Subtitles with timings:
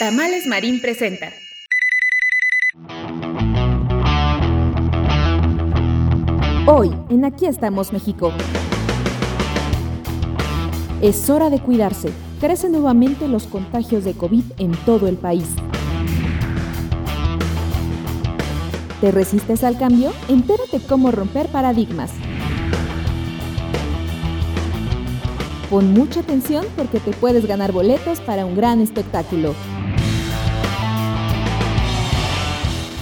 [0.00, 1.30] Tamales Marín presenta.
[6.66, 8.32] Hoy, en Aquí estamos México.
[11.02, 12.14] Es hora de cuidarse.
[12.40, 15.44] Crecen nuevamente los contagios de COVID en todo el país.
[19.02, 20.14] ¿Te resistes al cambio?
[20.28, 22.10] Entérate cómo romper paradigmas.
[25.68, 29.54] Pon mucha atención porque te puedes ganar boletos para un gran espectáculo.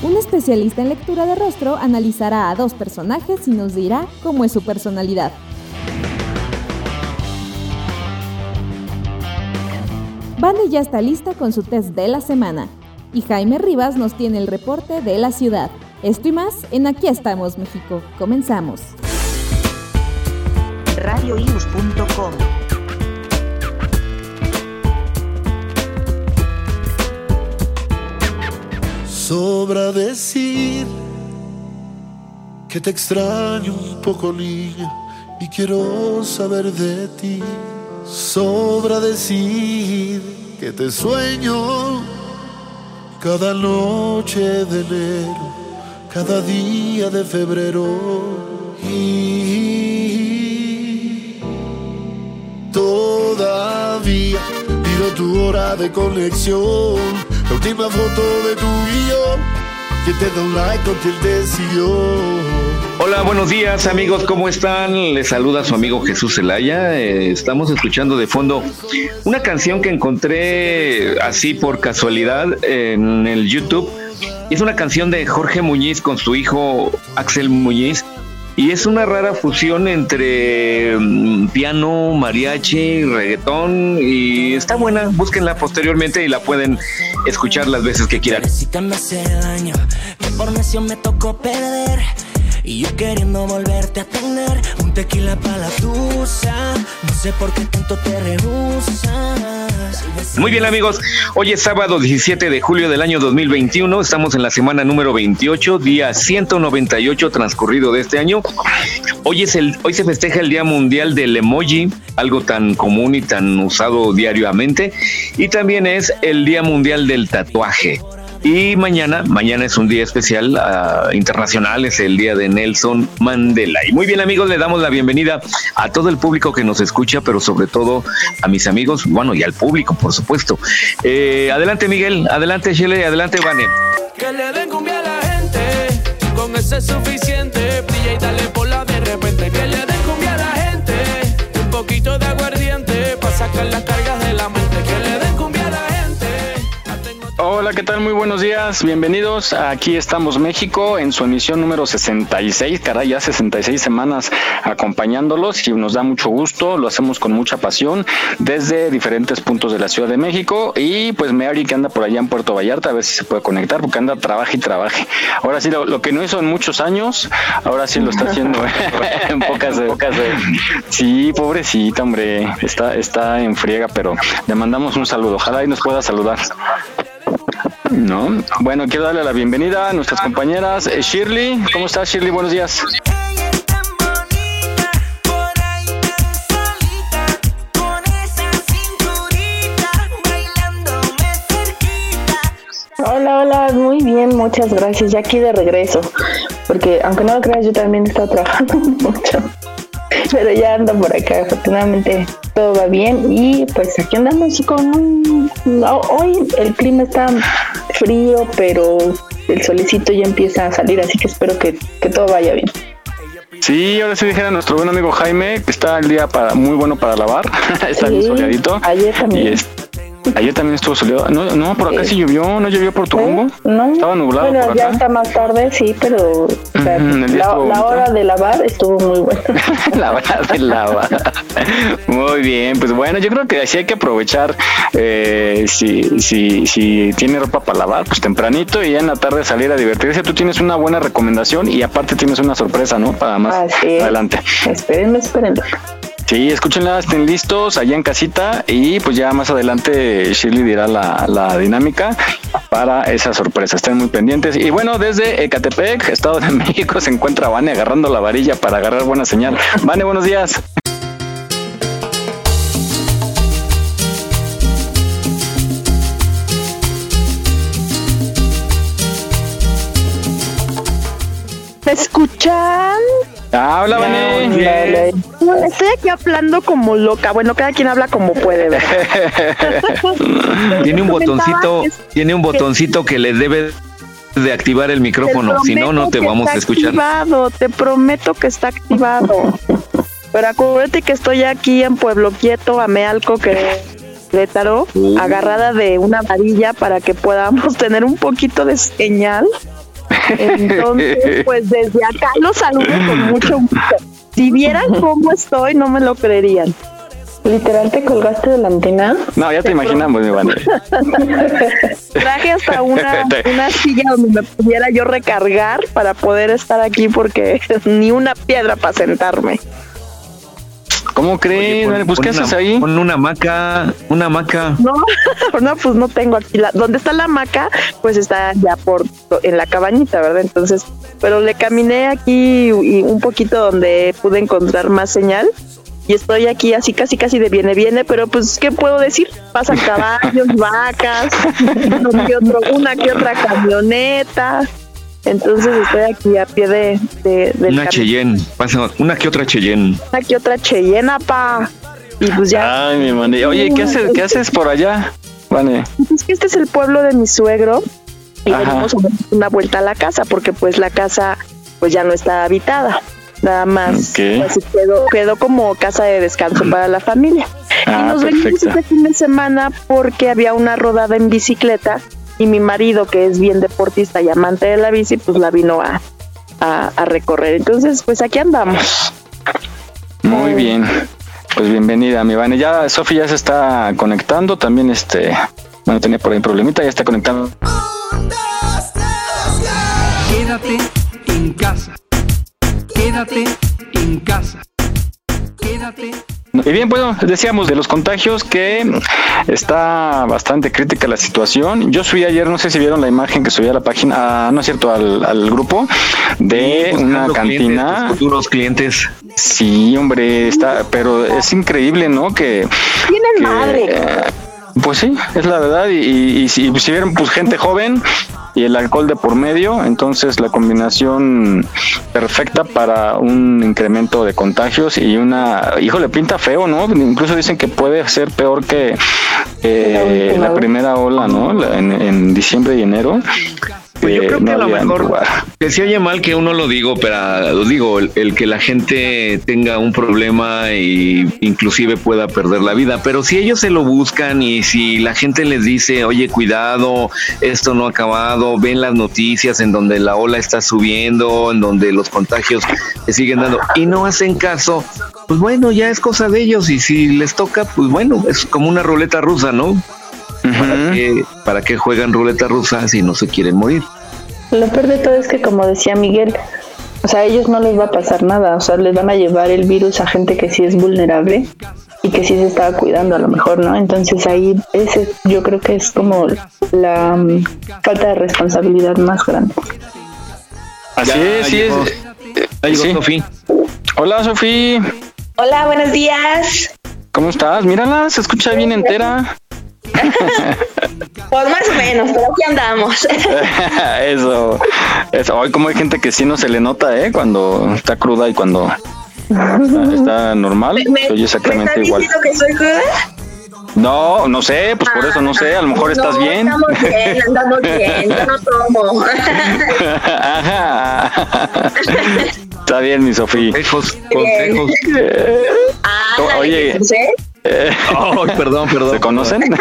[0.01, 4.53] Un especialista en lectura de rostro analizará a dos personajes y nos dirá cómo es
[4.53, 5.33] su personalidad.
[10.39, 12.69] Vane ya está lista con su test de la semana
[13.13, 15.69] y Jaime Rivas nos tiene el reporte de la ciudad.
[16.05, 18.01] Esto y más en Aquí estamos México.
[18.19, 18.81] Comenzamos.
[29.29, 30.87] Sobra decir
[32.67, 34.91] que te extraño un poco, niña,
[35.39, 37.43] y quiero saber de ti.
[38.07, 42.01] Sobra decir que te sueño
[43.21, 45.53] cada noche de enero,
[46.11, 47.87] cada día de febrero.
[48.83, 49.69] Y
[52.73, 54.41] todavía
[54.87, 58.67] miro tu hora de conexión la última foto de tu
[60.05, 60.83] que te da un like
[62.99, 65.15] Hola, buenos días amigos, ¿cómo están?
[65.15, 66.99] Les saluda su amigo Jesús Zelaya.
[66.99, 68.63] Eh, estamos escuchando de fondo
[69.25, 73.91] una canción que encontré así por casualidad en el YouTube.
[74.51, 78.05] Es una canción de Jorge Muñiz con su hijo Axel Muñiz
[78.59, 85.11] y es una rara fusión entre mm, piano, mariachi, reggaetón y está buena.
[85.13, 86.77] Búsquenla posteriormente y la pueden
[87.25, 88.43] escuchar las veces que quieran.
[92.69, 96.75] Y yo queriendo volverte a tener un tequila para la tusa.
[96.77, 100.05] No sé por qué tanto te rehusas.
[100.37, 101.01] Muy bien, amigos.
[101.35, 104.03] Hoy es sábado 17 de julio del año 2021.
[104.03, 108.43] Estamos en la semana número 28, día 198 transcurrido de este año.
[109.25, 113.23] Hoy, es el, hoy se festeja el Día Mundial del Emoji, algo tan común y
[113.23, 114.93] tan usado diariamente.
[115.39, 117.99] Y también es el Día Mundial del Tatuaje.
[118.43, 123.81] Y mañana, mañana es un día especial uh, internacional, es el día de Nelson Mandela.
[123.87, 125.41] Y muy bien amigos, le damos la bienvenida
[125.75, 128.05] a todo el público que nos escucha, pero sobre todo
[128.43, 130.59] a mis amigos, bueno, y al público, por supuesto.
[131.03, 133.67] Eh, adelante Miguel, adelante Shelley, adelante Vane.
[134.17, 135.61] Que le den cumbia a la gente,
[136.37, 139.51] con ese suficiente, brilla y dale bola de repente.
[139.51, 140.95] Que le den cumbia a la gente,
[141.61, 143.98] un poquito de aguardiente, para sacar las cargas
[147.69, 148.01] Hola, ¿qué tal?
[148.01, 148.83] Muy buenos días.
[148.83, 149.53] Bienvenidos.
[149.53, 152.81] Aquí estamos México en su emisión número 66.
[152.81, 156.79] Caray, ya 66 semanas acompañándolos y nos da mucho gusto.
[156.79, 158.07] Lo hacemos con mucha pasión
[158.39, 160.73] desde diferentes puntos de la Ciudad de México.
[160.77, 163.43] Y pues Mary que anda por allá en Puerto Vallarta, a ver si se puede
[163.43, 165.07] conectar porque anda trabaja y trabaje.
[165.43, 167.29] Ahora sí, lo, que no hizo en muchos años,
[167.65, 168.65] ahora sí lo está haciendo
[169.29, 170.17] en pocas, pocas
[170.89, 172.51] Sí, pobrecita, hombre.
[172.63, 174.15] Está, está en friega, pero
[174.47, 175.35] le mandamos un saludo.
[175.35, 176.39] Ojalá y nos pueda saludar.
[177.91, 180.87] No, bueno, quiero darle la bienvenida a nuestras compañeras.
[180.87, 182.31] Eh, Shirley, ¿cómo estás Shirley?
[182.31, 182.83] Buenos días.
[192.99, 195.13] Hola, hola, muy bien, muchas gracias.
[195.13, 196.01] Ya aquí de regreso,
[196.67, 199.43] porque aunque no lo creas, yo también he estado trabajando mucho.
[200.31, 205.51] Pero ya ando por acá, afortunadamente todo va bien y pues aquí andamos con un...
[206.11, 207.29] Hoy el clima está
[207.95, 208.99] frío, pero
[209.49, 211.73] el solecito ya empieza a salir, así que espero que,
[212.13, 212.67] todo vaya bien.
[213.61, 216.97] Sí, ahora sí dijera nuestro buen amigo Jaime que está el día para muy bueno
[216.97, 217.45] para lavar,
[217.89, 218.81] está bien soleadito.
[218.83, 219.57] Ayer también.
[220.35, 221.29] Ayer también estuvo soleado.
[221.31, 223.47] No, no, por acá sí, llovió, no llovió por tu rumbo.
[223.65, 223.93] No.
[223.93, 226.49] Estaba nublado Bueno, por ya está más tarde, sí, pero o
[226.83, 229.41] sea, la, hora de lavar estuvo muy buena.
[229.97, 231.09] la hora de lava.
[232.07, 234.55] Muy bien, pues bueno, yo creo que así hay que aprovechar.
[234.93, 239.45] eh, si, si, si tiene ropa para lavar, pues tempranito y ya en la tarde
[239.45, 240.23] salir a divertirse.
[240.23, 243.13] Tú tienes una buena recomendación y aparte tienes una sorpresa, ¿no?
[243.13, 244.03] Para más Así es.
[244.03, 244.41] adelante.
[244.67, 245.61] espérenme, espérenme.
[246.29, 251.25] Sí, escúchenla, estén listos allá en casita y pues ya más adelante Shirley dirá la,
[251.27, 252.15] la dinámica
[252.69, 253.77] para esa sorpresa.
[253.77, 254.55] Estén muy pendientes.
[254.55, 259.05] Y bueno, desde Ecatepec, Estado de México, se encuentra Vane agarrando la varilla para agarrar
[259.05, 259.57] buena señal.
[259.85, 260.61] Vane, buenos días.
[271.87, 272.99] ¿Me escuchan?
[273.53, 275.09] Hola, Vane.
[275.67, 277.33] Estoy aquí hablando como loca.
[277.33, 278.69] Bueno, cada quien habla como puede.
[280.83, 283.71] Tiene un botoncito, que- tiene un botoncito que le debe
[284.35, 286.87] de activar el micrófono, si no, no te vamos a está escuchar.
[286.89, 289.59] Activado, te prometo que está activado.
[290.31, 293.81] Pero acuérdate que estoy aquí en Pueblo Quieto, Amealco, que
[294.31, 295.19] Querétaro, Uh.
[295.19, 299.47] agarrada de una varilla para que podamos tener un poquito de señal.
[300.39, 303.97] Entonces, pues desde acá los saludo con mucho gusto.
[304.35, 306.75] Si vieran cómo estoy, no me lo creerían.
[307.45, 309.17] Literal, te colgaste de la antena.
[309.37, 310.55] No, ya te imaginamos, mi Vane.
[312.13, 317.61] Traje hasta una, una silla donde me pudiera yo recargar para poder estar aquí porque
[317.85, 319.61] ni una piedra para sentarme.
[321.21, 321.87] ¿Cómo crees?
[321.87, 322.79] Pon- pues, pon ¿qué una- haces ahí?
[322.79, 324.77] Pon una hamaca, una hamaca.
[324.79, 324.95] No,
[325.61, 326.59] no, pues no tengo aquí.
[326.59, 327.69] La, donde está la hamaca,
[328.03, 329.05] pues está ya por
[329.43, 330.41] en la cabañita, ¿verdad?
[330.41, 330.85] Entonces,
[331.21, 335.49] pero le caminé aquí y un poquito donde pude encontrar más señal.
[336.07, 339.29] Y estoy aquí así casi casi de viene viene, pero pues ¿qué puedo decir?
[339.53, 341.31] Pasan caballos, vacas,
[342.01, 344.63] uno que otro- una que otra camioneta.
[345.31, 347.89] Entonces estoy aquí a pie de, de del Una.
[347.89, 349.99] Cheyenne, pasa una que otra Cheyenne.
[350.13, 351.69] Una que otra Cheyenne, pa.
[352.21, 352.89] Y pues ya.
[352.89, 353.47] Ay, mi Vane.
[353.47, 355.13] Oye, ¿qué haces, ¿qué haces por allá?
[355.51, 355.85] Vane.
[356.15, 357.83] Es que este es el pueblo de mi suegro
[358.45, 358.65] y Ajá.
[358.65, 361.39] venimos a dar una vuelta a la casa porque pues la casa
[361.79, 363.01] pues ya no está habitada.
[363.41, 364.17] Nada más Ok.
[364.39, 367.47] pues, quedó, quedó como casa de descanso para la familia.
[367.87, 368.69] y Ah, nos venimos perfecto.
[368.81, 372.01] este fin de semana porque había una rodada en bicicleta
[372.39, 375.81] y mi marido, que es bien deportista y amante de la bici, pues la vino
[375.81, 376.01] a,
[376.61, 377.55] a, a recorrer.
[377.55, 379.13] Entonces, pues aquí andamos.
[380.23, 380.85] Muy bien.
[381.55, 382.59] Pues bienvenida, mi Vane.
[382.59, 384.57] Ya Sofi ya se está conectando.
[384.57, 385.37] También este,
[385.85, 387.51] bueno, tenía por ahí un problemita, ya está conectando.
[390.31, 390.79] Quédate
[391.27, 391.95] en casa.
[392.95, 393.45] Quédate
[393.95, 394.63] en casa.
[395.57, 396.38] Quédate.
[396.65, 398.85] Y bien, bueno, decíamos de los contagios que
[399.47, 401.91] está bastante crítica la situación.
[401.93, 404.51] Yo subí ayer, no sé si vieron la imagen que subí a la página, ah,
[404.53, 405.87] no es cierto, al, al grupo
[406.39, 407.95] de una cantina.
[407.95, 409.11] clientes, futuros clientes.
[409.37, 412.35] Sí, hombre, está, pero es increíble, ¿no?
[412.35, 412.67] Que
[413.09, 413.85] Tienen que, madre.
[413.89, 414.21] eh,
[414.83, 415.89] pues sí, es la verdad.
[415.89, 418.03] Y, y- y si, si vieron, pues gente joven
[418.55, 421.67] y el alcohol de por medio, entonces la combinación
[422.13, 426.87] perfecta para un incremento de contagios y una, híjole, pinta feo, ¿no?
[426.87, 428.97] Incluso dicen que puede ser peor que
[429.63, 431.63] eh, la primera ola, ¿no?
[431.73, 433.21] En, en diciembre y enero.
[434.01, 435.27] Pues yo que creo no que a lo mejor lugar.
[435.59, 438.59] que se oye mal que uno lo digo, pero lo digo, el, el que la
[438.59, 443.85] gente tenga un problema y inclusive pueda perder la vida, pero si ellos se lo
[443.85, 448.95] buscan y si la gente les dice, oye, cuidado, esto no ha acabado, ven las
[448.95, 452.65] noticias en donde la ola está subiendo, en donde los contagios
[453.07, 454.85] se siguen dando y no hacen caso,
[455.27, 458.69] pues bueno, ya es cosa de ellos y si les toca, pues bueno, es como
[458.69, 459.81] una ruleta rusa, ¿no?
[460.53, 463.83] ¿Para qué, ¿Para qué juegan ruleta rusa si no se quieren morir?
[464.51, 466.35] Lo peor de todo es que, como decía Miguel,
[467.03, 469.15] o sea, a ellos no les va a pasar nada, o sea, les van a
[469.15, 471.47] llevar el virus a gente que sí es vulnerable
[472.03, 473.75] y que sí se estaba cuidando a lo mejor, ¿no?
[473.77, 476.27] Entonces ahí ese yo creo que es como
[476.73, 477.45] la mm,
[477.83, 479.55] falta de responsabilidad más grande.
[480.97, 481.73] Así Ya es, sí es.
[482.63, 482.93] Ya llegó Sí.
[482.93, 483.31] Sofía.
[483.97, 484.83] Hola, Sofía.
[485.37, 486.71] Hola, buenos días.
[487.13, 487.65] ¿Cómo estás?
[487.65, 489.37] Mírala, se escucha bien entera.
[491.31, 493.07] Pues más o menos, pero aquí andamos.
[494.03, 494.59] eso,
[495.13, 495.39] eso.
[495.39, 497.13] Hoy como hay gente que sí no se le nota, ¿eh?
[497.13, 498.73] Cuando está cruda y cuando
[499.29, 502.03] está, está normal, ¿Me, oye exactamente ¿me igual.
[502.03, 502.81] diciendo que soy cruda?
[503.75, 506.49] No, no sé, pues por eso no sé, a lo mejor estás no, bien.
[506.49, 509.05] Estamos bien, andamos bien, yo no tomo.
[510.05, 511.71] Ajá.
[512.61, 513.53] Está bien, mi Sofía.
[513.53, 514.71] Consejos, consejos.
[515.85, 516.79] Ah, Oye,
[517.49, 517.71] ¿eh?
[517.97, 518.91] Ay, perdón, perdón.
[518.93, 519.43] ¿Se conocen?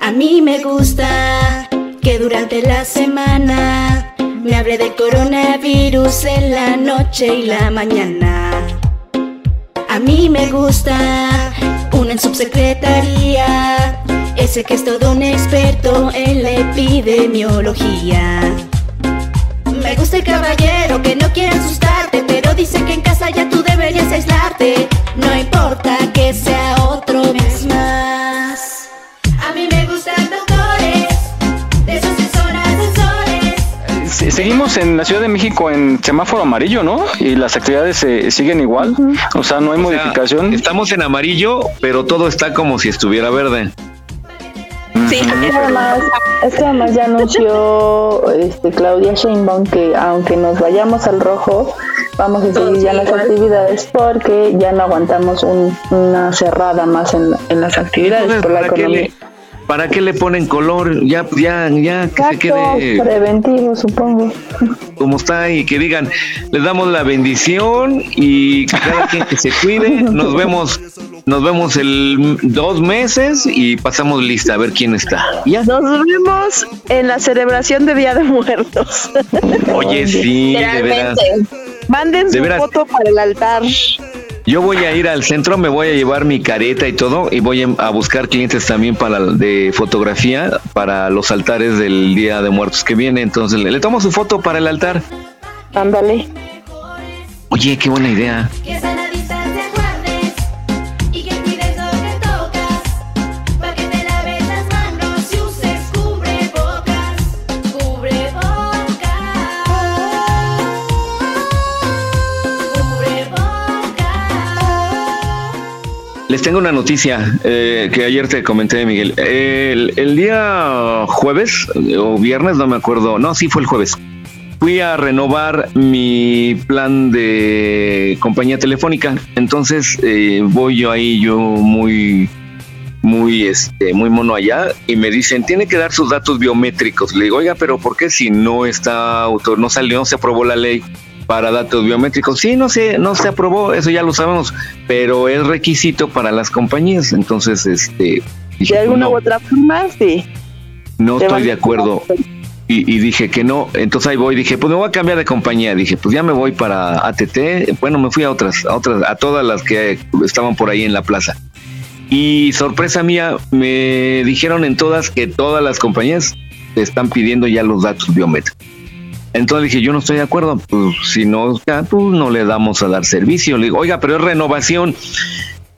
[0.00, 1.68] A mí me gusta
[2.00, 8.52] que durante la semana me hable de coronavirus en la noche y la mañana.
[9.88, 11.52] A mí me gusta
[11.92, 14.02] una en subsecretaría,
[14.36, 18.42] ese que es todo un experto en la epidemiología.
[19.82, 22.05] Me gusta el caballero que no quiere asustarte,
[22.40, 24.88] pero dice que en casa ya tú deberías aislarte.
[25.16, 28.90] No importa que sea otro mes más.
[29.42, 31.16] A mí me gustan doctores,
[31.86, 32.10] de esos.
[34.10, 37.04] Sí, Seguimos en la Ciudad de México en semáforo amarillo, ¿no?
[37.18, 38.94] Y las actividades eh, siguen igual.
[39.34, 40.52] O sea, no hay O sea, modificación.
[40.54, 43.72] estamos en amarillo, pero todo está como si estuviera verde.
[45.08, 45.98] Sí, Es que además,
[46.42, 51.74] es que además ya anunció este, Claudia Sheinbaum que aunque nos vayamos al rojo,
[52.16, 57.34] vamos a seguir ya las actividades porque ya no aguantamos un- una cerrada más en,
[57.48, 59.02] en las actividades Entonces, por la ¿para, qué economía.
[59.02, 59.12] le,
[59.66, 61.04] ¿Para qué le ponen color?
[61.04, 64.32] Ya, ya, ya, que se quede preventivo, supongo.
[64.94, 66.08] como está y que digan,
[66.52, 69.90] les damos la bendición y cada quien que se cuide.
[69.90, 70.80] Nos vemos,
[71.24, 75.24] nos vemos el dos meses y pasamos lista a ver quién está.
[75.46, 75.64] Ya.
[75.64, 79.10] Nos vemos en la celebración de Día de Muertos.
[79.74, 81.18] Oye, sí, de veras.
[81.88, 83.62] Manden De su foto para el altar.
[84.46, 87.40] Yo voy a ir al centro, me voy a llevar mi careta y todo y
[87.40, 92.84] voy a buscar clientes también para de fotografía para los altares del Día de Muertos
[92.84, 93.22] que viene.
[93.22, 95.02] Entonces le, le tomo su foto para el altar.
[95.74, 96.28] Ándale.
[97.48, 98.48] Oye, qué buena idea.
[116.42, 119.14] Tengo una noticia eh, que ayer te comenté, Miguel.
[119.16, 123.18] El, el día jueves eh, o viernes, no me acuerdo.
[123.18, 123.96] No, sí fue el jueves.
[124.60, 129.16] Fui a renovar mi plan de compañía telefónica.
[129.34, 132.28] Entonces eh, voy yo ahí, yo muy,
[133.02, 137.14] muy, este, muy mono allá y me dicen tiene que dar sus datos biométricos.
[137.14, 140.44] Le digo, oiga, pero ¿por qué si no está autor, no salió, no se aprobó
[140.44, 140.82] la ley?
[141.26, 142.40] Para datos biométricos.
[142.40, 144.54] Sí, no sé, no se aprobó, eso ya lo sabemos,
[144.86, 147.12] pero es requisito para las compañías.
[147.12, 148.22] Entonces, este,
[148.58, 150.24] dije, De alguna no, u otra forma, sí.
[150.98, 152.02] no estoy de acuerdo.
[152.68, 155.24] Y, y dije que no, entonces ahí voy, dije, pues me voy a cambiar de
[155.24, 159.08] compañía, dije, pues ya me voy para ATT, bueno, me fui a otras, a otras,
[159.08, 161.36] a todas las que estaban por ahí en la plaza.
[162.10, 166.34] Y sorpresa mía, me dijeron en todas que todas las compañías
[166.74, 168.66] te están pidiendo ya los datos biométricos.
[169.36, 172.88] Entonces dije, yo no estoy de acuerdo, pues si no, pues no le damos a
[172.88, 173.58] dar servicio.
[173.58, 174.94] Le digo, oiga, pero es renovación,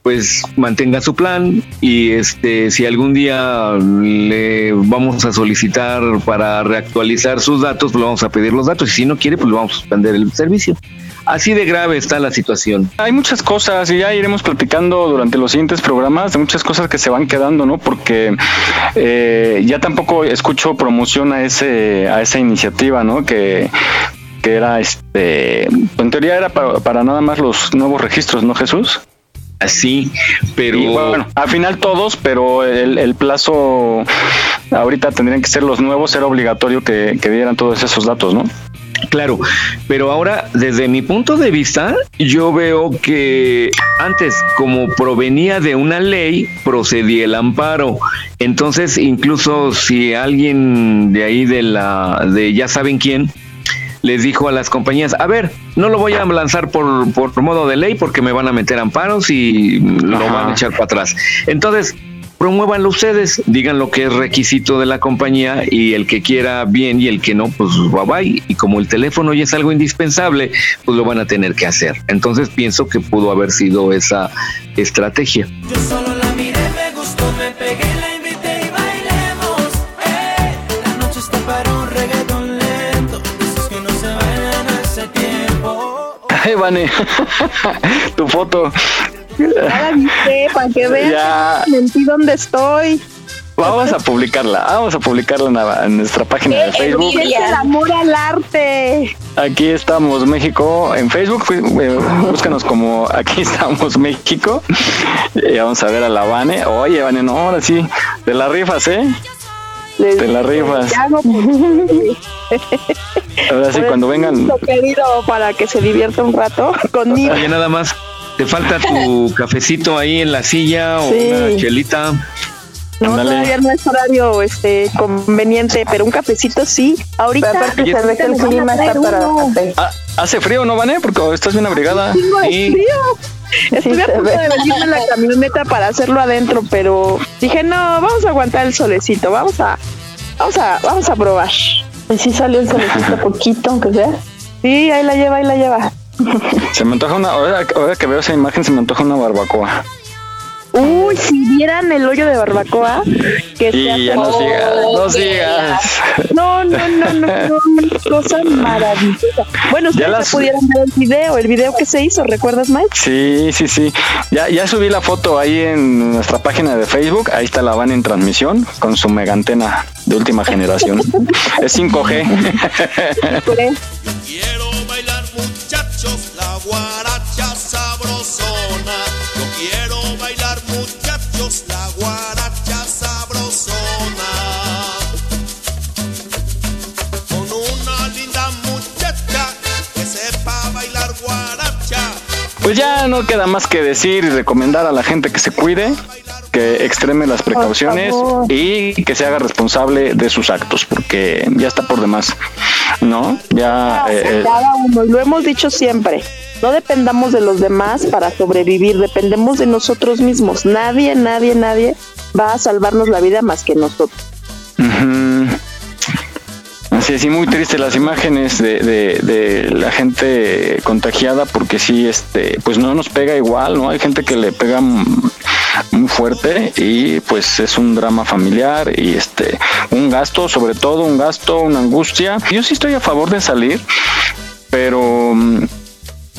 [0.01, 7.41] pues mantenga su plan y este, si algún día le vamos a solicitar para reactualizar
[7.41, 9.55] sus datos, pues le vamos a pedir los datos y si no quiere, pues le
[9.55, 10.77] vamos a suspender el servicio.
[11.25, 12.89] Así de grave está la situación.
[12.97, 16.97] Hay muchas cosas y ya iremos platicando durante los siguientes programas de muchas cosas que
[16.97, 17.77] se van quedando, ¿no?
[17.77, 18.35] Porque
[18.95, 23.25] eh, ya tampoco escucho promoción a ese a esa iniciativa, ¿no?
[23.25, 23.69] Que
[24.41, 29.01] que era este, en teoría era para, para nada más los nuevos registros, ¿no, Jesús?
[29.59, 30.09] Así,
[30.55, 34.05] pero Y bueno, al final todos, pero el, el plazo
[34.71, 38.43] ahorita tendrían que ser los nuevos, era obligatorio que, que dieran todos esos datos, ¿no?
[39.09, 39.39] Claro,
[39.87, 45.99] pero ahora desde mi punto de vista, yo veo que antes, como provenía de una
[45.99, 47.97] ley, procedía el amparo.
[48.39, 53.31] Entonces, incluso si alguien de ahí de la, de ya saben quién,
[54.01, 57.67] les dijo a las compañías, a ver, no lo voy a lanzar por, por modo
[57.67, 60.33] de ley porque me van a meter amparos y lo Ajá.
[60.33, 61.15] van a echar para atrás.
[61.47, 61.95] Entonces,
[62.39, 66.99] promuévanlo ustedes, digan lo que es requisito de la compañía y el que quiera bien
[66.99, 68.43] y el que no, pues bye bye.
[68.47, 70.51] Y como el teléfono ya es algo indispensable,
[70.85, 71.97] pues lo van a tener que hacer.
[72.07, 74.31] Entonces pienso que pudo haber sido esa
[74.77, 75.47] estrategia.
[75.69, 79.73] Yo solo la miré, me gustó, me pegué, la invité y bailemos.
[80.05, 80.55] Eh,
[80.85, 83.21] la noche está para un reggaetón lento.
[83.41, 86.25] Esos que no se bailan hace tiempo.
[86.29, 86.89] Ay, Vane,
[88.15, 88.71] tu foto.
[89.39, 91.63] Ya la viste, para que vean Ya.
[91.67, 93.01] mentí dónde estoy.
[93.55, 97.13] Vamos a publicarla, vamos a publicarla en, la- en nuestra página de Facebook.
[97.19, 99.17] Es el amor al arte.
[99.35, 101.89] Aquí estamos México en Facebook, eh,
[102.21, 104.63] búscanos como aquí estamos México.
[105.35, 106.65] Y vamos a ver a la Vane.
[106.65, 107.85] Oye, Vane, no, ahora sí,
[108.23, 109.05] te la rifas, ¿eh?
[109.97, 110.93] Te la rifas.
[113.51, 117.33] Ahora sí, por cuando vengan, gusto, querido, para que se divierta un rato conmigo.
[117.33, 117.93] Oye, nada más,
[118.39, 122.13] Te falta tu cafecito ahí en la silla o una chelita.
[123.01, 126.95] No, todavía no es horario este, conveniente, pero un cafecito sí.
[127.17, 127.49] Ahorita.
[127.49, 129.73] aparte se ve que el clima está para café.
[129.75, 131.01] Ah, ¿Hace frío, no, Vané?
[131.01, 132.13] Porque estás bien abrigada.
[132.13, 132.71] Sí.
[132.71, 133.77] frío.
[133.77, 138.23] Estuve a punto de venirme en la camioneta para hacerlo adentro, pero dije, no, vamos
[138.25, 139.77] a aguantar el solecito, vamos a,
[140.37, 141.51] vamos a, vamos a probar.
[142.09, 144.11] Y sí salió el solecito poquito, aunque sea.
[144.61, 145.91] Sí, ahí la lleva, ahí la lleva.
[146.73, 149.83] Se me antoja una, ahora, ahora que veo esa imagen, se me antoja una barbacoa.
[150.71, 153.01] Uy, si vieran el hoyo de barbacoa
[153.57, 156.01] que Y se ya no sigas, no sigas.
[156.35, 157.57] No, no, no, no, no,
[158.07, 159.45] cosa maravillosa.
[159.71, 162.89] Bueno, ustedes ya, las- pudieron ver el video, el video que se hizo, ¿recuerdas, Mike?
[162.93, 163.91] Sí, sí, sí.
[164.29, 167.31] Ya, ya subí la foto ahí en nuestra página de Facebook.
[167.33, 171.01] Ahí está la van en transmisión con su mega antena de última generación.
[171.63, 172.27] es 5G.
[176.69, 178.97] guaracha sabrosona.
[179.35, 184.31] Yo quiero bailar muchachos la guaracha sabrosona.
[187.29, 189.53] Con una linda muchacha
[189.95, 192.11] que sepa bailar guaracha.
[192.61, 195.93] Pues ya no queda más que decir y recomendar a la gente que se cuide,
[196.51, 198.13] que extreme las precauciones
[198.49, 202.35] y que se haga responsable de sus actos, porque ya está por demás,
[203.01, 203.37] ¿no?
[203.49, 206.23] Ya eh, eh, Cada uno, y lo hemos dicho siempre.
[206.61, 210.65] No dependamos de los demás para sobrevivir, dependemos de nosotros mismos.
[210.65, 211.95] Nadie, nadie, nadie
[212.37, 214.11] va a salvarnos la vida más que nosotros.
[217.15, 222.59] Es, y muy triste las imágenes de, de- de la gente contagiada porque sí, este,
[222.63, 223.89] pues no nos pega igual, ¿no?
[223.89, 229.57] Hay gente que le pega muy fuerte y pues es un drama familiar y este,
[229.91, 232.37] un gasto, sobre todo un gasto, una angustia.
[232.51, 233.79] Yo sí estoy a favor de salir,
[234.69, 235.63] pero mm,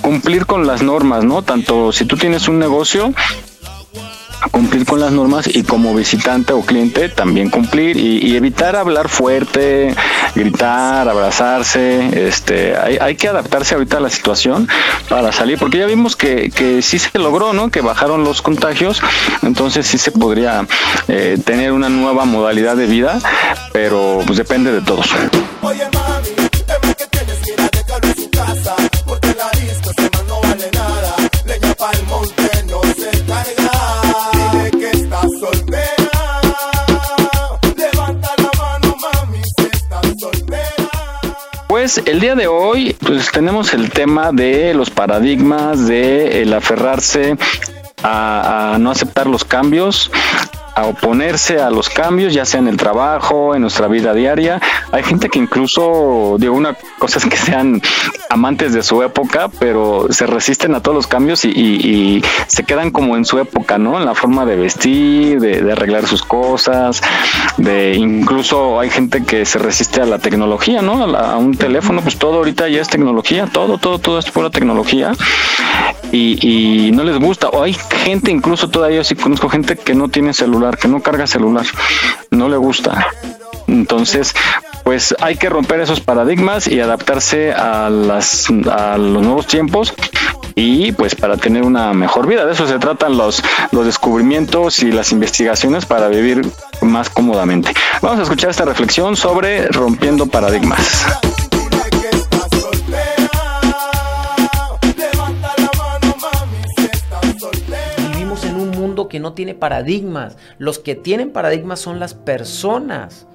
[0.03, 1.43] cumplir con las normas, ¿no?
[1.43, 3.13] Tanto si tú tienes un negocio,
[4.51, 9.95] cumplir con las normas y como visitante o cliente también cumplir y, evitar hablar fuerte,
[10.35, 14.69] gritar, abrazarse, este, hay, hay que adaptarse ahorita a la situación
[15.09, 17.71] para salir, porque ya vimos que, que sí se logró, ¿no?
[17.71, 19.03] Que bajaron los contagios,
[19.43, 20.67] entonces sí se podría
[21.09, 23.19] eh, tener una nueva modalidad de vida,
[23.73, 25.11] pero pues depende de todos.
[41.71, 47.37] Pues el día de hoy pues tenemos el tema de los paradigmas de el aferrarse
[48.03, 50.11] a, a no aceptar los cambios,
[50.75, 54.61] a oponerse a los cambios, ya sea en el trabajo, en nuestra vida diaria.
[54.93, 57.81] Hay gente que incluso, digo, una cosa es que sean
[58.29, 63.17] amantes de su época, pero se resisten a todos los cambios y, se quedan como
[63.17, 63.99] en su época, ¿no?
[63.99, 67.01] En la forma de vestir, de, de arreglar sus cosas,
[67.57, 71.03] de incluso hay gente que se resiste a la tecnología, ¿no?
[71.05, 74.51] A, la- un teléfono, pues todo ahorita ya es tecnología, todo, todo, todo es pura
[74.51, 75.13] tecnología
[76.13, 76.39] y,
[76.89, 77.49] y no les gusta.
[77.49, 81.27] O hay gente, incluso todavía sí conozco gente que no tiene celular, que no carga
[81.27, 81.67] celular,
[82.31, 83.07] no le gusta.
[83.67, 84.35] Entonces,
[84.85, 89.95] pues hay que romper esos paradigmas y adaptarse a las a los nuevos tiempos
[90.55, 92.45] y pues para tener una mejor vida.
[92.45, 93.43] De eso se tratan los,
[93.73, 96.47] los descubrimientos y las investigaciones para vivir
[96.83, 97.73] más cómodamente.
[98.03, 101.07] Vamos a escuchar esta reflexión sobre rompiendo paradigmas.
[109.09, 110.37] Que no tiene paradigmas.
[110.59, 113.27] Los que tienen paradigmas son las personas.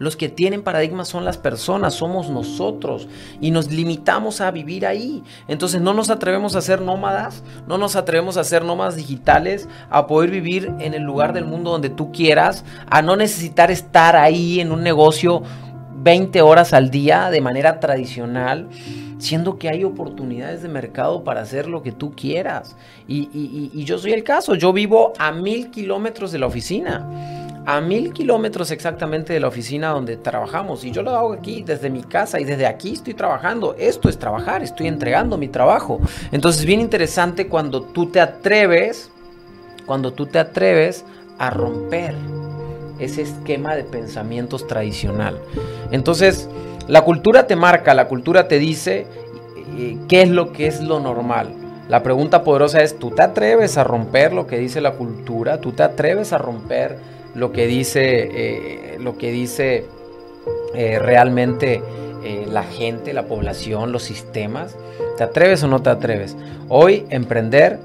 [0.00, 3.06] Los que tienen paradigmas son las personas, somos nosotros
[3.38, 5.22] y nos limitamos a vivir ahí.
[5.46, 10.06] Entonces no nos atrevemos a ser nómadas, no nos atrevemos a ser nómadas digitales, a
[10.06, 14.60] poder vivir en el lugar del mundo donde tú quieras, a no necesitar estar ahí
[14.60, 15.42] en un negocio
[16.02, 18.68] 20 horas al día de manera tradicional,
[19.18, 22.76] siendo que hay oportunidades de mercado para hacer lo que tú quieras.
[23.06, 27.06] Y, yo soy el caso, yo vivo a mil kilómetros de la oficina.
[27.66, 30.82] A mil kilómetros exactamente de la oficina donde trabajamos.
[30.84, 33.76] Y yo lo hago aquí desde mi casa y desde aquí estoy trabajando.
[33.78, 36.00] Esto es trabajar, estoy entregando mi trabajo.
[36.32, 39.10] Entonces, bien interesante cuando tú te atreves,
[39.84, 41.04] cuando tú te atreves
[41.38, 42.14] a romper
[43.00, 45.38] ese esquema de pensamientos tradicional.
[45.90, 46.48] Entonces,
[46.86, 49.06] la cultura te marca, la cultura te dice
[49.78, 51.54] eh, qué es lo que es lo normal.
[51.88, 55.60] La pregunta poderosa es, ¿tú te atreves a romper lo que dice la cultura?
[55.60, 56.98] ¿Tú te atreves a romper
[57.34, 59.86] lo que dice, eh, lo que dice
[60.74, 61.82] eh, realmente
[62.52, 64.76] la gente, la población, los sistemas?
[65.16, 66.36] ¿Te atreves o no te atreves?
[66.68, 67.78] Hoy emprender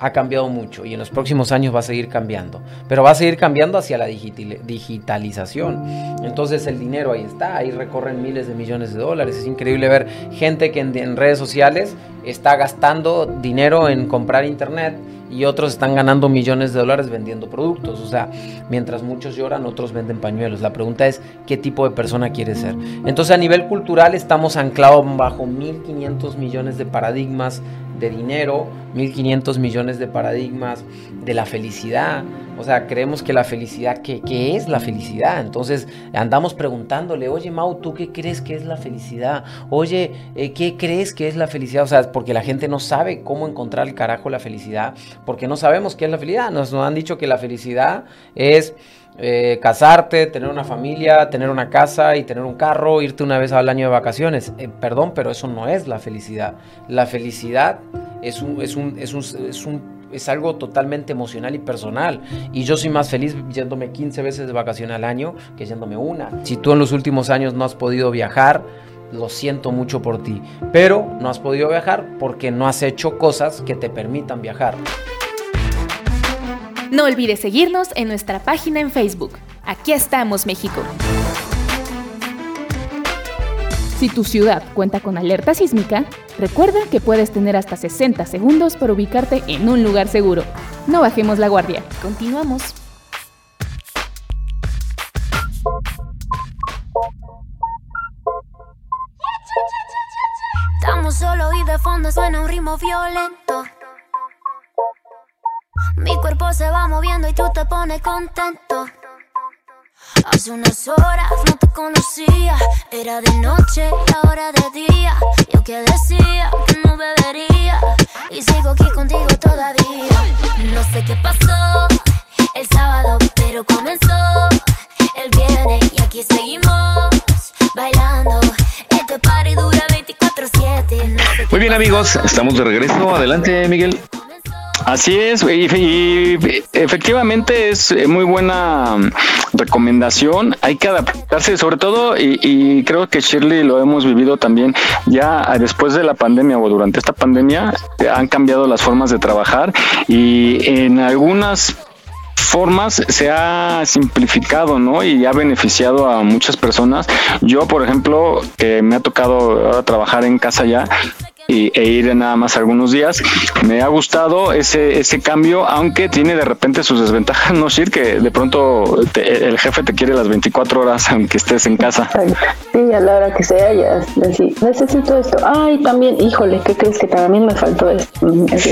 [0.00, 3.14] ha cambiado mucho y en los próximos años va a seguir cambiando, pero va a
[3.14, 5.82] seguir cambiando hacia la digitalización.
[6.22, 9.36] Entonces el dinero ahí está, ahí recorren miles de millones de dólares.
[9.36, 14.96] Es increíble ver gente que en, redes sociales está gastando dinero en comprar internet
[15.30, 18.00] y otros están ganando millones de dólares vendiendo productos.
[18.00, 18.30] O sea,
[18.70, 20.60] mientras muchos lloran, otros venden pañuelos.
[20.60, 22.74] La pregunta es, ¿qué tipo de persona quieres ser?
[23.04, 27.62] Entonces, a nivel cultural, estamos anclados bajo 1.500 millones de paradigmas
[27.98, 30.84] de dinero, 1.500 millones de paradigmas
[31.24, 32.24] de la felicidad.
[32.58, 35.40] O sea, creemos que la felicidad, ¿qué, ¿qué, es la felicidad?
[35.40, 39.44] Entonces andamos preguntándole, oye Mau, ¿tú qué crees que es la felicidad?
[39.70, 41.84] Oye, eh, ¿qué crees que es la felicidad?
[41.84, 45.56] O sea, porque la gente no sabe cómo encontrar el carajo la felicidad, porque no
[45.56, 46.50] sabemos qué es la felicidad.
[46.50, 48.74] Nos, nos han dicho que la felicidad es...
[49.20, 53.50] Eh, casarte, tener una familia, tener una casa y tener un carro, irte una vez
[53.52, 54.52] al año de vacaciones.
[54.58, 56.54] Eh, perdón, pero eso no es la felicidad.
[56.86, 57.80] La felicidad
[58.22, 62.22] es un, es un, es un, es un es algo totalmente emocional y personal.
[62.52, 66.30] Y yo soy más feliz yéndome 15 veces de vacaciones al año que yéndome una.
[66.44, 68.62] Si tú en los últimos años no has podido viajar,
[69.12, 70.40] lo siento mucho por ti.
[70.72, 74.74] Pero no has podido viajar porque no has hecho cosas que te permitan viajar.
[76.90, 79.32] No olvides seguirnos en nuestra página en Facebook.
[79.62, 80.82] Aquí estamos, México.
[83.98, 86.04] Si tu ciudad cuenta con alerta sísmica,
[86.38, 90.44] recuerda que puedes tener hasta 60 segundos para ubicarte en un lugar seguro.
[90.86, 91.82] No bajemos la guardia.
[92.00, 92.74] Continuamos.
[100.80, 103.77] Estamos solo y de fondo suena un ritmo violento.
[105.96, 108.86] Mi cuerpo se va moviendo y tú te pones contento.
[110.32, 112.56] Hace unas horas no te conocía,
[112.90, 115.14] era de noche y ahora de día.
[115.52, 117.80] Yo que decía que no bebería
[118.30, 120.08] y sigo aquí contigo todavía.
[120.72, 121.88] No sé qué pasó
[122.54, 124.48] el sábado, pero comenzó
[125.14, 127.10] el viernes y aquí seguimos
[127.74, 128.40] bailando.
[128.90, 131.48] Este party dura 24/7.
[131.50, 133.14] Muy bien amigos, estamos de regreso.
[133.14, 134.00] Adelante Miguel.
[134.84, 136.38] Así es, y,
[136.72, 138.96] efectivamente es muy buena
[139.52, 140.56] recomendación.
[140.60, 144.74] Hay que adaptarse, sobre todo, y, creo que Shirley lo hemos vivido también
[145.06, 147.74] ya después de la pandemia o durante esta pandemia,
[148.14, 149.72] han cambiado las formas de trabajar
[150.06, 151.76] y en algunas
[152.48, 155.04] formas se ha simplificado, ¿no?
[155.04, 157.06] Y ha beneficiado a muchas personas.
[157.42, 160.84] Yo, por ejemplo, que me ha tocado trabajar en casa ya,
[161.50, 163.22] y, e ir nada más algunos días.
[163.66, 167.90] Me ha gustado ese, ese cambio, aunque tiene de repente sus desventajas, ¿no, Shir?
[167.90, 172.10] Que de pronto el jefe te quiere las 24 horas aunque estés en casa.
[172.72, 174.00] Sí, a la hora que sea, ya
[174.60, 175.38] necesito esto.
[175.42, 178.26] Ay, también, híjole, ¿qué crees que también me faltó esto?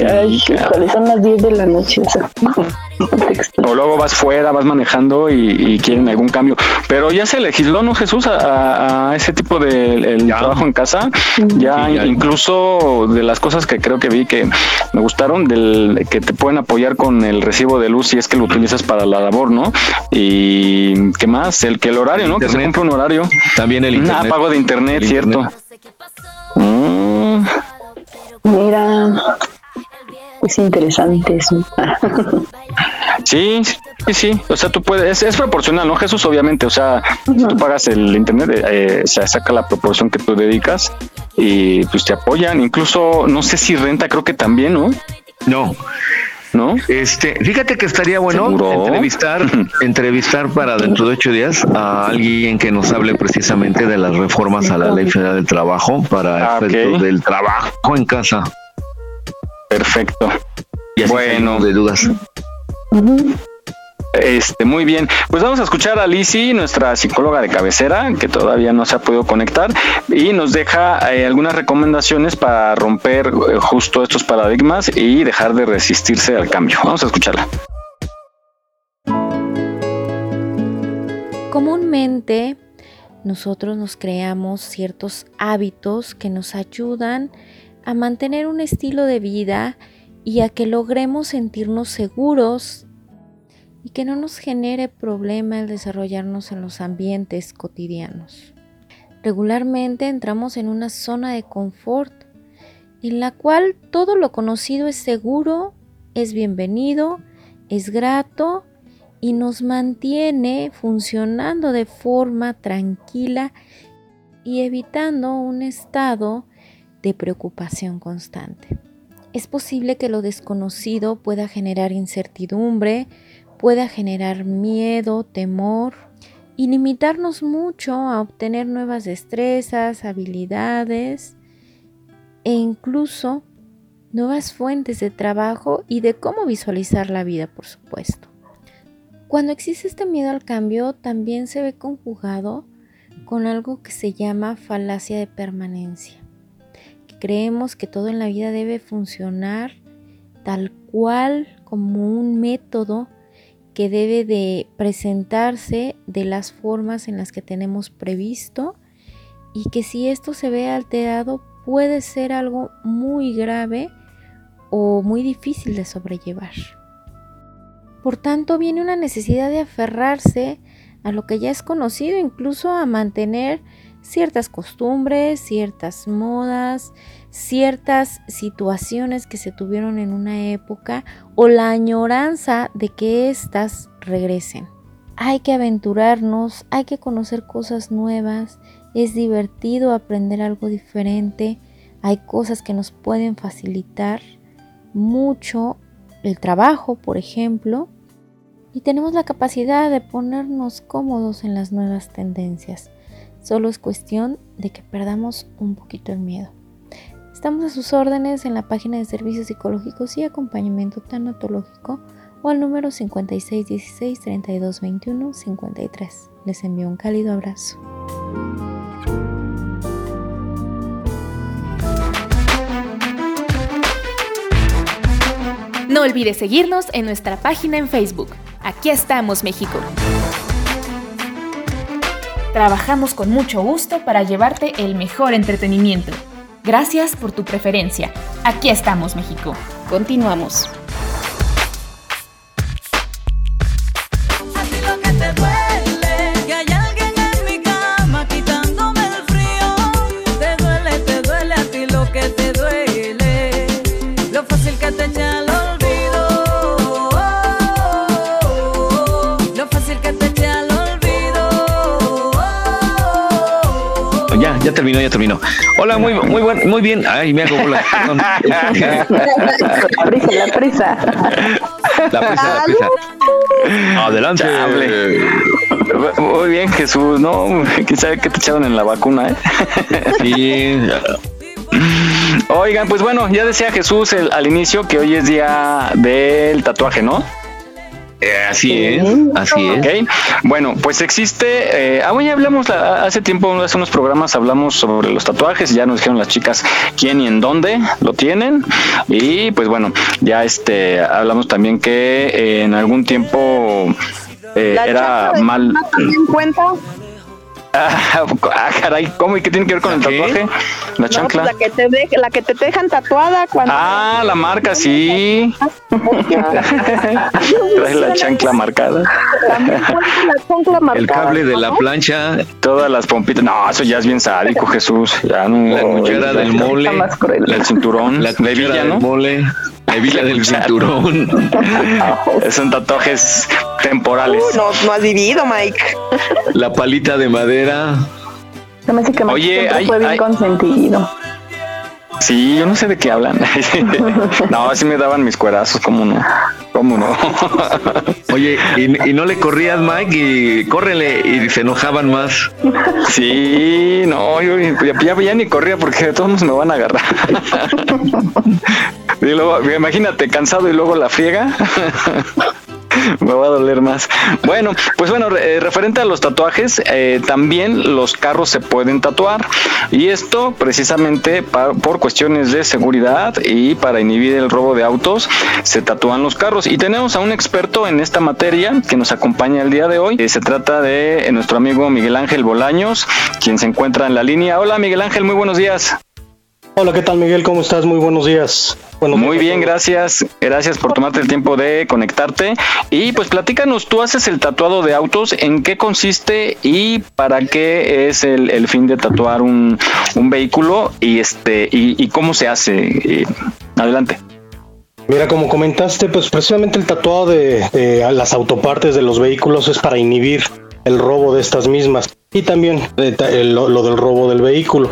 [0.09, 2.03] Ay, híjole, son las 10 de la noche.
[2.99, 6.57] O, luego vas fuera, vas manejando y, quieren algún cambio.
[6.89, 8.27] Pero ya se legisló, ¿no, Jesús?
[8.27, 11.11] A, ese tipo de trabajo en casa.
[11.57, 14.49] ya, incluso de las cosas que creo que vi que
[14.93, 18.37] me gustaron, del que te pueden apoyar con el recibo de luz si es que
[18.37, 19.73] lo utilizas para la labor, ¿no?
[20.11, 22.39] Y qué más, el que el horario, ¿no?
[22.39, 23.29] Que se cumple un horario.
[23.57, 24.23] También el internet.
[24.27, 25.47] Ah, pago de internet, cierto.
[26.55, 27.45] Mm.
[28.45, 29.13] Mira,
[30.43, 31.65] es interesante eso.
[33.27, 34.41] Sí, sí, sí.
[34.47, 35.97] O sea, tú puedes, es, proporcional, ¿no?
[35.97, 36.65] Jesús, obviamente.
[36.65, 40.93] O sea, tú pagas el internet, eh, se saca la proporción que tú dedicas
[41.37, 42.61] y pues te apoyan.
[42.61, 44.91] Incluso, no sé si renta, creo que también, ¿no?
[45.47, 45.75] No.
[46.53, 46.77] ¿No?
[46.87, 49.43] Este, fíjate que estaría bueno entrevistar,
[49.81, 54.71] entrevistar para dentro de ocho días a alguien que nos hable precisamente de las reformas
[54.71, 58.45] a la Ley Federal del Trabajo para ah, efectos del trabajo en casa.
[59.69, 60.31] Perfecto.
[60.95, 62.09] Y bueno, de dudas.
[64.13, 65.09] Este, muy bien.
[65.29, 68.99] Pues vamos a escuchar a Lizzie, nuestra psicóloga de cabecera, que todavía no se ha
[69.01, 69.73] podido conectar,
[70.09, 75.67] y nos deja eh, algunas recomendaciones para romper eh, justo estos paradigmas y dejar de
[75.67, 76.79] resistirse al cambio.
[76.83, 77.47] Vamos a escucharla.
[81.51, 82.57] Comúnmente
[83.25, 87.31] nosotros nos creamos ciertos hábitos que nos ayudan
[87.85, 89.77] a mantener un estilo de vida
[90.25, 92.86] y a que logremos sentirnos seguros
[93.87, 98.53] y que no nos genere problema el desarrollarnos en los ambientes cotidianos.
[99.23, 102.13] Regularmente entramos en una zona de confort
[103.01, 105.73] en la cual todo lo conocido es seguro,
[106.15, 107.21] es bienvenido,
[107.69, 108.65] es grato
[109.21, 113.53] y nos mantiene funcionando de forma tranquila
[114.43, 116.45] y evitando un estado
[117.03, 118.81] de preocupación constante.
[119.33, 123.07] es posible que lo desconocido pueda generar incertidumbre,
[123.59, 125.95] pueda generar miedo, temor
[126.57, 131.37] y limitarnos mucho a obtener nuevas destrezas, habilidades
[132.45, 133.43] e incluso
[134.13, 138.29] nuevas fuentes de trabajo y de cómo visualizar la vida, por supuesto.
[139.29, 142.65] Cuando existe este miedo al cambio, también se ve conjugado
[143.25, 146.21] con algo que se llama falacia de permanencia.
[147.07, 149.73] Que creemos que todo en la vida debe funcionar
[150.45, 153.09] tal cual como un método
[153.77, 158.75] que debe de presentarse de las formas en las que tenemos previsto
[159.53, 163.91] y que si esto se ve alterado puede ser algo muy grave
[164.71, 166.55] o muy difícil de sobrellevar.
[168.03, 170.59] Por tanto, viene una necesidad de aferrarse
[171.03, 173.61] a lo que ya es conocido, incluso a mantener
[174.01, 176.95] ciertas costumbres, ciertas modas,
[177.37, 184.67] ciertas situaciones que se tuvieron en una época o la añoranza de que éstas regresen.
[185.17, 188.59] Hay que aventurarnos, hay que conocer cosas nuevas,
[188.95, 191.59] es divertido aprender algo diferente,
[192.01, 194.23] hay cosas que nos pueden facilitar
[194.95, 195.77] mucho
[196.23, 197.89] el trabajo, por ejemplo,
[198.73, 202.91] y tenemos la capacidad de ponernos cómodos en las nuevas tendencias.
[203.43, 206.56] Solo es cuestión de que perdamos un poquito el miedo.
[207.37, 212.01] Estamos a sus órdenes en la página de servicios psicológicos y acompañamiento tanatológico
[212.41, 216.31] o al número 5616 3221 53.
[216.47, 217.79] Les envío un cálido abrazo.
[225.91, 228.31] No olvides seguirnos en nuestra página en Facebook.
[228.63, 229.79] Aquí estamos, México.
[232.55, 236.13] Trabajamos con mucho gusto para llevarte el mejor entretenimiento.
[236.67, 238.13] Gracias por tu preferencia.
[238.43, 239.55] Aquí estamos, México.
[239.89, 240.69] Continuamos.
[264.77, 265.41] Terminó, ya terminó.
[265.79, 267.05] Hola, muy, muy buen, muy bien.
[267.07, 267.83] Ay, me hago bola.
[268.15, 270.97] La prisa, la prisa.
[272.13, 272.89] La prisa, la prisa.
[274.07, 274.45] Adelante.
[276.19, 277.19] Muy bien, Jesús.
[277.19, 279.35] No, quién sabe qué te echaron en la vacuna, ¿eh?
[280.21, 280.79] Sí.
[282.49, 287.25] Oigan, pues bueno, ya decía Jesús al inicio que hoy es día del tatuaje, ¿no?
[288.21, 290.07] Eh, así es, así es.
[290.43, 295.25] Bueno, pues existe, eh, ah, ya hablamos hace tiempo, hace unos programas hablamos sobre los
[295.25, 296.65] tatuajes, ya nos dijeron las chicas
[296.97, 298.65] quién y en dónde lo tienen
[299.09, 303.95] y pues bueno, ya este hablamos también que eh, en algún tiempo
[304.55, 305.75] eh, era mal.
[306.33, 306.73] cuenta?
[307.77, 310.47] Ah, caray, ¿cómo y qué tiene que ver con el tatuaje?
[310.99, 311.45] La chancla.
[311.45, 313.73] la, que te la que te dejan tatuada cuando.
[313.75, 315.55] Ah, la marca, sí.
[317.77, 319.03] Trae la chancla marcada.
[320.95, 322.39] El cable de la plancha.
[322.61, 323.45] Todas las pompitas.
[323.45, 325.15] No, eso ya es bien sádico, Jesús.
[325.23, 325.77] Ya no.
[325.77, 326.91] La cuchara del mole.
[327.47, 328.23] El cinturón.
[328.23, 329.45] La cuchara del mole.
[329.87, 331.51] La hebilla del cinturón.
[332.51, 333.49] Son tatuajes
[333.83, 334.43] temporales.
[334.55, 335.97] no, no has vivido, Mike.
[336.55, 337.95] La palita de madera.
[338.85, 341.09] Se me hace que Oye, fue bien consentido.
[342.21, 343.41] Sí, yo no sé de qué hablan.
[344.51, 346.25] no, así me daban mis cuerazos, ¿cómo no?
[346.73, 347.17] ¿Cómo no?
[348.33, 352.51] Oye, y, no le corrías, Mike, y córrele, y se enojaban más.
[353.09, 357.03] Sí, no, yo ya, ya, ni corría porque todos me van a agarrar.
[359.23, 361.49] y luego, imagínate, cansado y luego la friega.
[363.21, 364.09] Me va a doler más.
[364.45, 369.47] Bueno, pues bueno, eh, referente a los tatuajes, eh, también los carros se pueden tatuar.
[369.91, 375.29] Y esto precisamente por cuestiones de seguridad y para inhibir el robo de autos,
[375.63, 376.67] se tatúan los carros.
[376.67, 380.17] Y tenemos a un experto en esta materia que nos acompaña el día de hoy.
[380.19, 383.07] Eh, se trata de nuestro amigo Miguel Ángel Bolaños,
[383.41, 384.59] quien se encuentra en la línea.
[384.59, 385.97] Hola Miguel Ángel, muy buenos días.
[386.79, 387.43] Hola, ¿qué tal Miguel?
[387.43, 387.87] ¿Cómo estás?
[387.87, 388.77] Muy buenos días.
[389.01, 390.27] Muy bien, gracias.
[390.43, 392.53] Gracias por tomarte el tiempo de conectarte.
[392.91, 398.11] Y pues platícanos, tú haces el tatuado de autos, ¿en qué consiste y para qué
[398.11, 399.79] es el, fin de tatuar un,
[400.17, 403.25] vehículo y este y, cómo se hace?
[403.77, 404.19] adelante.
[405.09, 409.97] Mira, como comentaste, pues precisamente el tatuado de, las autopartes de los vehículos es para
[409.97, 410.45] inhibir
[410.85, 414.91] el robo de estas mismas y también lo, lo del robo del vehículo.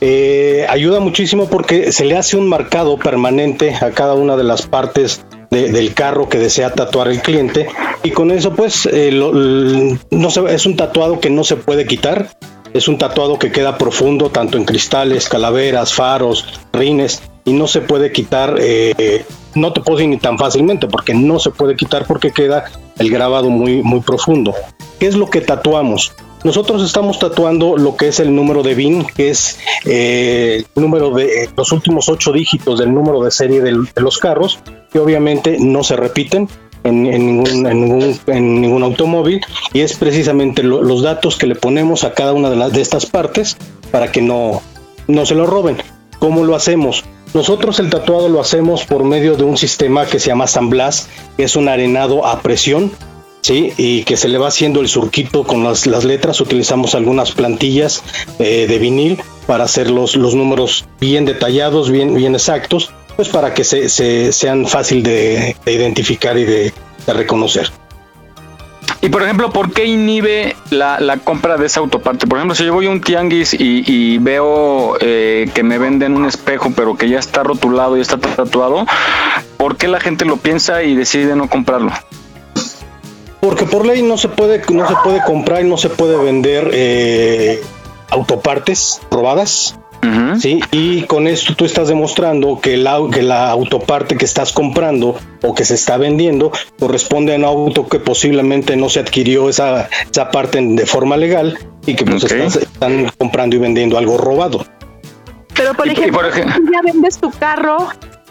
[0.00, 4.62] Eh, ayuda muchísimo porque se le hace un marcado permanente a cada una de las
[4.66, 7.68] partes de- del carro que desea tatuar el cliente.
[8.02, 12.28] Y con eso pues eh, no es un tatuado que no se puede quitar.
[12.74, 17.80] Es un tatuado que queda profundo tanto en cristales calaveras faros rines y no se
[17.80, 22.06] puede quitar eh, no te puedo decir ni tan fácilmente porque no se puede quitar
[22.06, 22.64] porque queda
[22.98, 24.52] el grabado muy muy profundo.
[24.98, 26.12] Qué es lo que tatuamos
[26.46, 31.10] nosotros estamos tatuando lo que es el número de BIN, que es eh, el número
[31.10, 34.60] de eh, los últimos ocho dígitos del número de serie del- de los carros,
[34.92, 36.48] que obviamente no se repiten
[36.84, 39.40] en, en ningún, en, ningún, en ningún automóvil,
[39.72, 42.80] y es precisamente lo- los datos que le ponemos a cada una de, las, de
[42.80, 43.56] estas partes
[43.90, 44.62] para que no,
[45.08, 45.76] no se lo roben.
[46.20, 47.04] ¿Cómo lo hacemos?
[47.34, 51.08] Nosotros el tatuado lo hacemos por medio de un sistema que se llama San Blas,
[51.36, 52.92] que es un arenado a presión,
[53.46, 53.72] ¿sí?
[53.76, 56.40] Y que se le va haciendo el surquito con las, las letras.
[56.40, 58.02] Utilizamos algunas plantillas
[58.40, 63.54] eh, de vinil para hacer los, los números bien detallados, bien, bien exactos, pues para
[63.54, 66.72] que se, se- sean fácil de, de identificar y de,
[67.06, 67.70] reconocer.
[69.00, 72.26] Y por ejemplo, ¿por qué inhibe la, la compra de esa autoparte?
[72.26, 76.16] Por ejemplo, si yo voy a un tianguis y, y veo eh, que me venden
[76.16, 78.84] un espejo, pero que ya está rotulado y está tatuado,
[79.56, 81.92] ¿por qué la gente lo piensa y decide no comprarlo?
[83.46, 86.70] Porque por ley no se puede, no se puede comprar y no se puede vender
[86.72, 87.62] eh,
[88.10, 89.78] autopartes robadas.
[90.40, 90.60] ¿sí?
[90.70, 95.52] Y con esto tú estás demostrando que la, que la autoparte que estás comprando o
[95.54, 100.30] que se está vendiendo corresponde a un auto que posiblemente no se adquirió esa, esa
[100.30, 104.64] parte de forma legal y que pues estás- están comprando y vendiendo algo robado.
[105.54, 107.88] Pero por y ejemplo, por ya vendes tu carro,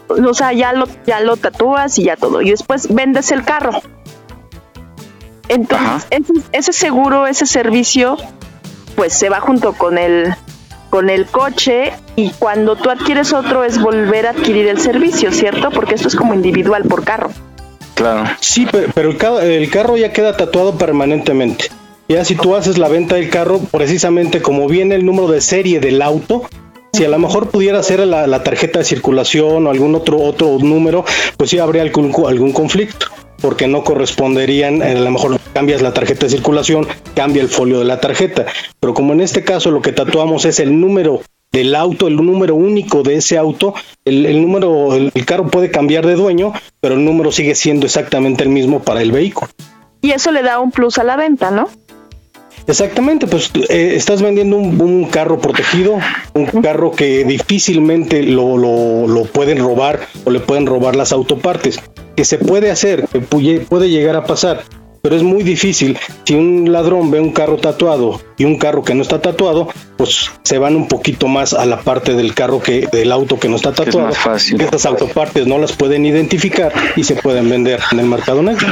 [0.08, 3.82] o sea, ya lo, ya lo tatúas y ya todo, y después vendes el carro.
[5.50, 8.18] Entonces, ese, ese seguro, ese servicio,
[8.96, 10.34] pues se va junto con el
[10.90, 15.70] con el coche y cuando tú adquieres otro es volver a adquirir el servicio, ¿cierto?
[15.72, 17.32] Porque esto es como individual por carro.
[17.96, 18.30] Claro.
[18.40, 21.66] Sí, pero, pero el, ca- el carro ya queda tatuado permanentemente.
[22.08, 25.80] Ya si tú haces la venta del carro, precisamente como viene el número de serie
[25.82, 26.44] del auto,
[26.94, 30.60] si a lo mejor pudiera ser la, la tarjeta de circulación o algún otro otro
[30.60, 31.04] número,
[31.36, 33.08] pues sí habría algún, algún conflicto,
[33.46, 37.86] porque no corresponderían, a lo mejor cambias la tarjeta de circulación, cambia el folio de
[37.86, 38.48] la tarjeta,
[38.80, 42.56] pero como en este caso lo que tatuamos es el número del auto, el número
[42.56, 46.96] único de ese auto, el, el número, el, el carro puede cambiar de dueño, pero
[46.96, 49.52] el número sigue siendo exactamente el mismo para el vehículo.
[50.02, 51.70] Y eso le da un plus a la venta, ¿no?
[52.68, 56.00] Exactamente, pues eh, estás vendiendo un, un carro protegido,
[56.34, 61.80] un carro que difícilmente lo, lo- lo pueden robar o le pueden robar las autopartes,
[62.16, 64.64] que se puede hacer, que puede llegar a pasar,
[65.02, 65.98] pero es muy difícil.
[66.24, 69.68] Si un ladrón ve un carro tatuado y un carro que no está tatuado,
[69.98, 73.48] pues se van un poquito más a la parte del carro que del auto que
[73.48, 74.08] no está tatuado.
[74.08, 74.60] más fácil.
[74.60, 78.68] Estas autopartes no las pueden identificar y se pueden vender en el mercado negro.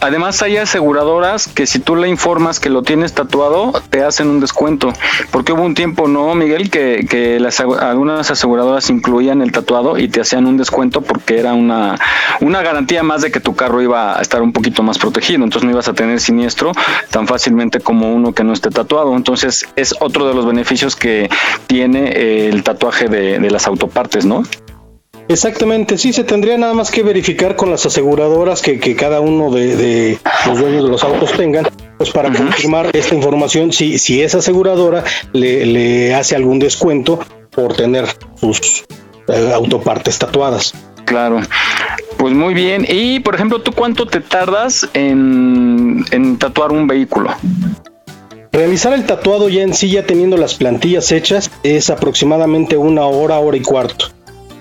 [0.00, 4.40] Además hay aseguradoras que si tú le informas que lo tienes tatuado, te hacen un
[4.40, 4.92] descuento.
[5.30, 6.70] Porque hubo un tiempo, ¿no, Miguel?
[6.70, 11.54] Que, que las, algunas aseguradoras incluían el tatuado y te hacían un descuento porque era
[11.54, 11.98] una,
[12.40, 15.44] una garantía más de que tu carro iba a estar un poquito más protegido.
[15.44, 16.72] Entonces no ibas a tener siniestro
[17.10, 19.16] tan fácilmente como uno que no esté tatuado.
[19.16, 20.55] Entonces es otro de los beneficios
[20.96, 21.28] que
[21.66, 24.42] tiene eh, el tatuaje de, de las autopartes, ¿no?
[25.28, 29.50] Exactamente, sí, se tendría nada más que verificar con las aseguradoras que, que cada uno
[29.50, 31.66] de, de los dueños de los autos tengan,
[31.98, 37.18] pues para confirmar esta información, si, si esa aseguradora le, le hace algún descuento
[37.50, 38.84] por tener sus
[39.26, 40.74] eh, autopartes tatuadas.
[41.06, 41.40] Claro.
[42.18, 42.86] Pues muy bien.
[42.88, 47.30] Y por ejemplo, ¿tú cuánto te tardas en, en tatuar un vehículo?
[48.56, 53.38] Realizar el tatuado ya en sí, ya teniendo las plantillas hechas, es aproximadamente una hora,
[53.38, 54.06] hora y cuarto.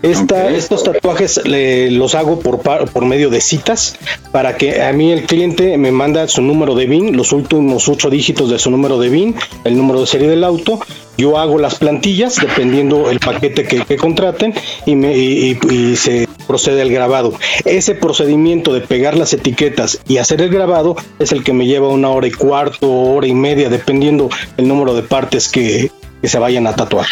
[0.01, 3.95] Esta- Estos tatuajes le- los hago por, medio de citas
[4.33, 8.09] para que a mí el cliente me manda su número de BIN, los últimos ocho
[8.09, 10.77] dígitos de su número de BIN, el número de serie del auto.
[11.17, 14.53] Yo hago las plantillas dependiendo el paquete que, que contraten
[14.85, 17.33] y, me, y- y- y se procede al grabado.
[17.65, 21.89] Ese procedimiento de pegar las etiquetas y hacer el grabado es el que me lleva
[21.89, 26.39] una hora y cuarto, hora y media, dependiendo el número de partes que, que se
[26.39, 27.07] vayan a tatuar.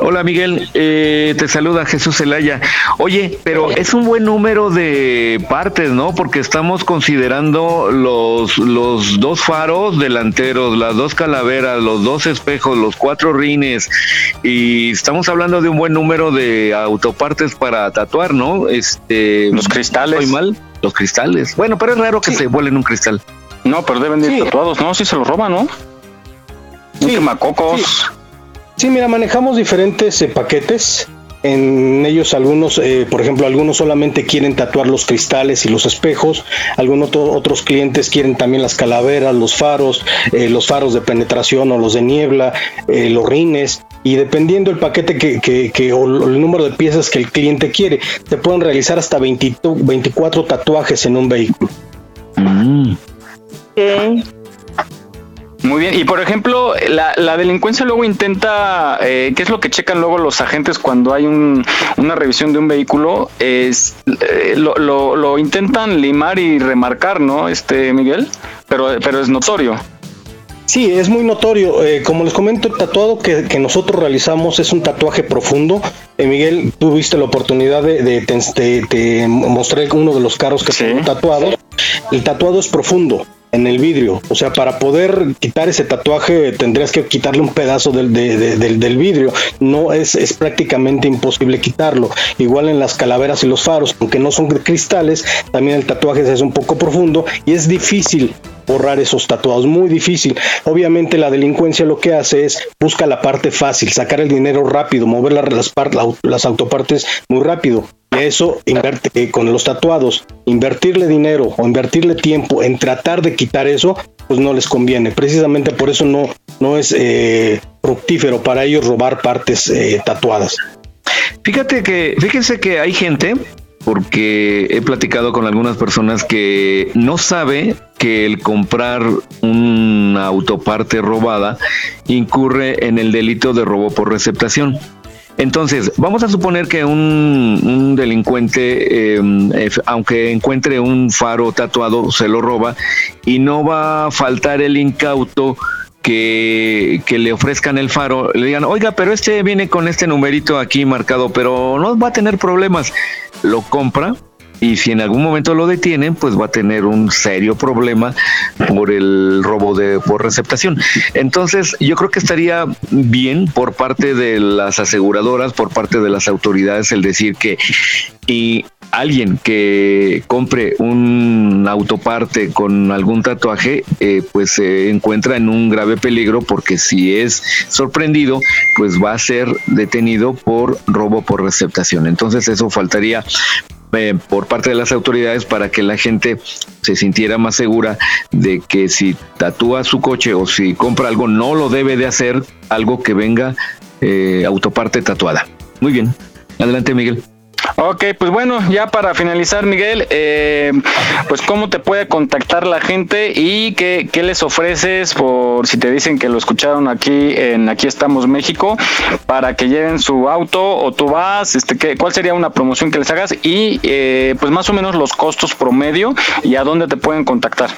[0.00, 2.60] Hola Miguel, eh, te saluda Jesús Zelaya.
[2.98, 6.14] Oye, pero es un buen número de partes, ¿no?
[6.14, 12.94] Porque estamos considerando los, los dos faros delanteros, las dos calaveras, los dos espejos, los
[12.94, 13.90] cuatro rines
[14.44, 18.68] y estamos hablando de un buen número de autopartes para tatuar, ¿no?
[18.68, 20.20] Este, los cristales.
[20.20, 20.56] ¿Estoy mal?
[20.80, 21.56] Los cristales.
[21.56, 23.20] Bueno, pero es raro que se vuelen un cristal.
[23.64, 24.94] No, pero deben de ir tatuados, ¿no?
[24.94, 25.68] Si se los roban, ¿no?
[27.00, 28.10] Un quemacocos.
[28.76, 31.08] Sí, mira, manejamos diferentes eh, paquetes.
[31.44, 36.44] En ellos algunos, eh, por ejemplo, algunos solamente quieren tatuar los cristales y los espejos,
[36.76, 41.78] algunos otros clientes quieren también las calaveras, los faros, eh, los faros de penetración o
[41.78, 42.54] los de niebla,
[42.88, 47.08] eh, los rines, y dependiendo el paquete que, que, que, o el número de piezas
[47.08, 51.70] que el cliente quiere, se pueden realizar hasta 20 24 tatuajes en un vehículo.
[52.34, 52.94] Mm.
[55.68, 59.68] Muy bien, y por ejemplo, la, la delincuencia luego intenta, eh, ¿qué es lo que
[59.68, 61.62] checan luego los agentes cuando hay un,
[61.98, 63.30] una revisión de un vehículo?
[63.38, 68.28] Es eh, lo, lo, lo, intentan limar y remarcar, ¿no, este Miguel?
[68.66, 69.76] Pero, pero es notorio.
[70.64, 71.84] Sí, es muy notorio.
[71.84, 75.82] Eh, como les comento, el tatuado que, que, nosotros realizamos es un tatuaje profundo.
[76.16, 80.72] Eh, Miguel, tuviste la oportunidad de, de, de, de mostrar uno de los carros que
[80.72, 80.84] sí.
[80.84, 81.50] tengo tatuado.
[82.10, 84.20] El tatuado es profundo en el vidrio.
[84.28, 88.56] O sea, para poder quitar ese tatuaje tendrías que quitarle un pedazo del, de, de,
[88.56, 89.32] del, del, vidrio.
[89.60, 92.10] No es, es prácticamente imposible quitarlo.
[92.38, 96.40] Igual en las calaveras y los faros, aunque no son cristales, también el tatuaje es
[96.40, 98.34] un poco profundo y es difícil
[98.66, 100.38] borrar esos tatuados, muy difícil.
[100.64, 105.06] Obviamente la delincuencia lo que hace es busca la parte fácil, sacar el dinero rápido,
[105.06, 105.72] mover las,
[106.22, 107.88] las autopartes muy rápido.
[108.10, 113.66] Eso inverte eh, con los tatuados, invertirle dinero o invertirle tiempo en tratar de quitar
[113.66, 113.96] eso,
[114.26, 115.10] pues no les conviene.
[115.10, 116.28] Precisamente por eso no,
[116.58, 120.56] no es eh, fructífero para ellos robar partes eh, tatuadas.
[121.44, 123.34] Fíjate que, fíjense que hay gente
[123.84, 129.02] porque he platicado con algunas personas que no sabe que el comprar
[129.40, 131.56] una autoparte robada
[132.06, 134.78] incurre en el delito de robo por receptación.
[135.38, 139.22] Entonces, vamos a suponer que un, delincuente, eh,
[139.54, 142.74] eh, aunque encuentre un faro tatuado, se lo roba
[143.24, 145.56] y no va a faltar el incauto
[146.02, 150.58] que, que, le ofrezcan el faro, le digan, oiga, pero este viene con este numerito
[150.58, 152.92] aquí marcado, pero no va a tener problemas.
[153.42, 154.16] Lo compra,
[154.60, 158.14] y si en algún momento lo detienen, pues va a tener un serio problema
[158.68, 160.78] por el robo de por receptación.
[161.14, 166.28] Entonces, yo creo que estaría bien por parte de las aseguradoras, por parte de las
[166.28, 167.58] autoridades, el decir que
[168.26, 175.68] y alguien que compre un autoparte con algún tatuaje, eh, pues se encuentra en un
[175.70, 178.40] grave peligro porque si es sorprendido,
[178.76, 182.06] pues va a ser detenido por robo por receptación.
[182.06, 183.24] Entonces eso faltaría
[183.92, 186.38] eh, por parte de las autoridades para que la gente
[186.82, 187.98] se sintiera más segura
[188.30, 192.42] de que si tatúa su coche o si compra algo no lo debe de hacer
[192.68, 193.54] algo que venga
[194.00, 195.46] eh, autoparte tatuada.
[195.80, 196.14] Muy bien,
[196.58, 197.22] adelante Miguel.
[197.76, 200.72] Ok, pues bueno, ya para finalizar, Miguel, eh,
[201.28, 205.90] pues cómo te puede contactar la gente y qué, qué, les ofreces por si te
[205.90, 208.76] dicen que lo escucharon aquí en Aquí estamos México
[209.26, 212.98] para que lleven su auto o tú vas, este, ¿qué, ¿cuál sería una promoción que
[212.98, 216.96] les hagas y eh, pues más o menos los costos promedio y a dónde te
[216.96, 217.70] pueden contactar?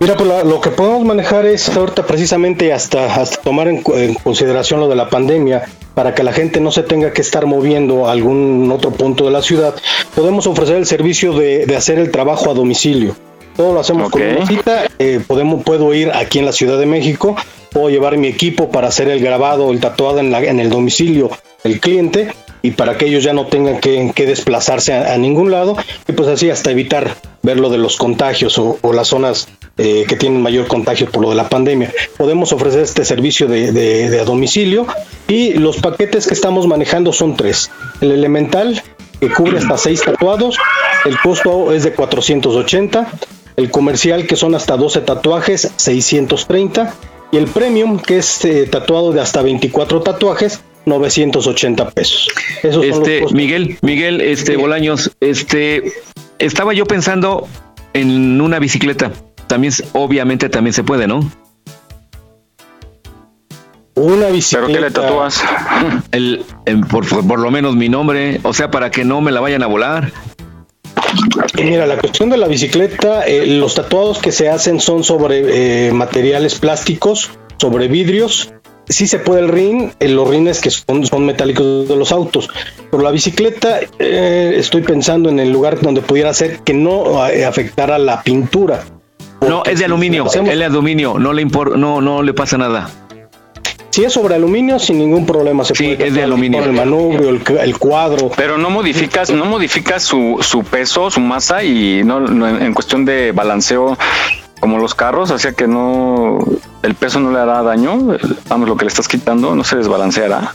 [0.00, 4.14] Mira, pues la, lo que podemos manejar es ahorita precisamente hasta, hasta tomar en, en,
[4.14, 5.64] consideración lo de la pandemia,
[5.94, 9.30] para que la gente no se tenga que estar moviendo a algún otro punto de
[9.30, 9.74] la ciudad,
[10.14, 13.16] podemos ofrecer el servicio de, de hacer el trabajo a domicilio.
[13.56, 14.34] Todo lo hacemos okay.
[14.34, 17.36] con una cita, eh, podemos, puedo ir aquí en la Ciudad de México,
[17.70, 21.30] puedo llevar mi equipo para hacer el grabado, el tatuado en, la, en el domicilio
[21.62, 25.50] del cliente y para que ellos ya no tengan que, que desplazarse a, a, ningún
[25.50, 25.76] lado
[26.08, 30.04] y pues así hasta evitar ver lo de los contagios o, o las zonas eh,
[30.08, 31.92] que tienen mayor contagio por lo de la pandemia.
[32.16, 34.86] Podemos ofrecer este servicio de, de, de, a domicilio
[35.26, 37.70] y los paquetes que estamos manejando son tres.
[38.00, 38.82] El elemental
[39.20, 40.58] que cubre hasta seis tatuados,
[41.04, 43.12] el costo es de 480,
[43.56, 46.94] el comercial que son hasta 12 tatuajes, 630
[47.32, 52.28] y el premium que es eh, tatuado de hasta 24 tatuajes, 980 pesos.
[52.62, 54.56] Esos este, Miguel, Miguel, este.
[54.56, 55.92] Bolaños, este,
[56.38, 57.48] estaba yo pensando
[57.92, 59.12] en una bicicleta.
[59.46, 61.20] También, obviamente, también se puede, ¿no?
[63.94, 64.66] Una bicicleta.
[64.66, 65.42] ¿Pero qué le tatúas?
[66.10, 69.40] El, el, por, por, lo menos mi nombre, o sea, para que no me la
[69.40, 70.12] vayan a volar.
[71.54, 75.92] Mira, la cuestión de la bicicleta, eh, los tatuados que se hacen son sobre eh,
[75.92, 78.52] materiales plásticos, sobre vidrios,
[78.88, 82.12] sí se puede el ring, en eh, los rines que son, son, metálicos de los
[82.12, 82.48] autos,
[82.90, 87.44] pero la bicicleta eh, estoy pensando en el lugar donde pudiera ser que no eh,
[87.44, 88.84] afectara la pintura.
[89.48, 92.90] No, es de aluminio, es de aluminio, no le impor, no, no le pasa nada.
[93.90, 95.64] Si es sobre aluminio, sin ningún problema.
[95.64, 96.64] Se sí, puede es de aluminio.
[96.64, 98.28] El manubrio, el, el, cuadro.
[98.36, 103.04] Pero no modificas, no modificas su, su peso, su masa y no, no en cuestión
[103.04, 103.96] de balanceo
[104.58, 106.38] como los carros, hacía que no,
[106.82, 108.16] el peso no le hará daño,
[108.48, 110.54] vamos, lo que le estás quitando no se desbalanceará.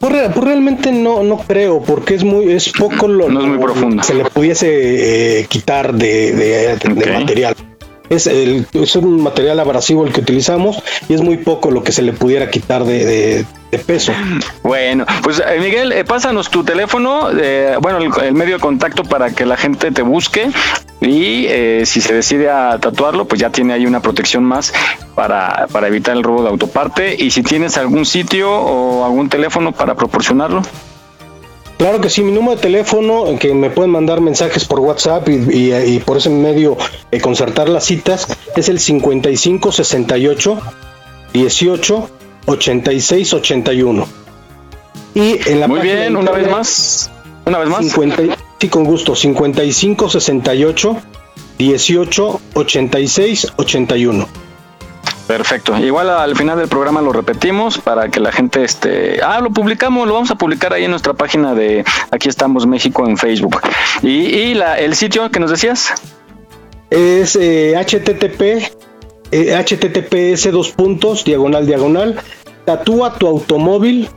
[0.00, 3.58] Pues, pues realmente no, no creo, porque es muy, es poco lo, No es muy
[3.58, 3.98] profundo.
[4.02, 7.54] que se le pudiese eh, quitar de, de- de- de material.
[8.10, 10.76] Es, el, es un material abrasivo el que utilizamos
[11.08, 13.46] y es muy poco lo que se le pudiera quitar de, de-
[13.86, 14.12] peso.
[14.62, 19.02] Bueno, pues eh, Miguel, eh, pásanos tu teléfono, eh, bueno, el, el medio de contacto
[19.02, 20.48] para que la gente te busque
[21.00, 24.72] y eh, si se decide a tatuarlo, pues ya tiene ahí una protección más
[25.16, 27.16] para, para evitar el robo de autoparte.
[27.18, 30.62] Y si tienes algún sitio o algún teléfono para proporcionarlo.
[31.78, 35.32] Claro que sí, mi número de teléfono, que me pueden mandar mensajes por WhatsApp y,
[35.58, 36.76] y- y por ese medio
[37.10, 40.58] eh, concertar las citas, es el 55 68
[41.32, 42.10] 18
[42.46, 44.06] 86 81.
[45.14, 47.10] Y en la Muy bien, una vez más.
[47.44, 47.80] Una vez más.
[47.84, 50.96] 50 y- sí, con gusto, 55 68
[51.58, 54.28] 18 86 81.
[55.26, 55.76] Perfecto.
[55.78, 60.06] Igual al final del programa lo repetimos para que la gente este, ah, lo publicamos,
[60.06, 63.60] lo vamos a publicar ahí en nuestra página de Aquí estamos México en Facebook.
[64.02, 65.94] Y, y la, el sitio que nos decías.
[66.90, 68.42] Es eh, http
[69.32, 72.20] eh, https dos puntos diagonal diagonal
[72.66, 74.08] tatúa tu automóvil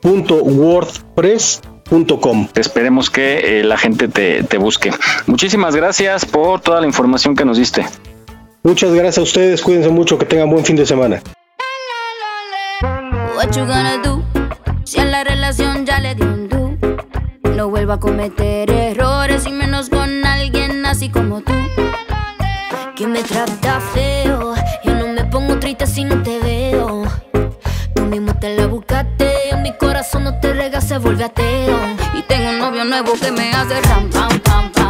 [0.00, 2.46] punto wordpress punto com.
[2.54, 4.92] Esperemos que eh, la gente te, te busque.
[5.26, 7.86] Muchísimas gracias por toda la información que nos diste.
[8.64, 11.20] Muchas gracias a ustedes, cuídense mucho, que tengan buen fin de semana.
[13.34, 14.22] What you gonna do?
[14.84, 16.76] Si en la relación ya le di un do.
[17.56, 21.52] No vuelvo a cometer errores y menos con alguien así como tú.
[22.94, 24.54] Que me trata feo.
[24.84, 27.02] Yo no me pongo triste si no te veo.
[27.96, 29.56] Tú mismo te la buscaste.
[29.60, 31.78] Mi corazón no te rega, se vuelve ateo.
[32.14, 34.81] Y tengo un novio nuevo que me hace ram, pam, pam, pam.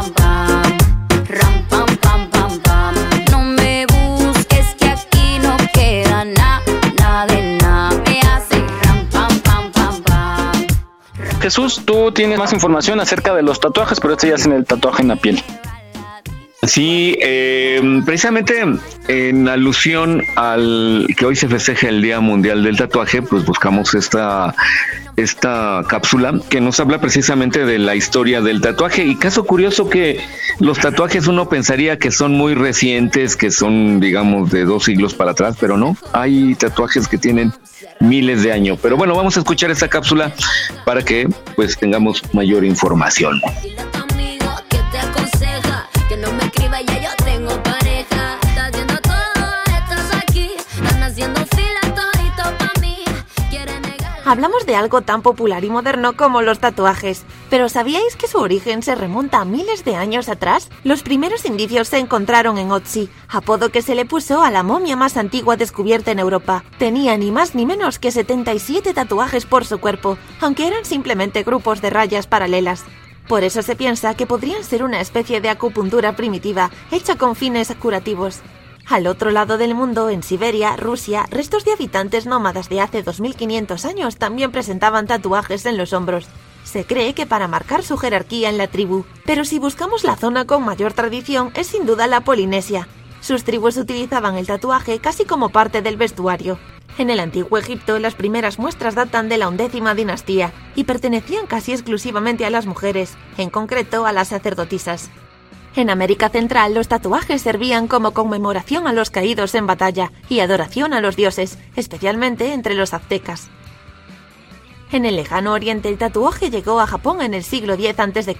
[11.55, 14.65] Jesús, tú tienes más información acerca de los tatuajes, pero este ya es en el
[14.65, 15.39] tatuaje en la piel.
[16.65, 18.63] Sí, eh, precisamente
[19.09, 24.55] en alusión al que hoy se festeja el Día Mundial del Tatuaje, pues buscamos esta,
[25.17, 29.05] esta cápsula que nos habla precisamente de la historia del tatuaje.
[29.05, 30.21] Y caso curioso que
[30.61, 35.33] los tatuajes uno pensaría que son muy recientes, que son, digamos, de dos siglos para
[35.33, 35.97] atrás, pero no.
[36.13, 37.53] Hay tatuajes que tienen
[37.99, 38.79] miles de años.
[38.81, 40.33] Pero bueno, vamos a escuchar esta cápsula
[40.85, 43.41] para que pues tengamos mayor información.
[54.33, 58.83] Hablamos de algo tan popular y moderno como los tatuajes, pero ¿sabíais que su origen
[58.83, 60.71] se remonta a miles de años atrás?
[60.85, 64.97] Los primeros indicios se encontraron en Otzi, apodo que se le puso a la momia
[64.97, 66.65] más antigua descubierta en Europa.
[66.79, 71.83] Tenía ni más ni menos que 77 tatuajes por su cuerpo, aunque eran simplemente grupos
[71.83, 72.85] de rayas paralelas.
[73.29, 77.71] Por eso se piensa que podrían ser una especie de acupuntura primitiva, hecha con fines
[77.79, 78.41] curativos.
[78.89, 83.85] Al otro lado del mundo, en Siberia, Rusia, restos de habitantes nómadas de hace 2500
[83.85, 86.27] años también presentaban tatuajes en los hombros.
[86.65, 90.47] Se cree que para marcar su jerarquía en la tribu, pero si buscamos la zona
[90.47, 92.89] con mayor tradición es sin duda la Polinesia.
[93.21, 96.59] Sus tribus utilizaban el tatuaje casi como parte del vestuario.
[96.99, 101.73] En el antiguo Egipto las primeras muestras datan de la undécima dinastía y pertenecían casi
[101.73, 105.11] exclusivamente a las mujeres, en concreto a las sacerdotisas.
[105.75, 110.93] En América Central los tatuajes servían como conmemoración a los caídos en batalla y adoración
[110.93, 113.49] a los dioses, especialmente entre los aztecas.
[114.91, 118.37] En el lejano oriente el tatuaje llegó a Japón en el siglo X a.C.,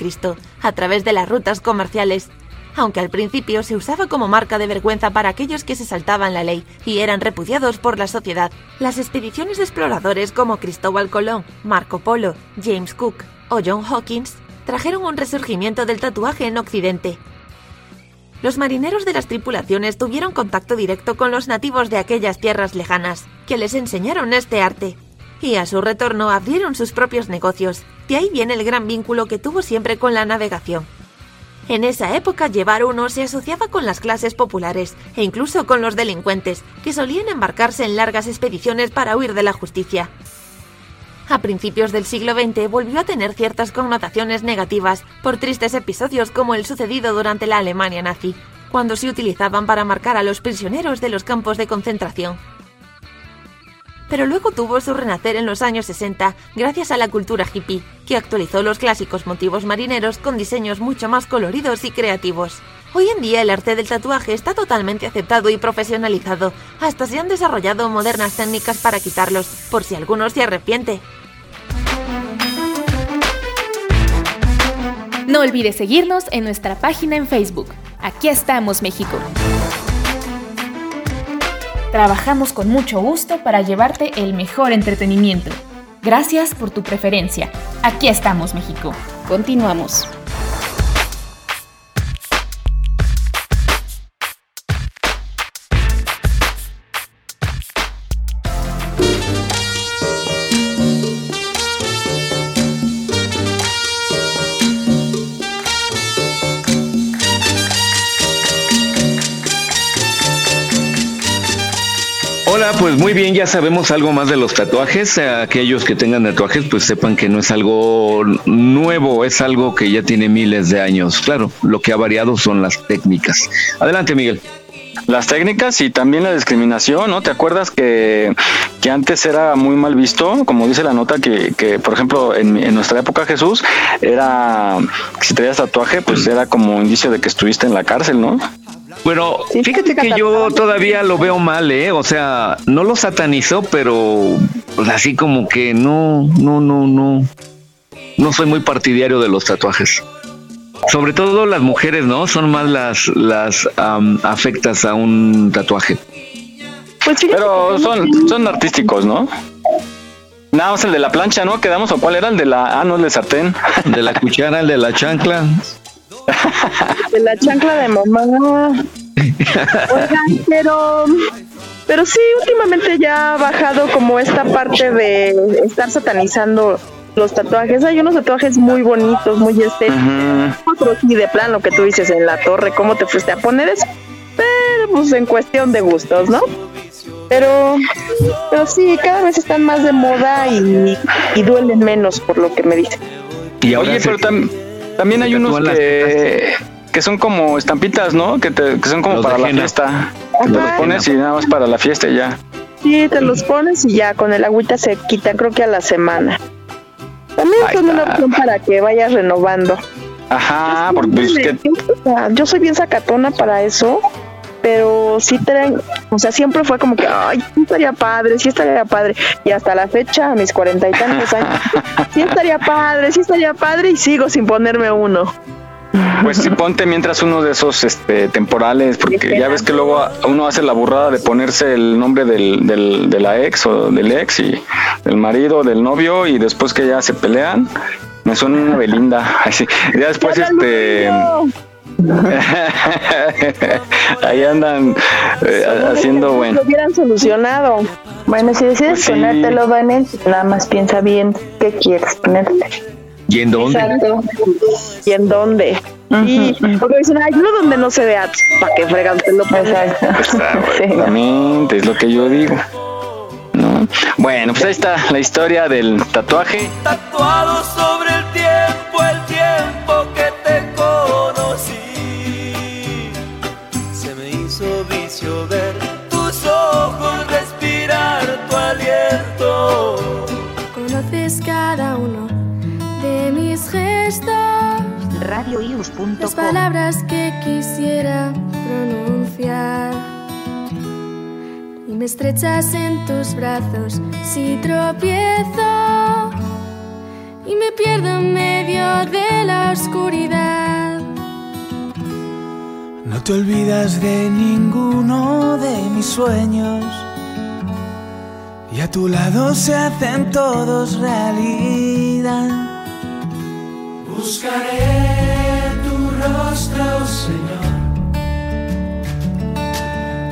[0.61, 2.29] a través de las rutas comerciales,
[2.77, 6.45] aunque al principio se usaba como marca de vergüenza para aquellos que se saltaban la
[6.45, 8.53] ley y eran repudiados por la sociedad.
[8.79, 14.35] Las expediciones de exploradores como Cristóbal Colón, Marco Polo, James Cook o John Hawkins
[14.67, 17.19] trajeron un resurgimiento del tatuaje en Occidente.
[18.43, 23.27] Los marineros de las tripulaciones tuvieron contacto directo con los nativos de aquellas tierras lejanas,
[23.47, 24.97] que les enseñaron este arte,
[25.41, 27.83] y a su retorno abrieron sus propios negocios.
[28.09, 30.87] De ahí viene el gran vínculo que tuvo siempre con la navegación.
[31.69, 35.95] En esa época llevar uno se asociaba con las clases populares e incluso con los
[35.95, 40.11] delincuentes, que solían embarcarse en largas expediciones para huir de la justicia.
[41.29, 46.55] A principios del siglo XX volvió a tener ciertas connotaciones negativas por tristes episodios como
[46.55, 48.35] el sucedido durante la Alemania nazi,
[48.71, 52.37] cuando se utilizaban para marcar a los prisioneros de los campos de concentración.
[54.09, 58.17] Pero luego tuvo su renacer en los años 60 gracias a la cultura hippie, que
[58.17, 62.61] actualizó los clásicos motivos marineros con diseños mucho más coloridos y creativos.
[62.95, 66.53] Hoy en día el arte del tatuaje está totalmente aceptado y profesionalizado.
[66.81, 71.01] Hasta se han desarrollado modernas técnicas para quitarlos, por si alguno se arrepiente.
[75.27, 77.69] No olvides seguirnos en nuestra página en Facebook.
[77.99, 79.19] Aquí estamos, México.
[81.93, 85.51] Trabajamos con mucho gusto para llevarte el mejor entretenimiento.
[86.03, 87.51] Gracias por tu preferencia.
[87.83, 88.93] Aquí estamos, México.
[89.29, 90.07] Continuamos.
[112.73, 115.19] Hola, pues muy bien, ya sabemos algo más de los tatuajes.
[115.19, 120.03] Aquellos que tengan tatuajes, pues sepan que no es algo nuevo, es algo que ya
[120.03, 121.21] tiene miles de años.
[121.21, 123.51] Claro, lo que ha variado son las técnicas.
[123.79, 124.41] Adelante, Miguel.
[125.07, 127.21] Las técnicas y también la discriminación, ¿no?
[127.21, 128.35] ¿Te acuerdas que,
[128.81, 130.45] que antes era muy mal visto?
[130.45, 133.63] Como dice la nota, que, que por ejemplo, en, en nuestra época, Jesús,
[134.01, 134.79] era,
[135.21, 138.39] si traías tatuaje, pues era como indicio de que estuviste en la cárcel, ¿no?
[139.05, 141.91] Bueno, fíjate que yo todavía lo veo mal, ¿eh?
[141.91, 144.37] O sea, no lo satanizo, pero
[144.77, 147.25] pues, así como que no, no, no, no.
[148.17, 150.03] No soy muy partidario de los tatuajes.
[150.89, 152.27] Sobre todo las mujeres, ¿no?
[152.27, 155.99] Son más las, las am, afectas a un tatuaje.
[157.21, 159.29] Pero son, son artísticos, ¿no?
[160.53, 161.61] Nada más el de la plancha, ¿no?
[161.61, 162.29] Quedamos, ¿o cuál era?
[162.29, 162.81] El de la...
[162.81, 163.55] Ah, no, el de sartén.
[163.87, 165.45] De la cuchara, el de la chancla.
[167.13, 168.23] De la chancla de mamá.
[169.95, 171.05] Oigan, pero,
[171.87, 175.31] pero sí, últimamente ya ha bajado como esta parte de
[175.65, 176.79] estar satanizando
[177.17, 177.85] los tatuajes.
[177.85, 180.57] Hay unos tatuajes muy bonitos, muy estéticos.
[180.67, 183.37] Otros sí, de plan, lo que tú dices en la torre, ¿cómo te fuiste a
[183.37, 183.87] poner eso?
[184.37, 186.41] Pero pues en cuestión de gustos, ¿no?
[187.29, 187.77] Pero,
[188.51, 190.97] pero sí, cada vez están más de moda y,
[191.35, 193.01] y duelen menos por lo que me dicen.
[193.61, 194.51] Y ahora Oye, pero tam-
[194.97, 196.55] también hay unos que,
[196.93, 198.39] que son como estampitas, ¿no?
[198.39, 200.11] Que, te- que son como Los para la fiesta.
[200.41, 202.39] Que te los pones y nada más para la fiesta y ya.
[202.83, 205.81] Sí, te los pones y ya con el agüita se quitan, creo que a la
[205.81, 206.39] semana.
[207.37, 209.77] También Ahí son una opción para que vayas renovando.
[210.29, 211.57] Ajá, porque pues, que
[212.33, 214.01] yo soy bien sacatona para eso,
[214.63, 218.85] pero sí traen, o sea, siempre fue como que, ay, sí estaría padre, sí estaría
[218.85, 219.17] padre.
[219.45, 221.61] Y hasta la fecha, a mis cuarenta y tantos años,
[222.15, 225.33] sí estaría padre, sí estaría padre y sigo sin ponerme uno.
[226.23, 230.47] Pues sí, ponte mientras uno de esos este, temporales, porque ya ves que luego uno
[230.47, 234.39] hace la burrada de ponerse el nombre del, del, de la ex o del ex
[234.41, 234.63] y
[235.05, 237.69] del marido, del novio, y después que ya se pelean,
[238.25, 239.41] me suena una Belinda.
[239.45, 239.67] Así.
[239.95, 241.11] Ya después, este.
[244.23, 244.95] ahí andan
[245.47, 246.55] eh, haciendo, bueno.
[246.55, 247.81] Lo hubieran solucionado.
[248.27, 249.13] Bueno, si decides Pues sí.
[249.13, 252.67] ponértelo, Vanet, nada más piensa bien qué quieres ponerte.
[253.29, 253.79] ¿Y en dónde?
[253.79, 254.21] Exacto.
[255.05, 255.79] ¿Y en dónde?
[256.27, 258.31] Y porque dicen, ay, no donde no se vea,
[258.61, 259.75] para que fregan te lo pones.
[260.19, 262.57] Exactamente, es lo que yo digo.
[263.55, 263.87] ¿no?
[264.19, 266.69] Bueno, pues ahí está la historia del tatuaje.
[266.83, 270.62] Tatuado sobre el tiempo, el tiempo que te
[285.43, 286.17] radioius.com.
[286.21, 288.33] las palabras que quisiera
[288.67, 289.93] pronunciar.
[291.89, 296.31] Y me estrechas en tus brazos si tropiezo
[297.47, 301.01] y me pierdo en medio de la oscuridad.
[303.05, 306.85] No te olvidas de ninguno de mis sueños.
[308.73, 312.72] Y a tu lado se hacen todos realidad.
[314.15, 317.73] Buscaré tu rostro, Señor.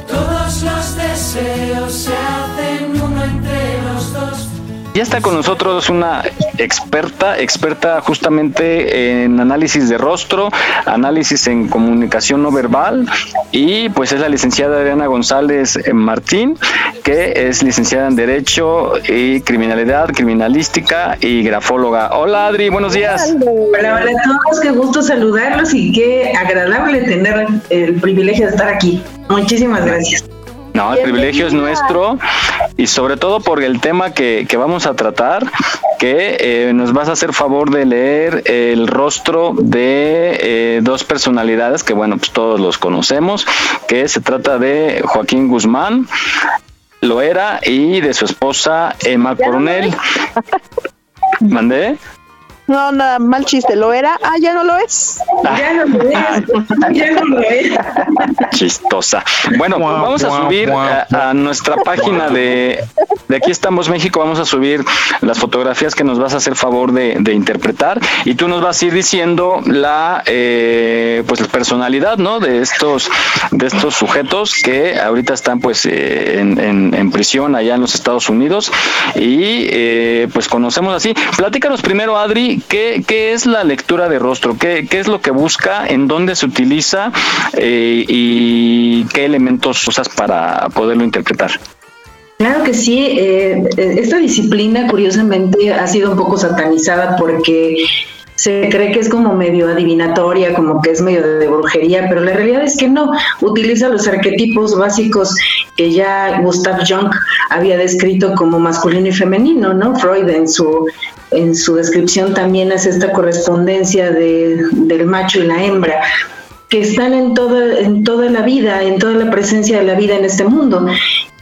[0.06, 4.49] Todos los deseos se hacen uno entre los dos.
[4.92, 6.24] Ya está con nosotros una
[6.58, 10.48] experta, experta justamente en análisis de rostro,
[10.84, 13.06] análisis en comunicación no verbal
[13.52, 16.58] y pues es la licenciada Adriana González Martín,
[17.04, 22.16] que es licenciada en Derecho y Criminalidad, Criminalística y Grafóloga.
[22.16, 23.32] Hola Adri, buenos días.
[23.40, 28.68] Hola, hola a todos, qué gusto saludarlos y qué agradable tener el privilegio de estar
[28.68, 29.00] aquí.
[29.28, 30.24] Muchísimas gracias.
[30.74, 32.18] No, el privilegio es nuestro
[32.76, 35.44] y sobre todo por el tema que, que vamos a tratar,
[35.98, 41.82] que eh, nos vas a hacer favor de leer el rostro de eh, dos personalidades
[41.82, 43.46] que, bueno, pues todos los conocemos,
[43.88, 46.06] que se trata de Joaquín Guzmán,
[47.00, 49.94] lo era, y de su esposa Emma Coronel.
[51.40, 51.98] ¿Mandé?
[52.70, 55.20] No, nada, mal chiste, lo era, ah, ya no lo es.
[55.42, 56.14] Ya no lo es,
[56.92, 57.72] ya no lo es.
[58.50, 59.24] Chistosa.
[59.58, 62.84] Bueno, pues vamos a subir a, a nuestra página de,
[63.30, 64.84] de Aquí estamos México, vamos a subir
[65.22, 68.86] las fotografías que nos vas a hacer favor de, interpretar y tú nos vas a
[68.86, 72.40] ir diciendo la eh, pues la personalidad, ¿no?
[72.40, 73.08] De estos
[73.52, 78.72] de estos sujetos que ahorita están pues eh, en prisión allá en los Estados Unidos
[79.14, 81.14] y eh, pues conocemos así.
[81.36, 84.56] Platícanos primero, Adri, ¿qué, qué es la lectura de rostro?
[84.58, 85.86] ¿Qué, qué es lo que busca?
[85.86, 87.12] ¿En dónde se utiliza?
[87.54, 91.52] Eh, ¿Y qué elementos usas para poderlo interpretar?
[92.40, 97.84] Claro que sí, eh, eh, esta disciplina curiosamente ha sido un poco satanizada porque
[98.34, 102.32] se cree que es como medio adivinatoria, como que es medio de brujería, pero la
[102.32, 103.12] realidad es que no,
[103.42, 105.36] utiliza los arquetipos básicos
[105.76, 107.10] que ya Gustav Jung
[107.50, 109.94] había descrito como masculino y femenino, ¿no?
[109.96, 110.86] Freud en su
[111.32, 116.00] en su descripción también hace esta correspondencia de- del macho y la hembra
[116.70, 120.16] que están en toda, en toda la vida, en toda la presencia de la vida
[120.16, 120.86] en este mundo.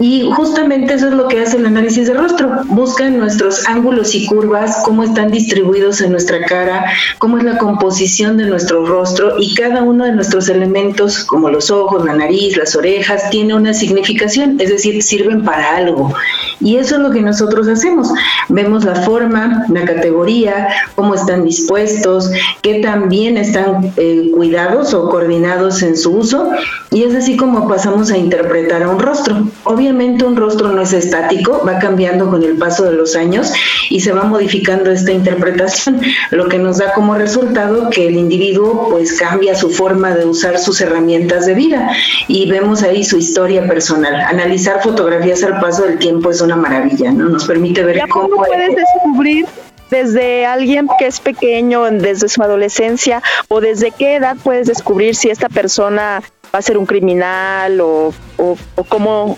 [0.00, 2.62] Y justamente eso es lo que hace el análisis de rostro.
[2.66, 6.84] Buscan nuestros ángulos y curvas, cómo están distribuidos en nuestra cara,
[7.18, 11.70] cómo es la composición de nuestro rostro y cada uno de nuestros elementos, como los
[11.70, 16.14] ojos, la nariz, las orejas, tiene una significación, es decir, sirven para algo.
[16.60, 18.08] Y eso es lo que nosotros hacemos.
[18.48, 22.30] Vemos la forma, la categoría, cómo están dispuestos,
[22.62, 26.50] qué tan bien están eh, cuidados o coordinados en su uso.
[26.90, 29.48] Y es así como pasamos a interpretar a un rostro.
[29.64, 33.52] Obviamente un rostro no es estático, va cambiando con el paso de los años
[33.90, 36.00] y se va modificando esta interpretación,
[36.30, 40.58] lo que nos da como resultado que el individuo pues cambia su forma de usar
[40.58, 41.90] sus herramientas de vida
[42.26, 44.14] y vemos ahí su historia personal.
[44.14, 47.28] Analizar fotografías al paso del tiempo es una maravilla, ¿no?
[47.28, 49.46] Nos permite ver ¿Y a poco cómo puedes descubrir
[49.90, 55.30] desde alguien que es pequeño, desde su adolescencia, o desde qué edad puedes descubrir si
[55.30, 56.22] esta persona
[56.54, 59.36] va a ser un criminal o, o, o cómo,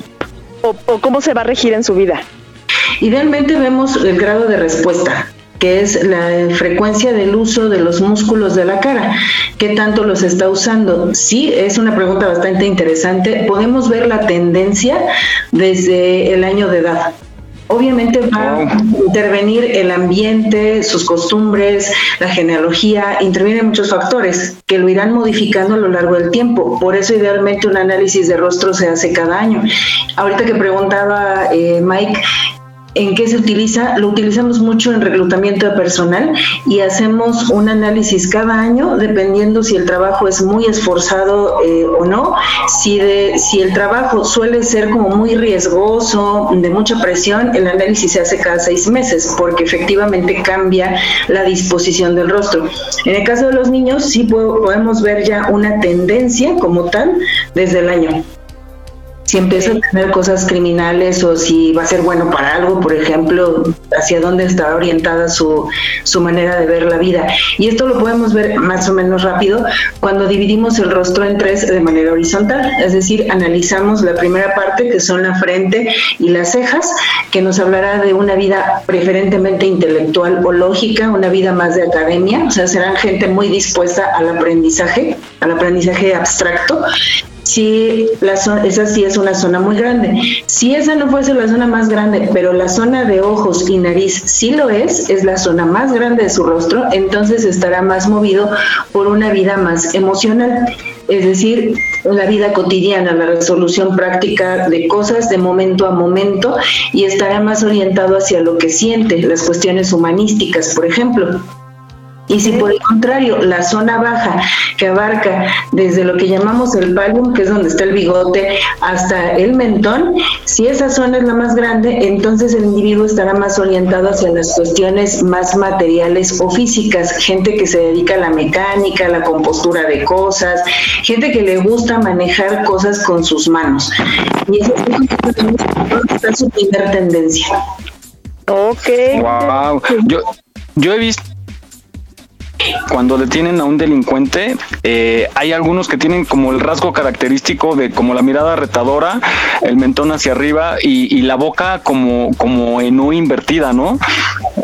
[0.62, 2.20] o, o cómo se va a regir en su vida?
[3.00, 5.26] Idealmente vemos el grado de respuesta
[5.60, 9.14] que es la frecuencia del uso de los músculos de la cara,
[9.58, 11.14] qué tanto los está usando.
[11.14, 13.44] Sí, es una pregunta bastante interesante.
[13.46, 14.98] Podemos ver la tendencia
[15.52, 17.12] desde el año de edad.
[17.68, 24.88] Obviamente va a intervenir el ambiente, sus costumbres, la genealogía, intervienen muchos factores que lo
[24.88, 26.80] irán modificando a lo largo del tiempo.
[26.80, 29.62] Por eso idealmente un análisis de rostro se hace cada año.
[30.16, 32.20] Ahorita que preguntaba eh, Mike,
[32.94, 33.96] ¿En qué se utiliza?
[33.98, 36.32] Lo utilizamos mucho en reclutamiento de personal
[36.66, 42.04] y hacemos un análisis cada año dependiendo si el trabajo es muy esforzado eh, o
[42.04, 42.34] no.
[42.82, 48.10] Si, de, si el trabajo suele ser como muy riesgoso, de mucha presión, el análisis
[48.12, 50.96] se hace cada seis meses porque efectivamente cambia
[51.28, 52.66] la disposición del rostro.
[53.04, 57.18] En el caso de los niños sí po- podemos ver ya una tendencia como tal
[57.54, 58.24] desde el año
[59.30, 62.92] si empieza a tener cosas criminales o si va a ser bueno para algo, por
[62.92, 63.62] ejemplo,
[63.96, 65.68] hacia dónde está orientada su,
[66.02, 67.28] su manera de ver la vida.
[67.56, 69.64] Y esto lo podemos ver más o menos rápido
[70.00, 74.88] cuando dividimos el rostro en tres de manera horizontal, es decir, analizamos la primera parte
[74.88, 76.90] que son la frente y las cejas,
[77.30, 82.46] que nos hablará de una vida preferentemente intelectual o lógica, una vida más de academia,
[82.48, 86.84] o sea, serán gente muy dispuesta al aprendizaje, al aprendizaje abstracto
[87.50, 90.20] si la zona, esa sí es una zona muy grande.
[90.46, 94.22] Si esa no fuese la zona más grande, pero la zona de ojos y nariz
[94.24, 98.50] sí lo es, es la zona más grande de su rostro, entonces estará más movido
[98.92, 100.66] por una vida más emocional.
[101.08, 101.74] Es decir,
[102.04, 106.56] la vida cotidiana, la resolución práctica de cosas de momento a momento
[106.92, 111.40] y estará más orientado hacia lo que siente, las cuestiones humanísticas, por ejemplo.
[112.30, 114.40] Y si por el contrario, la zona baja,
[114.76, 119.32] que abarca desde lo que llamamos el palum, que es donde está el bigote, hasta
[119.32, 120.14] el mentón,
[120.44, 124.54] si esa zona es la más grande, entonces el individuo estará más orientado hacia las
[124.54, 129.88] cuestiones más materiales o físicas, gente que se dedica a la mecánica, a la compostura
[129.88, 130.60] de cosas,
[131.02, 133.90] gente que le gusta manejar cosas con sus manos.
[134.48, 137.58] Y esa es su primera tendencia.
[138.46, 138.88] Ok.
[139.20, 139.82] Wow.
[140.06, 140.20] Yo,
[140.76, 141.22] yo he visto
[142.90, 147.90] cuando detienen a un delincuente, eh, hay algunos que tienen como el rasgo característico de
[147.90, 149.20] como la mirada retadora,
[149.62, 153.98] el mentón hacia arriba y, y la boca como, como en U invertida, ¿no?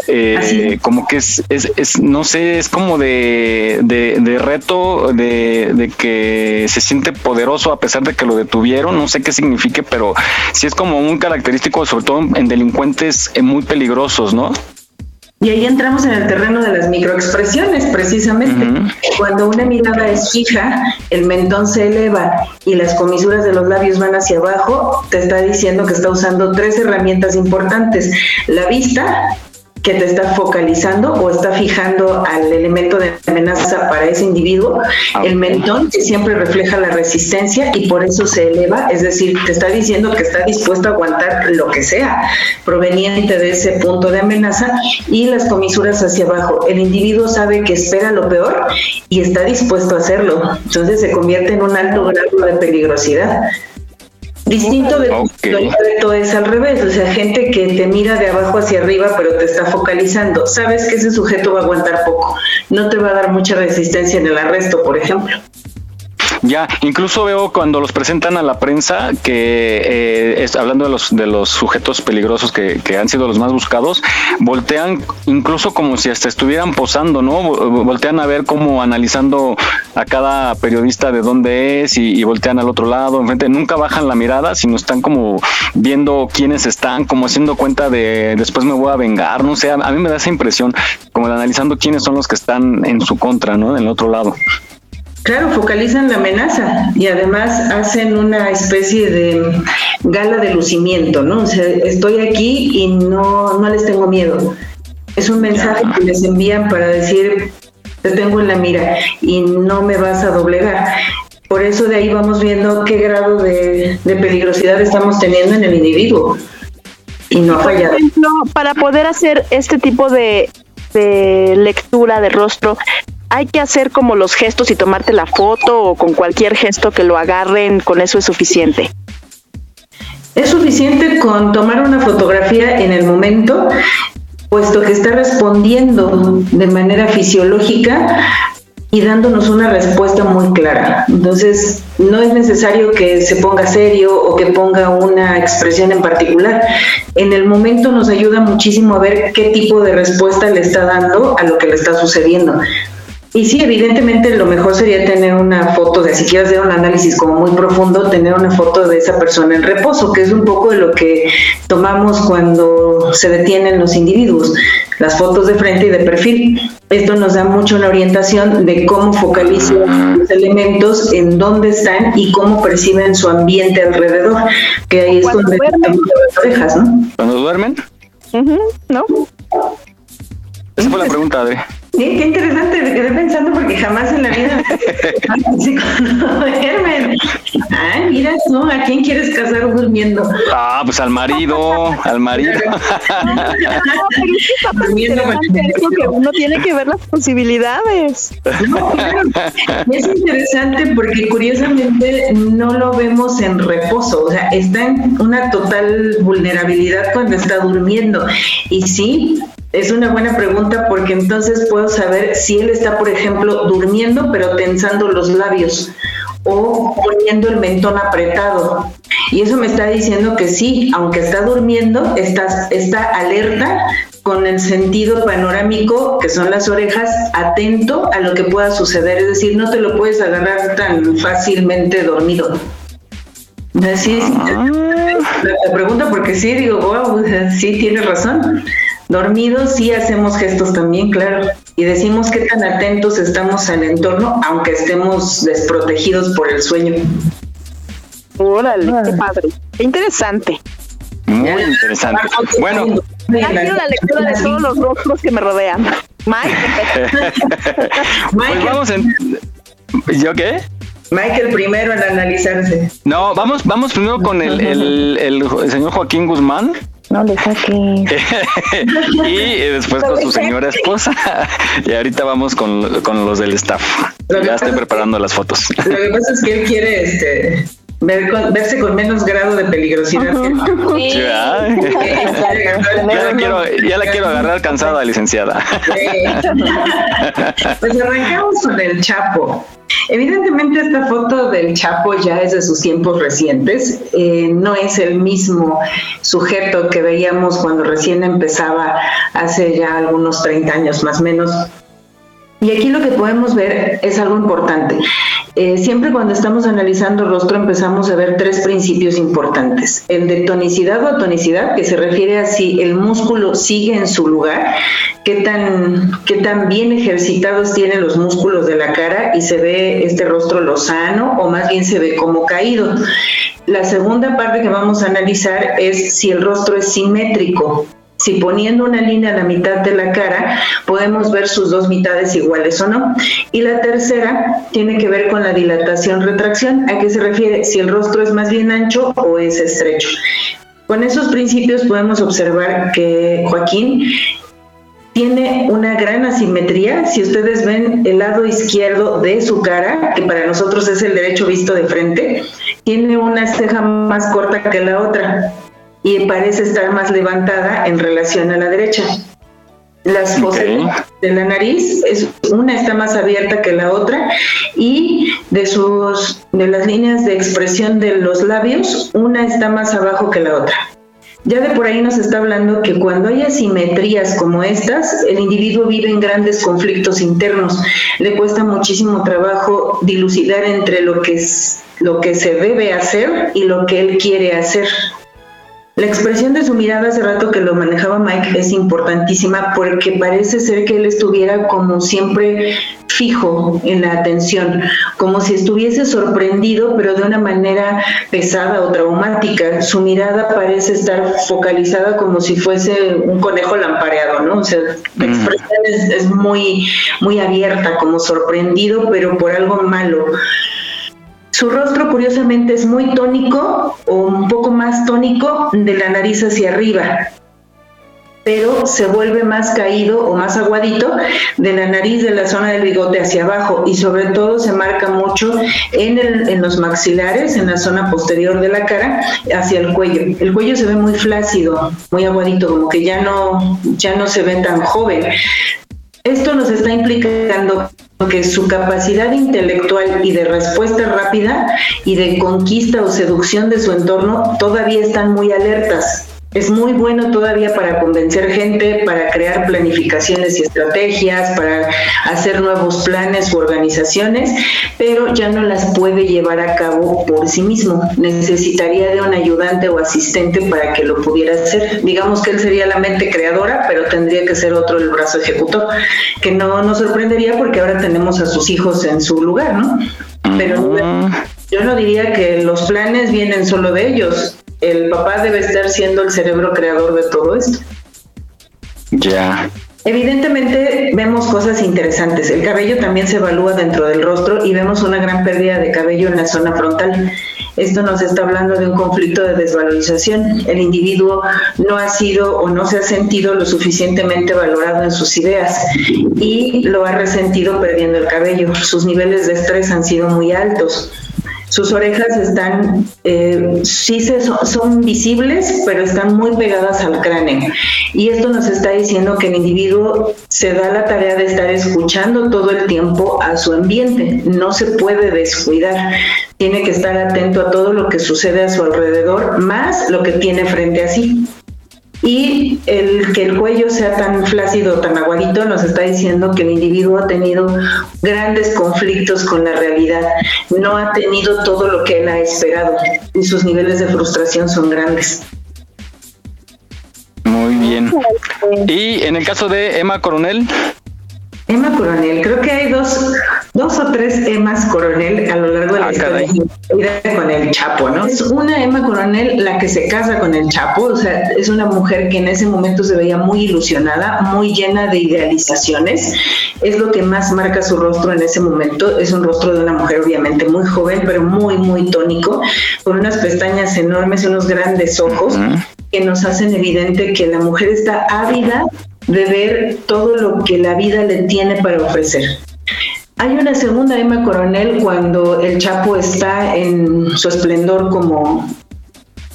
[0.09, 5.73] Eh, como que es, es, es, no sé, es como de, de, de reto, de,
[5.75, 9.83] de, que se siente poderoso a pesar de que lo detuvieron, no sé qué signifique,
[9.83, 10.15] pero
[10.53, 14.53] sí es como un característico, sobre todo en delincuentes eh, muy peligrosos, ¿no?
[15.39, 18.91] Y ahí entramos en el terreno de las microexpresiones, precisamente.
[19.19, 23.99] Cuando una mirada es fija, el mentón se eleva y las comisuras de los labios
[23.99, 28.11] van hacia abajo, te está diciendo que está usando tres herramientas importantes.
[28.47, 29.37] La vista,
[29.87, 34.83] que te está focalizando o está fijando al elemento de amenaza para ese individuo,
[35.23, 39.53] el mentón que siempre refleja la resistencia y por eso se eleva, es decir, te
[39.53, 42.21] está diciendo que está dispuesto a aguantar lo que sea
[42.65, 44.73] proveniente de ese punto de amenaza
[45.07, 46.67] y las comisuras hacia abajo.
[46.67, 48.67] El individuo sabe que espera lo peor
[49.09, 53.41] y está dispuesto a hacerlo, entonces se convierte en un alto grado de peligrosidad.
[54.47, 55.71] Distinto de okay.
[55.71, 59.37] reto es al revés, o sea, gente que te mira de abajo hacia arriba pero
[59.37, 60.47] te está focalizando.
[60.47, 62.37] Sabes que ese sujeto va a aguantar poco,
[62.71, 65.37] no te va a dar mucha resistencia en el arresto, por ejemplo.
[66.43, 71.27] Ya, incluso veo cuando los presentan a la prensa que eh, hablando de los de
[71.27, 74.03] los sujetos peligrosos que, que, han sido los más buscados,
[74.41, 77.43] voltean incluso como si hasta estuvieran posando, ¿no?
[77.85, 79.57] Voltean a ver cómo analizando
[79.95, 84.15] a cada periodista de dónde es y, voltean al otro lado, enfrente, nunca bajan la
[84.15, 85.41] mirada, sino están como
[85.75, 89.77] viendo quiénes están, como haciendo cuenta de después me voy a vengar, no sé, a,
[89.77, 90.75] mí me da esa impresión,
[91.13, 93.77] como analizando quiénes son los que están en su contra, ¿no?
[93.77, 94.35] En el otro lado.
[95.27, 99.61] Claro, focalizan la amenaza y además hacen una especie de
[100.05, 101.43] gala de lucimiento, ¿no?
[101.43, 104.55] O sea, estoy aquí y no, no les tengo miedo.
[105.17, 107.53] Es un mensaje que les envían para decir,
[108.03, 110.87] te tengo en la mira y no me vas a doblegar.
[111.49, 115.75] Por eso de ahí vamos viendo qué grado de, de peligrosidad estamos teniendo en el
[115.75, 116.39] individuo.
[117.31, 117.95] Y no ha fallado.
[117.95, 120.49] Por ejemplo, para poder hacer este tipo de,
[120.95, 122.79] de lectura de rostro,
[123.29, 127.05] hay que hacer como los gestos y tomarte la foto o con cualquier gesto que
[127.05, 128.91] lo agarren, con eso es suficiente.
[130.35, 133.69] Es suficiente con tomar una fotografía en el momento,
[134.51, 138.21] puesto que está respondiendo de manera fisiológica
[138.91, 141.05] y dándonos una respuesta muy clara.
[141.09, 146.63] Entonces, no es necesario que se ponga serio o que ponga una expresión en particular.
[147.15, 151.37] En el momento nos ayuda muchísimo a ver qué tipo de respuesta le está dando
[151.39, 152.61] a lo que le está sucediendo.
[153.37, 157.19] Y sí, evidentemente lo mejor sería tener una foto de, si quieres hacer un análisis
[157.19, 160.71] como muy profundo, tener una foto de esa persona en reposo, que es un poco
[160.71, 161.29] de lo que
[161.67, 164.55] tomamos cuando se detienen los individuos,
[165.01, 166.59] las fotos de frente y de perfil.
[166.89, 172.33] Esto nos da mucho una orientación de cómo focalizan los elementos, en dónde están y
[172.33, 174.45] cómo perciben su ambiente alrededor,
[174.89, 177.05] que ahí es donde están las orejas, ¿no?
[177.17, 177.77] ¿Cuando duermen?
[178.33, 179.05] Uh -huh, ¿No?
[180.77, 181.57] Esa fue la pregunta, Adri.
[181.97, 184.63] Sí, qué interesante, me quedé pensando porque jamás en la vida
[185.59, 187.17] así cuando duermen.
[187.71, 188.71] Ay, mira, ¿no?
[188.71, 190.29] ¿A quién quieres casar durmiendo?
[190.53, 192.53] Ah, pues al marido, al marido.
[194.75, 198.35] durmiendo que uno tiene que ver las posibilidades.
[198.69, 199.23] No, claro.
[199.91, 206.17] Es interesante porque curiosamente no lo vemos en reposo, o sea, está en una total
[206.21, 208.27] vulnerabilidad cuando está durmiendo.
[208.71, 209.41] Y sí,
[209.77, 214.57] es una buena pregunta porque entonces puedo saber si él está, por ejemplo, durmiendo pero
[214.57, 215.91] tensando los labios
[216.45, 218.91] o poniendo el mentón apretado.
[219.33, 223.87] Y eso me está diciendo que sí, aunque está durmiendo, está, está alerta
[224.23, 229.19] con el sentido panorámico, que son las orejas, atento a lo que pueda suceder.
[229.19, 232.59] Es decir, no te lo puedes agarrar tan fácilmente dormido.
[233.93, 234.31] Así es.
[234.31, 237.23] La pregunta porque sí, digo, wow,
[237.59, 238.65] sí tienes razón.
[239.09, 241.47] Dormidos sí hacemos gestos también, claro.
[241.77, 246.95] Y decimos qué tan atentos estamos al entorno, aunque estemos desprotegidos por el sueño.
[248.39, 249.49] Órale, qué padre.
[249.77, 250.61] Qué interesante.
[251.27, 252.23] Muy interesante.
[252.61, 252.87] Bueno.
[253.29, 255.85] Ya quiero la lectura de todos los rostros que me rodean.
[256.27, 256.57] Mike.
[258.33, 259.17] pues vamos en...
[260.21, 260.61] ¿Yo qué?
[261.11, 262.91] Michael primero en analizarse.
[263.05, 266.73] No, vamos, vamos primero con el, el, el, el señor Joaquín Guzmán.
[267.11, 267.73] No le saque.
[269.27, 271.13] y después con su señora esposa.
[271.85, 273.83] y ahorita vamos con, con los del staff.
[274.45, 275.67] Ya estoy preparando las fotos.
[275.77, 277.65] Lo que pasa es que él quiere este
[278.01, 280.35] ver con- verse con menos grado de peligrosidad.
[280.35, 281.69] Sí, ¿verdad?
[283.09, 285.65] ya, la quiero, ya la quiero agarrar cansada, licenciada.
[287.81, 289.65] Pues arrancamos con el Chapo.
[290.09, 295.19] Evidentemente esta foto del Chapo ya es de sus tiempos recientes, eh, no es el
[295.19, 295.81] mismo
[296.21, 298.97] sujeto que veíamos cuando recién empezaba
[299.33, 301.51] hace ya algunos 30 años más o menos.
[302.61, 304.99] Y aquí lo que podemos ver es algo importante.
[305.59, 310.05] Eh, siempre cuando estamos analizando rostro empezamos a ver tres principios importantes.
[310.07, 314.29] El de tonicidad o tonicidad, que se refiere a si el músculo sigue en su
[314.29, 314.75] lugar,
[315.25, 320.05] qué tan, qué tan bien ejercitados tienen los músculos de la cara y se ve
[320.05, 322.95] este rostro lozano o más bien se ve como caído.
[323.65, 327.87] La segunda parte que vamos a analizar es si el rostro es simétrico.
[328.19, 332.35] Si poniendo una línea a la mitad de la cara podemos ver sus dos mitades
[332.35, 333.15] iguales o no.
[333.53, 336.89] Y la tercera tiene que ver con la dilatación-retracción.
[336.89, 337.65] ¿A qué se refiere?
[337.65, 340.09] Si el rostro es más bien ancho o es estrecho.
[340.87, 344.09] Con esos principios podemos observar que Joaquín
[345.13, 347.07] tiene una gran asimetría.
[347.07, 351.47] Si ustedes ven el lado izquierdo de su cara, que para nosotros es el derecho
[351.47, 352.43] visto de frente,
[352.85, 355.53] tiene una ceja más corta que la otra
[356.07, 359.03] y parece estar más levantada en relación a la derecha.
[360.05, 360.65] Las fosas
[361.21, 364.31] de la nariz, es, una está más abierta que la otra
[364.77, 370.31] y de sus de las líneas de expresión de los labios, una está más abajo
[370.31, 370.77] que la otra.
[371.43, 375.87] Ya de por ahí nos está hablando que cuando hay asimetrías como estas, el individuo
[375.87, 377.83] vive en grandes conflictos internos.
[378.21, 383.65] Le cuesta muchísimo trabajo dilucidar entre lo que es lo que se debe hacer y
[383.65, 384.87] lo que él quiere hacer.
[385.99, 390.61] La expresión de su mirada hace rato que lo manejaba Mike es importantísima porque parece
[390.61, 392.77] ser que él estuviera como siempre
[393.09, 394.83] fijo en la atención,
[395.17, 399.81] como si estuviese sorprendido pero de una manera pesada o traumática.
[399.81, 404.59] Su mirada parece estar focalizada como si fuese un conejo lampareado, ¿no?
[404.59, 404.81] O sea,
[405.17, 406.87] la expresión es, es muy,
[407.23, 410.27] muy abierta, como sorprendido pero por algo malo.
[411.57, 416.75] Su rostro curiosamente es muy tónico o un poco más tónico de la nariz hacia
[416.75, 417.29] arriba,
[418.45, 421.17] pero se vuelve más caído o más aguadito
[421.57, 425.09] de la nariz de la zona del bigote hacia abajo y sobre todo se marca
[425.09, 425.55] mucho
[425.93, 429.23] en, los maxilares, en la zona posterior de la cara,
[429.55, 430.37] hacia el cuello.
[430.39, 434.43] El cuello se ve muy flácido, muy aguadito, como que ya no, ya no se
[434.43, 435.25] ve tan joven.
[436.23, 437.89] Esto nos está implicando
[438.31, 441.67] que su capacidad intelectual y de respuesta rápida
[442.07, 446.36] y de conquista o seducción de su entorno todavía están muy alertas.
[446.57, 451.87] Es muy bueno todavía para convencer gente, para crear planificaciones y estrategias, para
[452.25, 454.51] hacer nuevos planes u organizaciones,
[454.97, 458.01] pero ya no las puede llevar a cabo por sí mismo.
[458.17, 462.01] Necesitaría de un ayudante o asistente para que lo pudiera hacer.
[462.03, 465.89] Digamos que él sería la mente creadora, pero tendría que ser otro el brazo ejecutor,
[466.41, 469.99] que no nos sorprendería porque ahora tenemos a sus hijos en su lugar, ¿no?
[470.57, 470.99] Pero
[471.71, 474.57] yo no diría que los planes vienen solo de ellos.
[474.81, 477.79] El papá debe estar siendo el cerebro creador de todo esto.
[479.11, 479.71] Ya.
[480.05, 482.51] Evidentemente vemos cosas interesantes.
[482.51, 486.29] El cabello también se evalúa dentro del rostro y vemos una gran pérdida de cabello
[486.29, 487.33] en la zona frontal.
[487.77, 490.63] Esto nos está hablando de un conflicto de desvalorización.
[490.67, 491.43] El individuo
[491.77, 495.77] no ha sido o no se ha sentido lo suficientemente valorado en sus ideas
[496.37, 498.75] y lo ha resentido perdiendo el cabello.
[498.77, 501.11] Sus niveles de estrés han sido muy altos.
[501.69, 507.71] Sus orejas están, eh, sí se, son, son visibles, pero están muy pegadas al cráneo.
[508.15, 512.51] Y esto nos está diciendo que el individuo se da la tarea de estar escuchando
[512.51, 514.43] todo el tiempo a su ambiente.
[514.45, 516.15] No se puede descuidar.
[516.57, 520.33] Tiene que estar atento a todo lo que sucede a su alrededor, más lo que
[520.33, 521.47] tiene frente a sí.
[522.23, 526.71] Y el que el cuello sea tan flácido, tan aguadito, nos está diciendo que el
[526.71, 527.69] individuo ha tenido
[528.23, 530.23] grandes conflictos con la realidad,
[530.77, 532.97] no ha tenido todo lo que él ha esperado
[533.35, 535.43] y sus niveles de frustración son grandes.
[537.45, 538.13] Muy bien.
[538.89, 540.67] Y en el caso de Emma Coronel,
[541.69, 543.33] Emma Coronel, creo que hay dos,
[543.75, 546.47] dos o tres Emmas Coronel a lo largo de la historia
[547.35, 548.25] con el Chapo, ¿no?
[548.27, 551.87] Es una Emma Coronel la que se casa con el Chapo, o sea, es una
[551.87, 556.35] mujer que en ese momento se veía muy ilusionada, muy llena de idealizaciones,
[556.83, 559.95] es lo que más marca su rostro en ese momento, es un rostro de una
[559.95, 562.63] mujer obviamente muy joven, pero muy, muy tónico,
[563.03, 565.59] con unas pestañas enormes unos grandes ojos
[566.13, 568.85] que nos hacen evidente que la mujer está ávida
[569.27, 572.43] de ver todo lo que la vida le tiene para ofrecer.
[573.39, 578.67] Hay una segunda Emma Coronel cuando el Chapo está en su esplendor como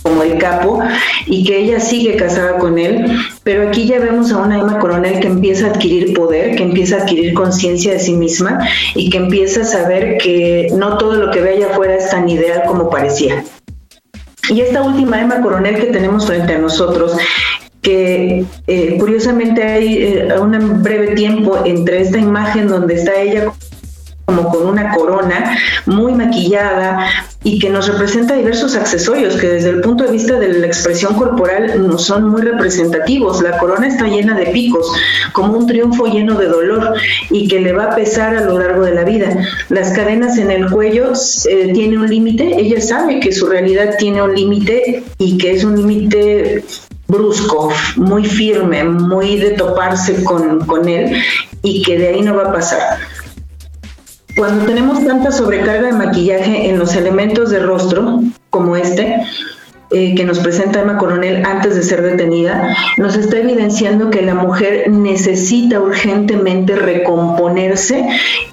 [0.04, 0.80] como el capo
[1.28, 3.06] y que ella sigue casada con él,
[3.44, 6.98] pero aquí ya vemos a una Emma Coronel que empieza a adquirir poder, que empieza
[6.98, 11.32] a adquirir conciencia de sí misma y que empieza a saber que no todo lo
[11.32, 13.44] que ve allá afuera es tan ideal como parecía.
[14.50, 17.16] Y esta última Emma Coronel que tenemos frente a nosotros
[17.82, 23.52] que eh, curiosamente hay eh, un breve tiempo entre esta imagen donde está ella
[24.26, 27.06] como con una corona muy maquillada
[27.44, 31.16] y que nos representa diversos accesorios que desde el punto de vista de la expresión
[31.16, 33.42] corporal no son muy representativos.
[33.42, 34.92] La corona está llena de picos,
[35.34, 36.94] como un triunfo lleno de dolor
[37.32, 39.36] y que le va a pesar a lo largo de la vida.
[39.70, 41.14] Las cadenas en el cuello
[41.50, 45.64] eh, tiene un límite, ella sabe que su realidad tiene un límite y que es
[45.64, 46.64] un límite
[47.12, 51.22] brusco, muy firme, muy de toparse con, con él
[51.62, 52.98] y que de ahí no va a pasar.
[54.36, 59.18] Cuando tenemos tanta sobrecarga de maquillaje en los elementos de rostro, como este,
[59.94, 64.36] eh, que nos presenta Emma Coronel antes de ser detenida, nos está evidenciando que la
[64.36, 68.08] mujer necesita urgentemente recomponerse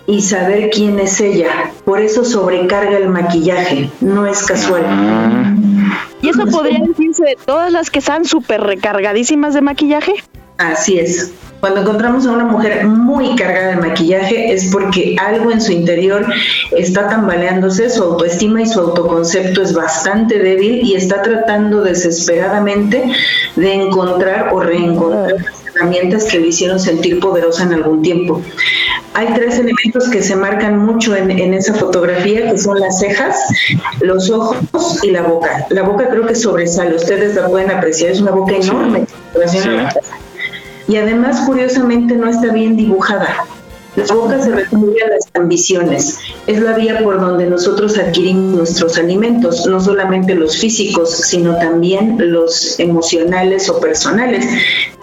[0.08, 1.70] y saber quién es ella.
[1.84, 4.84] Por eso sobrecarga el maquillaje, no es casual.
[6.22, 10.14] ¿Y eso podría decirse de todas las que están súper recargadísimas de maquillaje?
[10.58, 11.32] Así es.
[11.60, 16.24] Cuando encontramos a una mujer muy cargada de maquillaje es porque algo en su interior
[16.76, 23.10] está tambaleándose, su autoestima y su autoconcepto es bastante débil y está tratando desesperadamente
[23.56, 25.36] de encontrar o reencontrar
[25.74, 28.42] herramientas que le hicieron sentir poderosa en algún tiempo.
[29.18, 33.36] Hay tres elementos que se marcan mucho en, esa fotografía, que son las cejas,
[34.00, 35.66] los ojos y la boca.
[35.70, 39.06] La boca creo que sobresale, ustedes la pueden apreciar, es una boca enorme
[40.86, 43.44] y además curiosamente no está bien dibujada.
[43.96, 46.20] La boca se refiere a las ambiciones.
[46.46, 52.18] Es la vía por donde nosotros adquirimos nuestros alimentos, no solamente los físicos, sino también
[52.20, 54.46] los emocionales o personales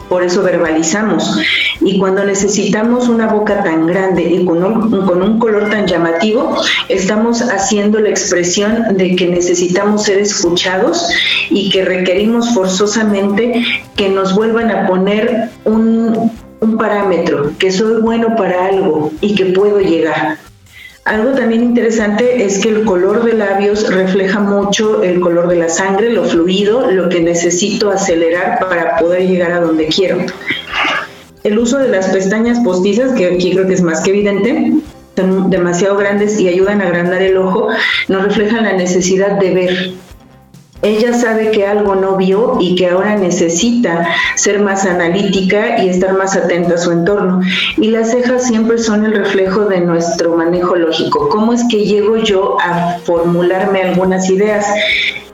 [0.10, 1.40] por eso verbalizamos.
[1.82, 6.56] Y cuando necesitamos una boca tan grande y con un, con un, color tan llamativo,
[6.90, 11.08] estamos haciendo la expresión de que necesitamos ser escuchados
[11.50, 13.64] y que requerimos forzosamente
[13.96, 16.32] que nos vuelvan a poner un,
[16.62, 20.38] un parámetro, que soy bueno para algo y que puedo llegar.
[21.06, 25.70] Algo también interesante es que el color de labios refleja mucho el color de la
[25.70, 30.18] sangre, lo fluido, lo que necesito acelerar para poder llegar a donde quiero.
[31.44, 34.74] El uso de las pestañas postizas, que aquí creo que es más que evidente,
[35.16, 37.68] son demasiado grandes y ayudan a agrandar el ojo,
[38.08, 39.92] nos reflejan la necesidad de ver,
[40.82, 46.14] ella sabe que algo no vio y que ahora necesita ser más analítica y estar
[46.14, 47.42] más atenta a su entorno.
[47.78, 51.30] Y las cejas siempre son el reflejo de nuestro manejo lógico.
[51.30, 54.66] ¿Cómo es que llego yo a formularme algunas ideas?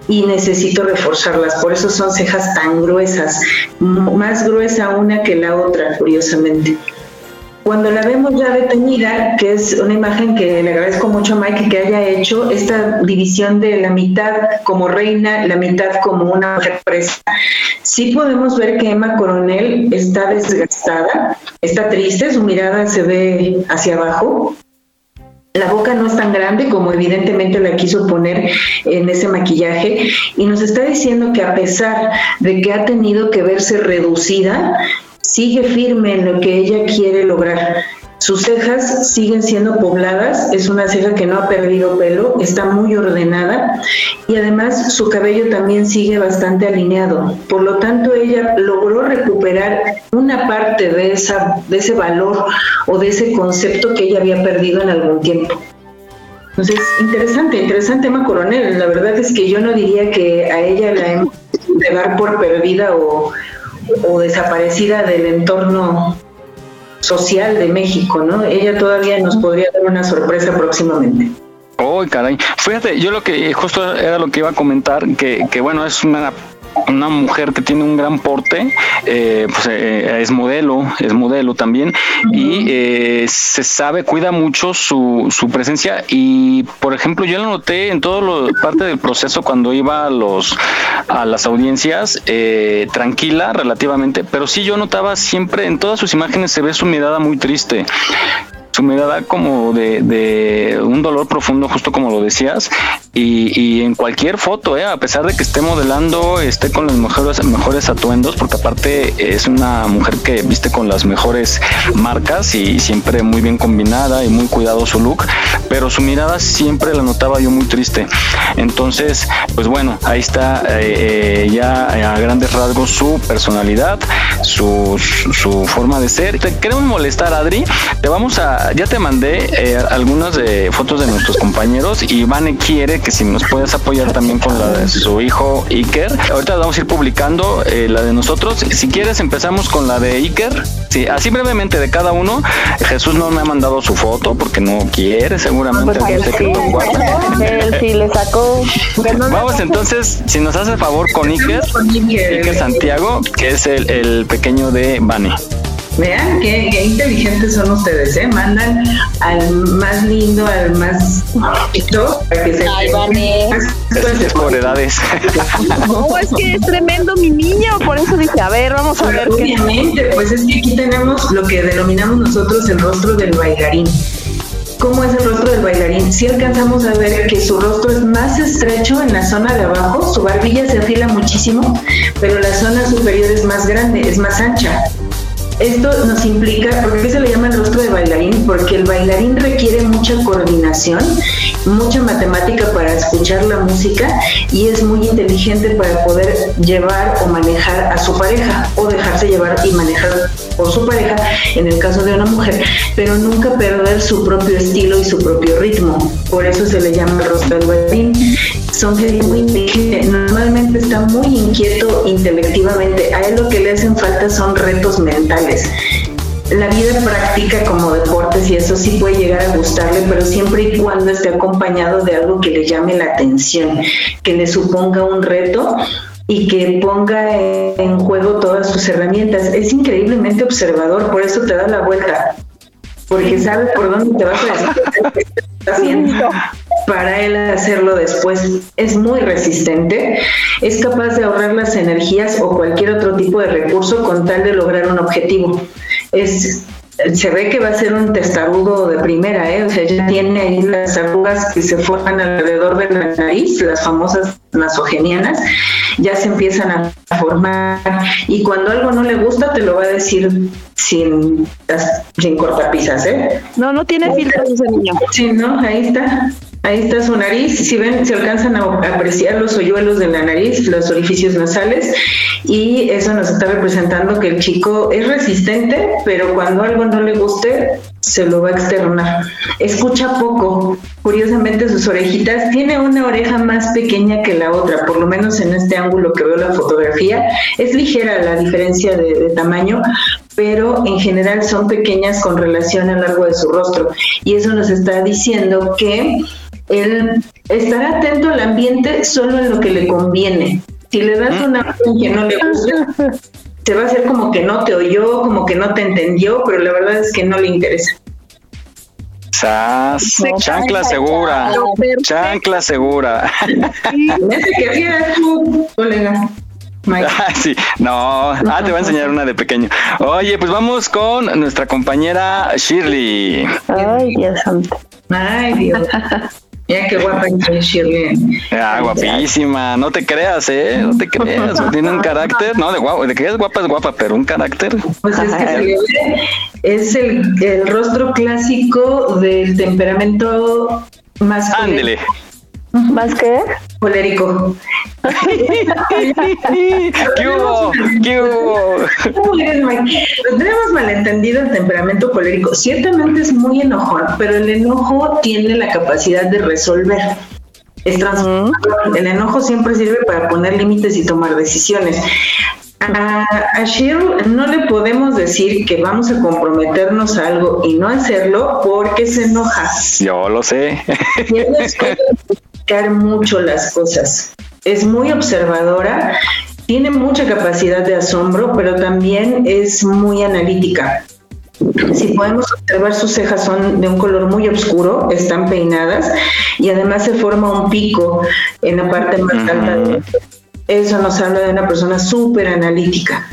[0.08, 1.62] y necesito reforzarlas.
[1.62, 3.40] Por eso son cejas tan gruesas,
[3.80, 6.78] más gruesa una que la otra, curiosamente.
[7.64, 11.70] Cuando la vemos ya detenida, que es una imagen que le agradezco mucho a Mike
[11.70, 14.34] que haya hecho, esta división de la mitad
[14.64, 17.22] como reina, la mitad como una mujer presa,
[17.84, 23.96] sí podemos ver que Emma Coronel está desgastada, está triste, su mirada se ve hacia
[23.96, 24.56] abajo,
[25.54, 28.52] la boca no es tan grande como evidentemente la quiso poner
[28.86, 33.44] en ese maquillaje y nos está diciendo que a pesar de que ha tenido que
[33.44, 34.78] verse reducida,
[35.22, 37.84] sigue firme en lo que ella quiere lograr.
[38.22, 42.96] Sus cejas siguen siendo pobladas, es una ceja que no ha perdido pelo, está muy
[42.96, 43.82] ordenada
[44.28, 47.36] y además su cabello también sigue bastante alineado.
[47.50, 52.46] Por lo tanto, ella logró recuperar una parte de, esa, de ese valor
[52.86, 55.60] o de ese concepto que ella había perdido en algún tiempo.
[56.52, 58.78] Entonces, interesante, interesante Emma Coronel.
[58.78, 61.34] La verdad es que yo no diría que a ella la hemos
[61.68, 63.32] de dar por perdida o,
[64.08, 66.18] o desaparecida del entorno
[67.00, 68.44] social de México, ¿no?
[68.44, 71.32] Ella todavía nos podría dar una sorpresa próximamente.
[71.78, 72.38] Oh, caray.
[72.58, 76.04] Fíjate, yo lo que justo era lo que iba a comentar, que, que bueno, es
[76.04, 76.32] una
[76.88, 78.74] una mujer que tiene un gran porte,
[79.06, 81.94] eh, pues eh, es modelo, es modelo también,
[82.32, 87.90] y eh, se sabe, cuida mucho su, su presencia y, por ejemplo, yo lo noté
[87.90, 90.58] en todo lo, parte del proceso cuando iba a, los,
[91.08, 92.22] a las audiencias,
[92.92, 97.20] tranquila relativamente, pero sí yo notaba siempre, en todas sus imágenes se ve su mirada
[97.20, 97.86] muy triste
[98.82, 102.72] su mirada como de, un dolor profundo, justo como lo decías,
[103.14, 104.86] y, y en cualquier foto, ¿eh?
[104.86, 109.48] a pesar de que esté modelando, esté con los mejores, mejores atuendos, porque aparte es
[109.48, 111.62] una mujer que viste con las mejores
[111.94, 115.26] marcas y siempre muy bien combinada y muy cuidado su look,
[115.70, 118.08] pero su mirada siempre la notaba yo muy triste.
[118.56, 124.00] Entonces, pues bueno, ahí está eh, eh, ya a grandes rasgos su personalidad,
[124.42, 126.40] su, su, forma de ser.
[126.40, 127.64] Te queremos molestar, Adri.
[128.02, 132.58] Te vamos a, ya te mandé eh, algunas de fotos de nuestros compañeros y Vane
[132.58, 136.12] quiere que si nos puedes apoyar también con la de su hijo Iker.
[136.32, 138.60] Ahorita vamos a ir publicando la de nosotros.
[138.60, 140.64] Si quieres empezamos con la de Iker.
[140.90, 142.42] Sí, así brevemente de cada uno.
[142.86, 146.00] Jesús no me ha mandado su foto porque no quiere seguramente.
[146.00, 146.28] Pues
[147.42, 148.64] él, sí, le sacó.
[149.32, 154.72] Vamos entonces, si nos hace favor con Iker, Iker Santiago, que es el, el pequeño
[154.72, 155.34] de Bane.
[155.98, 158.28] Vean qué, qué, inteligentes son ustedes, ¿eh?
[158.28, 158.84] Mandan
[159.20, 161.24] al más lindo, al más
[161.74, 162.68] chiquito, para que se...
[162.68, 163.50] Ay, Vane.
[163.50, 164.96] Es por edades.
[165.88, 169.30] No, es que es tremendo mi niño, por eso dije, a ver, vamos a ver.
[169.30, 173.86] Obviamente, pues es que aquí tenemos lo que denominamos nosotros el rostro del bailarín.
[174.80, 176.12] ¿Cómo es el rostro del bailarín?
[176.12, 180.14] Si alcanzamos a ver que su rostro es más estrecho en la zona de abajo,
[180.14, 181.80] su barbilla se afila muchísimo,
[182.20, 184.84] pero la zona superior es más grande, es más ancha.
[185.62, 188.48] Esto nos implica, ¿por qué se le llama el rostro de bailarín?
[188.48, 191.00] Porque el bailarín requiere mucha coordinación,
[191.66, 194.08] mucha matemática para escuchar la música
[194.52, 199.56] y es muy inteligente para poder llevar o manejar a su pareja o dejarse llevar
[199.64, 201.16] y manejar por su pareja
[201.56, 202.64] en el caso de una mujer,
[202.96, 206.12] pero nunca perder su propio estilo y su propio ritmo.
[206.32, 208.14] Por eso se le llama el rostro del bailarín.
[208.72, 209.42] Son gente muy
[210.10, 213.14] normalmente está muy inquieto intelectivamente.
[213.14, 215.51] A él lo que le hacen falta son retos mentales
[216.52, 220.78] la vida práctica como deportes y eso sí puede llegar a gustarle, pero siempre y
[220.78, 223.80] cuando esté acompañado de algo que le llame la atención,
[224.22, 225.78] que le suponga un reto
[226.28, 229.48] y que ponga en juego todas sus herramientas.
[229.54, 232.36] Es increíblemente observador, por eso te da la vuelta,
[233.08, 236.30] porque sabe por dónde te vas a haciendo
[236.92, 238.42] para él hacerlo después.
[238.76, 240.20] Es muy resistente,
[240.62, 244.54] es capaz de ahorrar las energías o cualquier otro tipo de recurso con tal de
[244.54, 245.62] lograr un objetivo.
[246.12, 246.66] Es
[247.16, 249.64] se ve que va a ser un testarudo de primera, ¿eh?
[249.64, 253.84] O sea, ya tiene ahí las arrugas que se forman alrededor de la nariz, las
[253.84, 255.40] famosas nasogenianas,
[255.98, 257.80] ya se empiezan a formar.
[258.28, 261.48] Y cuando algo no le gusta, te lo va a decir sin,
[262.18, 263.42] sin cortapisas, ¿eh?
[263.56, 264.94] No, no tiene filtros ese niño.
[265.12, 266.30] Sí, no, ahí está.
[266.64, 267.68] Ahí está su nariz.
[267.68, 268.64] Si ven, se alcanzan a
[268.94, 271.92] apreciar los hoyuelos de la nariz, los orificios nasales,
[272.44, 277.18] y eso nos está representando que el chico es resistente, pero cuando algo no le
[277.18, 279.26] guste, se lo va a externar.
[279.58, 280.78] Escucha poco.
[281.02, 285.56] Curiosamente, sus orejitas tiene una oreja más pequeña que la otra, por lo menos en
[285.56, 287.24] este ángulo que veo la fotografía.
[287.58, 289.82] Es ligera la diferencia de, de tamaño,
[290.36, 293.90] pero en general son pequeñas con relación al largo de su rostro.
[294.24, 296.20] Y eso nos está diciendo que
[296.72, 300.62] él estará atento al ambiente solo en lo que le conviene.
[300.90, 303.14] Si le das una que no le gusta,
[303.66, 306.60] se va a hacer como que no te oyó, como que no te entendió, pero
[306.60, 307.96] la verdad es que no le interesa.
[309.32, 311.52] Sas, chancla segura,
[312.04, 313.32] chancla segura.
[313.48, 316.30] que tu colega.
[317.36, 319.70] sí, no, ah, te voy a enseñar una de pequeño.
[320.00, 323.46] Oye, pues vamos con nuestra compañera Shirley.
[323.68, 324.80] Ay, Dios santo.
[325.10, 325.88] Ay, Dios.
[326.72, 328.42] Mira qué guapa es Shirley.
[328.52, 329.76] Ah, guapísima.
[329.76, 330.80] No te creas, ¿eh?
[330.82, 331.62] No te creas.
[331.72, 332.58] Tiene un carácter.
[332.58, 334.78] No, de, guapo, de que es guapa, es guapa, pero un carácter.
[335.02, 335.78] Pues es que se le ve,
[336.64, 340.82] es el, el rostro clásico del temperamento
[341.20, 341.54] más.
[341.54, 342.00] Ándele.
[342.72, 343.42] ¿Más qué?
[343.80, 344.56] Colérico.
[347.16, 347.72] ¿Qué hubo?
[348.04, 348.76] ¿Qué hubo?
[350.38, 352.54] Tenemos malentendido el temperamento colérico.
[352.54, 357.00] Ciertamente es muy enojón, pero el enojo tiene la capacidad de resolver.
[357.84, 358.96] Es transformador.
[358.96, 362.00] El enojo siempre sirve para poner límites y tomar decisiones.
[362.80, 367.88] A, a Cheryl no le podemos decir que vamos a comprometernos a algo y no
[367.88, 369.70] hacerlo porque se enoja.
[370.00, 370.84] Yo lo sé.
[372.90, 374.34] mucho las cosas.
[374.64, 376.20] Es muy observadora,
[376.68, 381.04] tiene mucha capacidad de asombro, pero también es muy analítica.
[381.96, 386.12] Si podemos observar, sus cejas son de un color muy oscuro, están peinadas
[386.60, 388.22] y además se forma un pico
[388.62, 389.78] en la parte más alta.
[389.78, 390.04] De...
[390.68, 393.28] Eso nos habla de una persona súper analítica.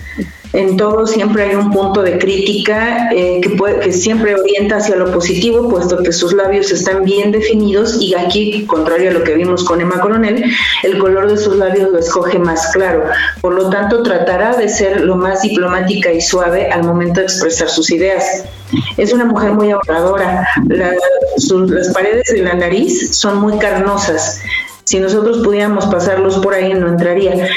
[0.52, 4.96] En todo siempre hay un punto de crítica eh, que, puede, que siempre orienta hacia
[4.96, 9.34] lo positivo, puesto que sus labios están bien definidos y aquí, contrario a lo que
[9.34, 10.42] vimos con Emma Coronel,
[10.84, 13.04] el color de sus labios lo escoge más claro.
[13.42, 17.68] Por lo tanto, tratará de ser lo más diplomática y suave al momento de expresar
[17.68, 18.44] sus ideas.
[18.96, 20.48] Es una mujer muy ahorradora.
[20.66, 24.40] Las paredes de la nariz son muy carnosas.
[24.84, 27.48] Si nosotros pudiéramos pasarlos por ahí, no entraría.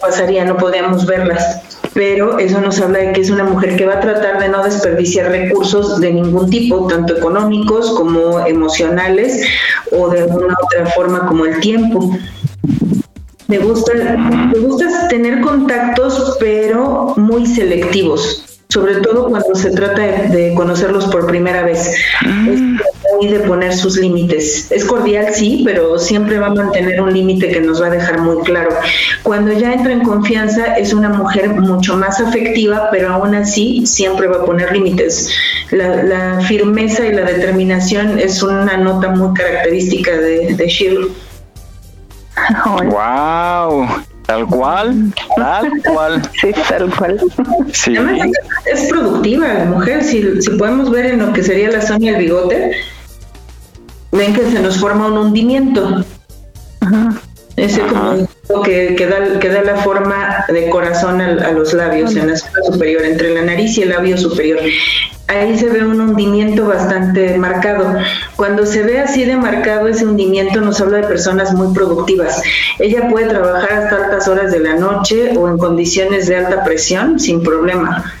[0.00, 1.71] Pasaría, no podríamos verlas.
[1.94, 4.62] Pero eso nos habla de que es una mujer que va a tratar de no
[4.62, 9.46] desperdiciar recursos de ningún tipo, tanto económicos como emocionales
[9.90, 12.16] o de alguna otra forma como el tiempo.
[13.48, 20.54] Me gusta, me gusta tener contactos, pero muy selectivos, sobre todo cuando se trata de,
[20.54, 21.94] conocerlos por primera vez.
[22.22, 22.60] Es
[23.14, 24.72] muy de poner sus límites.
[24.72, 28.22] Es cordial, sí, pero siempre va a mantener un límite que nos va a dejar
[28.22, 28.70] muy claro.
[29.22, 34.26] Cuando ya entra en confianza, es una mujer mucho más afectiva, pero aún así siempre
[34.26, 35.28] va a poner límites.
[35.70, 41.12] La, la firmeza y la determinación es una nota muy característica de, de Shirley.
[42.90, 43.86] Wow,
[44.32, 46.22] tal cual, tal cual.
[46.40, 47.20] Sí, tal cual.
[47.72, 47.96] Sí.
[47.96, 48.28] Además,
[48.64, 50.02] es productiva la mujer.
[50.02, 52.72] Si, si podemos ver en lo que sería la zona del bigote,
[54.12, 56.04] ven que se nos forma un hundimiento.
[57.56, 62.28] Ese como que, que, da, que da la forma de corazón a, los labios en
[62.28, 64.60] la zona superior, entre la nariz y el labio superior.
[65.28, 67.94] Ahí se ve un hundimiento bastante marcado.
[68.36, 72.42] Cuando se ve así de marcado ese hundimiento nos habla de personas muy productivas.
[72.78, 77.18] Ella puede trabajar hasta altas horas de la noche o en condiciones de alta presión
[77.18, 78.12] sin problema.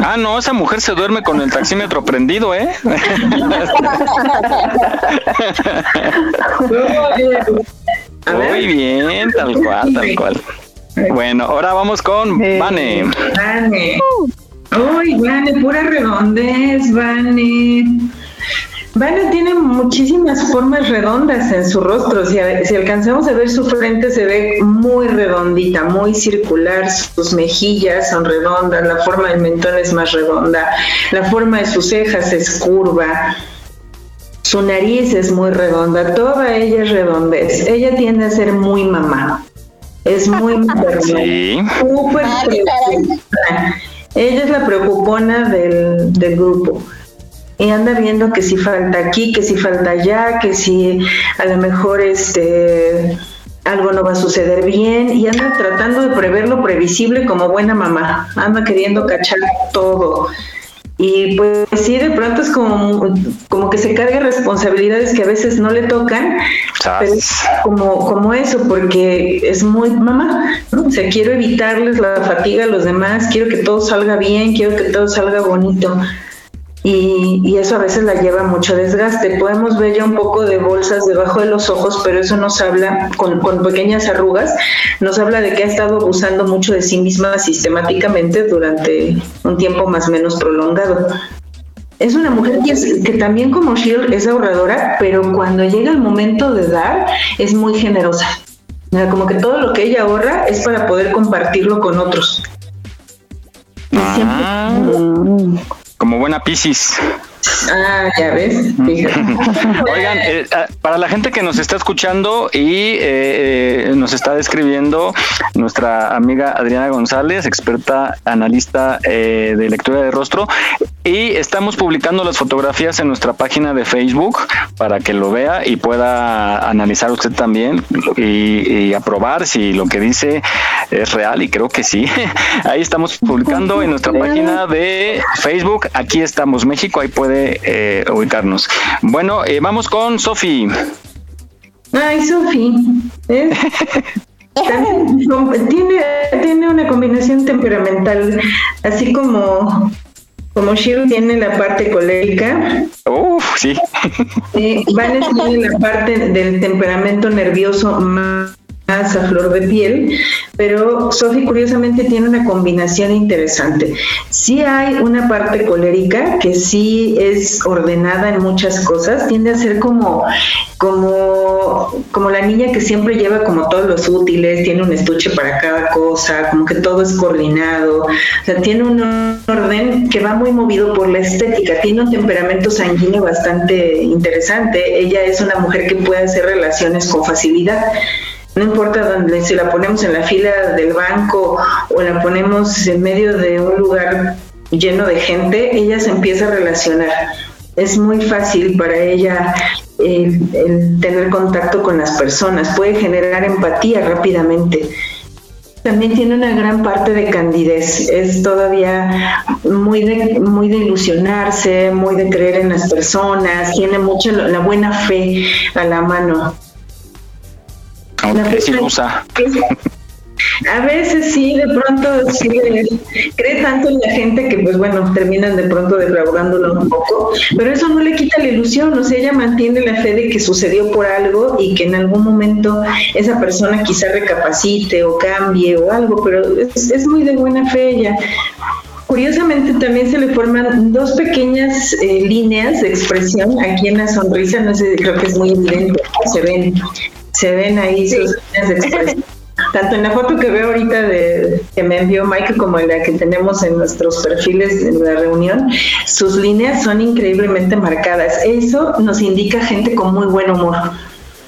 [0.00, 2.68] Ah, no, esa mujer se duerme con el taxímetro prendido, ¿eh?
[8.32, 10.40] Muy bien, tal cual, tal cual.
[11.10, 13.04] Bueno, ahora vamos con Vane.
[13.36, 13.98] Vane.
[14.72, 17.84] Uy, Vane, pura redondez, Vane.
[18.94, 22.24] Vane tiene muchísimas formas redondas en su rostro.
[22.26, 26.88] Si, si alcanzamos a ver su frente, se ve muy redondita, muy circular.
[26.90, 30.70] Sus mejillas son redondas, la forma del mentón es más redonda,
[31.10, 33.36] la forma de sus cejas es curva.
[34.42, 37.66] Su nariz es muy redonda, toda ella es redondez.
[37.66, 39.44] Ella tiende a ser muy mamá.
[40.04, 41.00] Es muy materna.
[41.02, 41.58] Sí.
[41.80, 42.26] Súper.
[44.14, 46.82] Ella es la preocupona del, grupo.
[47.58, 51.00] Y anda viendo que si falta aquí, que si falta allá, que si
[51.38, 53.16] a lo mejor este
[53.64, 57.74] algo no va a suceder bien y anda tratando de prever lo previsible como buena
[57.74, 58.28] mamá.
[58.36, 59.38] Anda queriendo cachar
[59.72, 60.28] todo.
[60.96, 63.14] Y pues sí, de pronto es como,
[63.48, 66.36] como que se carga responsabilidades que a veces no le tocan,
[67.00, 67.32] pero es
[67.64, 70.86] como, como eso, porque es muy mamá, ¿no?
[70.86, 74.76] O sea, quiero evitarles la fatiga a los demás, quiero que todo salga bien, quiero
[74.76, 76.00] que todo salga bonito.
[76.86, 79.38] Y, y eso a veces la lleva a mucho desgaste.
[79.38, 83.08] Podemos ver ya un poco de bolsas debajo de los ojos, pero eso nos habla,
[83.16, 84.54] con, con pequeñas arrugas,
[85.00, 89.88] nos habla de que ha estado abusando mucho de sí misma sistemáticamente durante un tiempo
[89.88, 91.08] más o menos prolongado.
[92.00, 96.00] Es una mujer que, es- que también como Shield es ahorradora, pero cuando llega el
[96.00, 97.06] momento de dar
[97.38, 98.26] es muy generosa.
[99.10, 102.42] Como que todo lo que ella ahorra es para poder compartirlo con otros.
[103.92, 104.78] Ah,
[106.04, 106.92] como buena Piscis.
[107.70, 108.74] Ah, ya ves.
[108.78, 114.34] Oigan, eh, ah, para la gente que nos está escuchando y eh, eh, nos está
[114.34, 115.12] describiendo
[115.54, 120.48] nuestra amiga Adriana González, experta analista eh, de lectura de rostro,
[121.02, 124.38] y estamos publicando las fotografías en nuestra página de Facebook
[124.76, 127.84] para que lo vea y pueda analizar usted también
[128.16, 130.42] y, y aprobar si lo que dice
[130.90, 132.06] es real y creo que sí.
[132.64, 135.88] Ahí estamos publicando en nuestra página de Facebook.
[135.92, 138.68] Aquí estamos México, ahí puede eh, ubicarnos.
[139.02, 140.68] Bueno, eh, vamos con Sofi.
[141.92, 142.74] Ay, Sofi.
[143.28, 143.50] ¿eh?
[145.68, 146.00] Tiene,
[146.40, 148.40] tiene una combinación temperamental,
[148.84, 149.90] así como,
[150.52, 152.84] como Shiro tiene la parte colérica.
[153.04, 153.76] Uf, sí.
[154.54, 158.56] Eh, Vanes tiene la parte del temperamento nervioso más
[158.86, 160.18] a flor de piel,
[160.56, 163.94] pero Sophie curiosamente tiene una combinación interesante.
[164.28, 169.78] Sí hay una parte colérica que sí es ordenada en muchas cosas, tiende a ser
[169.78, 170.24] como,
[170.76, 175.58] como, como la niña que siempre lleva como todos los útiles, tiene un estuche para
[175.60, 179.02] cada cosa, como que todo es coordinado, o sea, tiene un
[179.48, 185.22] orden que va muy movido por la estética, tiene un temperamento sanguíneo bastante interesante, ella
[185.24, 187.82] es una mujer que puede hacer relaciones con facilidad
[188.56, 191.58] No importa dónde, si la ponemos en la fila del banco
[191.90, 194.36] o la ponemos en medio de un lugar
[194.70, 197.10] lleno de gente, ella se empieza a relacionar.
[197.76, 199.54] Es muy fácil para ella
[199.98, 204.88] el, el tener contacto con las personas, puede generar empatía rápidamente
[205.84, 208.08] también tiene una gran parte de candidez.
[208.08, 214.32] Es todavía muy de, muy de ilusionarse, muy de creer en las personas, tiene mucha
[214.32, 216.54] la buena fe a la mano.
[220.66, 222.48] A veces sí, de pronto sí,
[223.36, 227.72] cree tanto en la gente que pues bueno, terminan de pronto defraudándolo un poco, pero
[227.72, 230.90] eso no le quita la ilusión, o sea, ella mantiene la fe de que sucedió
[230.90, 232.82] por algo y que en algún momento
[233.14, 238.16] esa persona quizá recapacite o cambie o algo, pero es, muy de buena fe ella.
[239.06, 244.60] Curiosamente también se le forman dos pequeñas eh, líneas de expresión aquí en la sonrisa,
[244.60, 246.02] no sé, creo que es muy evidente,
[246.32, 246.74] se ven,
[247.34, 249.24] se ven ahí sus líneas de expresión
[249.72, 253.02] tanto en la foto que veo ahorita de que me envió Mike como en la
[253.02, 255.70] que tenemos en nuestros perfiles en la reunión,
[256.06, 258.44] sus líneas son increíblemente marcadas.
[258.44, 260.76] Eso nos indica gente con muy buen humor.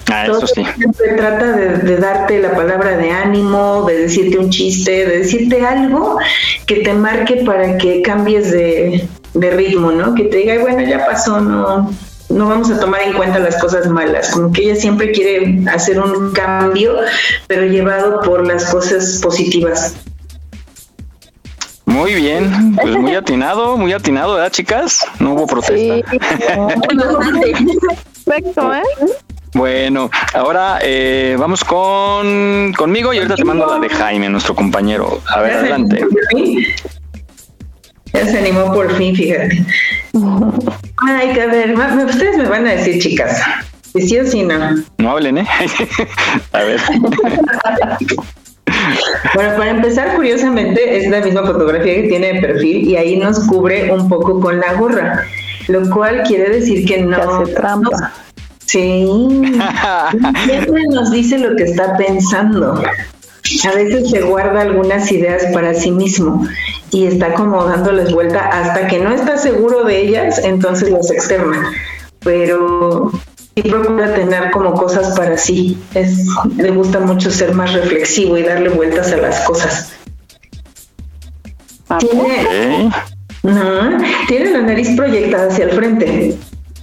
[0.08, 0.64] Ah, eso sí.
[0.76, 6.18] Siempre trata de, darte la palabra de ánimo, de decirte un chiste, de decirte algo
[6.66, 10.14] que te marque para que cambies de, de ritmo, ¿no?
[10.14, 11.92] Que te diga, bueno, ya pasó, no,
[12.28, 16.00] no vamos a tomar en cuenta las cosas malas, como que ella siempre quiere hacer
[16.00, 16.96] un cambio,
[17.46, 19.94] pero llevado por las cosas positivas.
[21.84, 25.06] Muy bien, pues muy atinado, muy atinado, ¿verdad, chicas?
[25.20, 26.10] No hubo protesta.
[28.24, 28.82] Perfecto, ¿eh?
[29.54, 35.22] Bueno, ahora eh, vamos con conmigo y ahorita te mando la de Jaime, nuestro compañero.
[35.28, 36.04] A ver, adelante.
[38.12, 39.64] Ya se animó por fin, fíjate.
[41.08, 41.74] Ay, a ver,
[42.04, 43.40] ustedes me van a decir, chicas,
[43.92, 44.58] si sí o si no.
[44.98, 45.46] No hablen, ¿eh?
[46.52, 46.80] a ver.
[49.34, 53.38] Bueno, para empezar, curiosamente, es la misma fotografía que tiene de perfil y ahí nos
[53.46, 55.24] cubre un poco con la gorra,
[55.68, 57.16] lo cual quiere decir que no.
[57.16, 58.12] hace trampa.
[58.64, 59.06] sí.
[60.44, 62.82] Siempre nos dice lo que está pensando.
[63.64, 66.46] A veces se guarda algunas ideas para sí mismo
[66.90, 71.72] y está como dándoles vuelta hasta que no está seguro de ellas, entonces las externa.
[72.20, 73.10] Pero
[73.54, 75.78] sí procura tener como cosas para sí.
[75.94, 79.92] Es, le gusta mucho ser más reflexivo y darle vueltas a las cosas.
[82.00, 82.90] Tiene,
[84.26, 86.36] tiene la nariz proyectada hacia el frente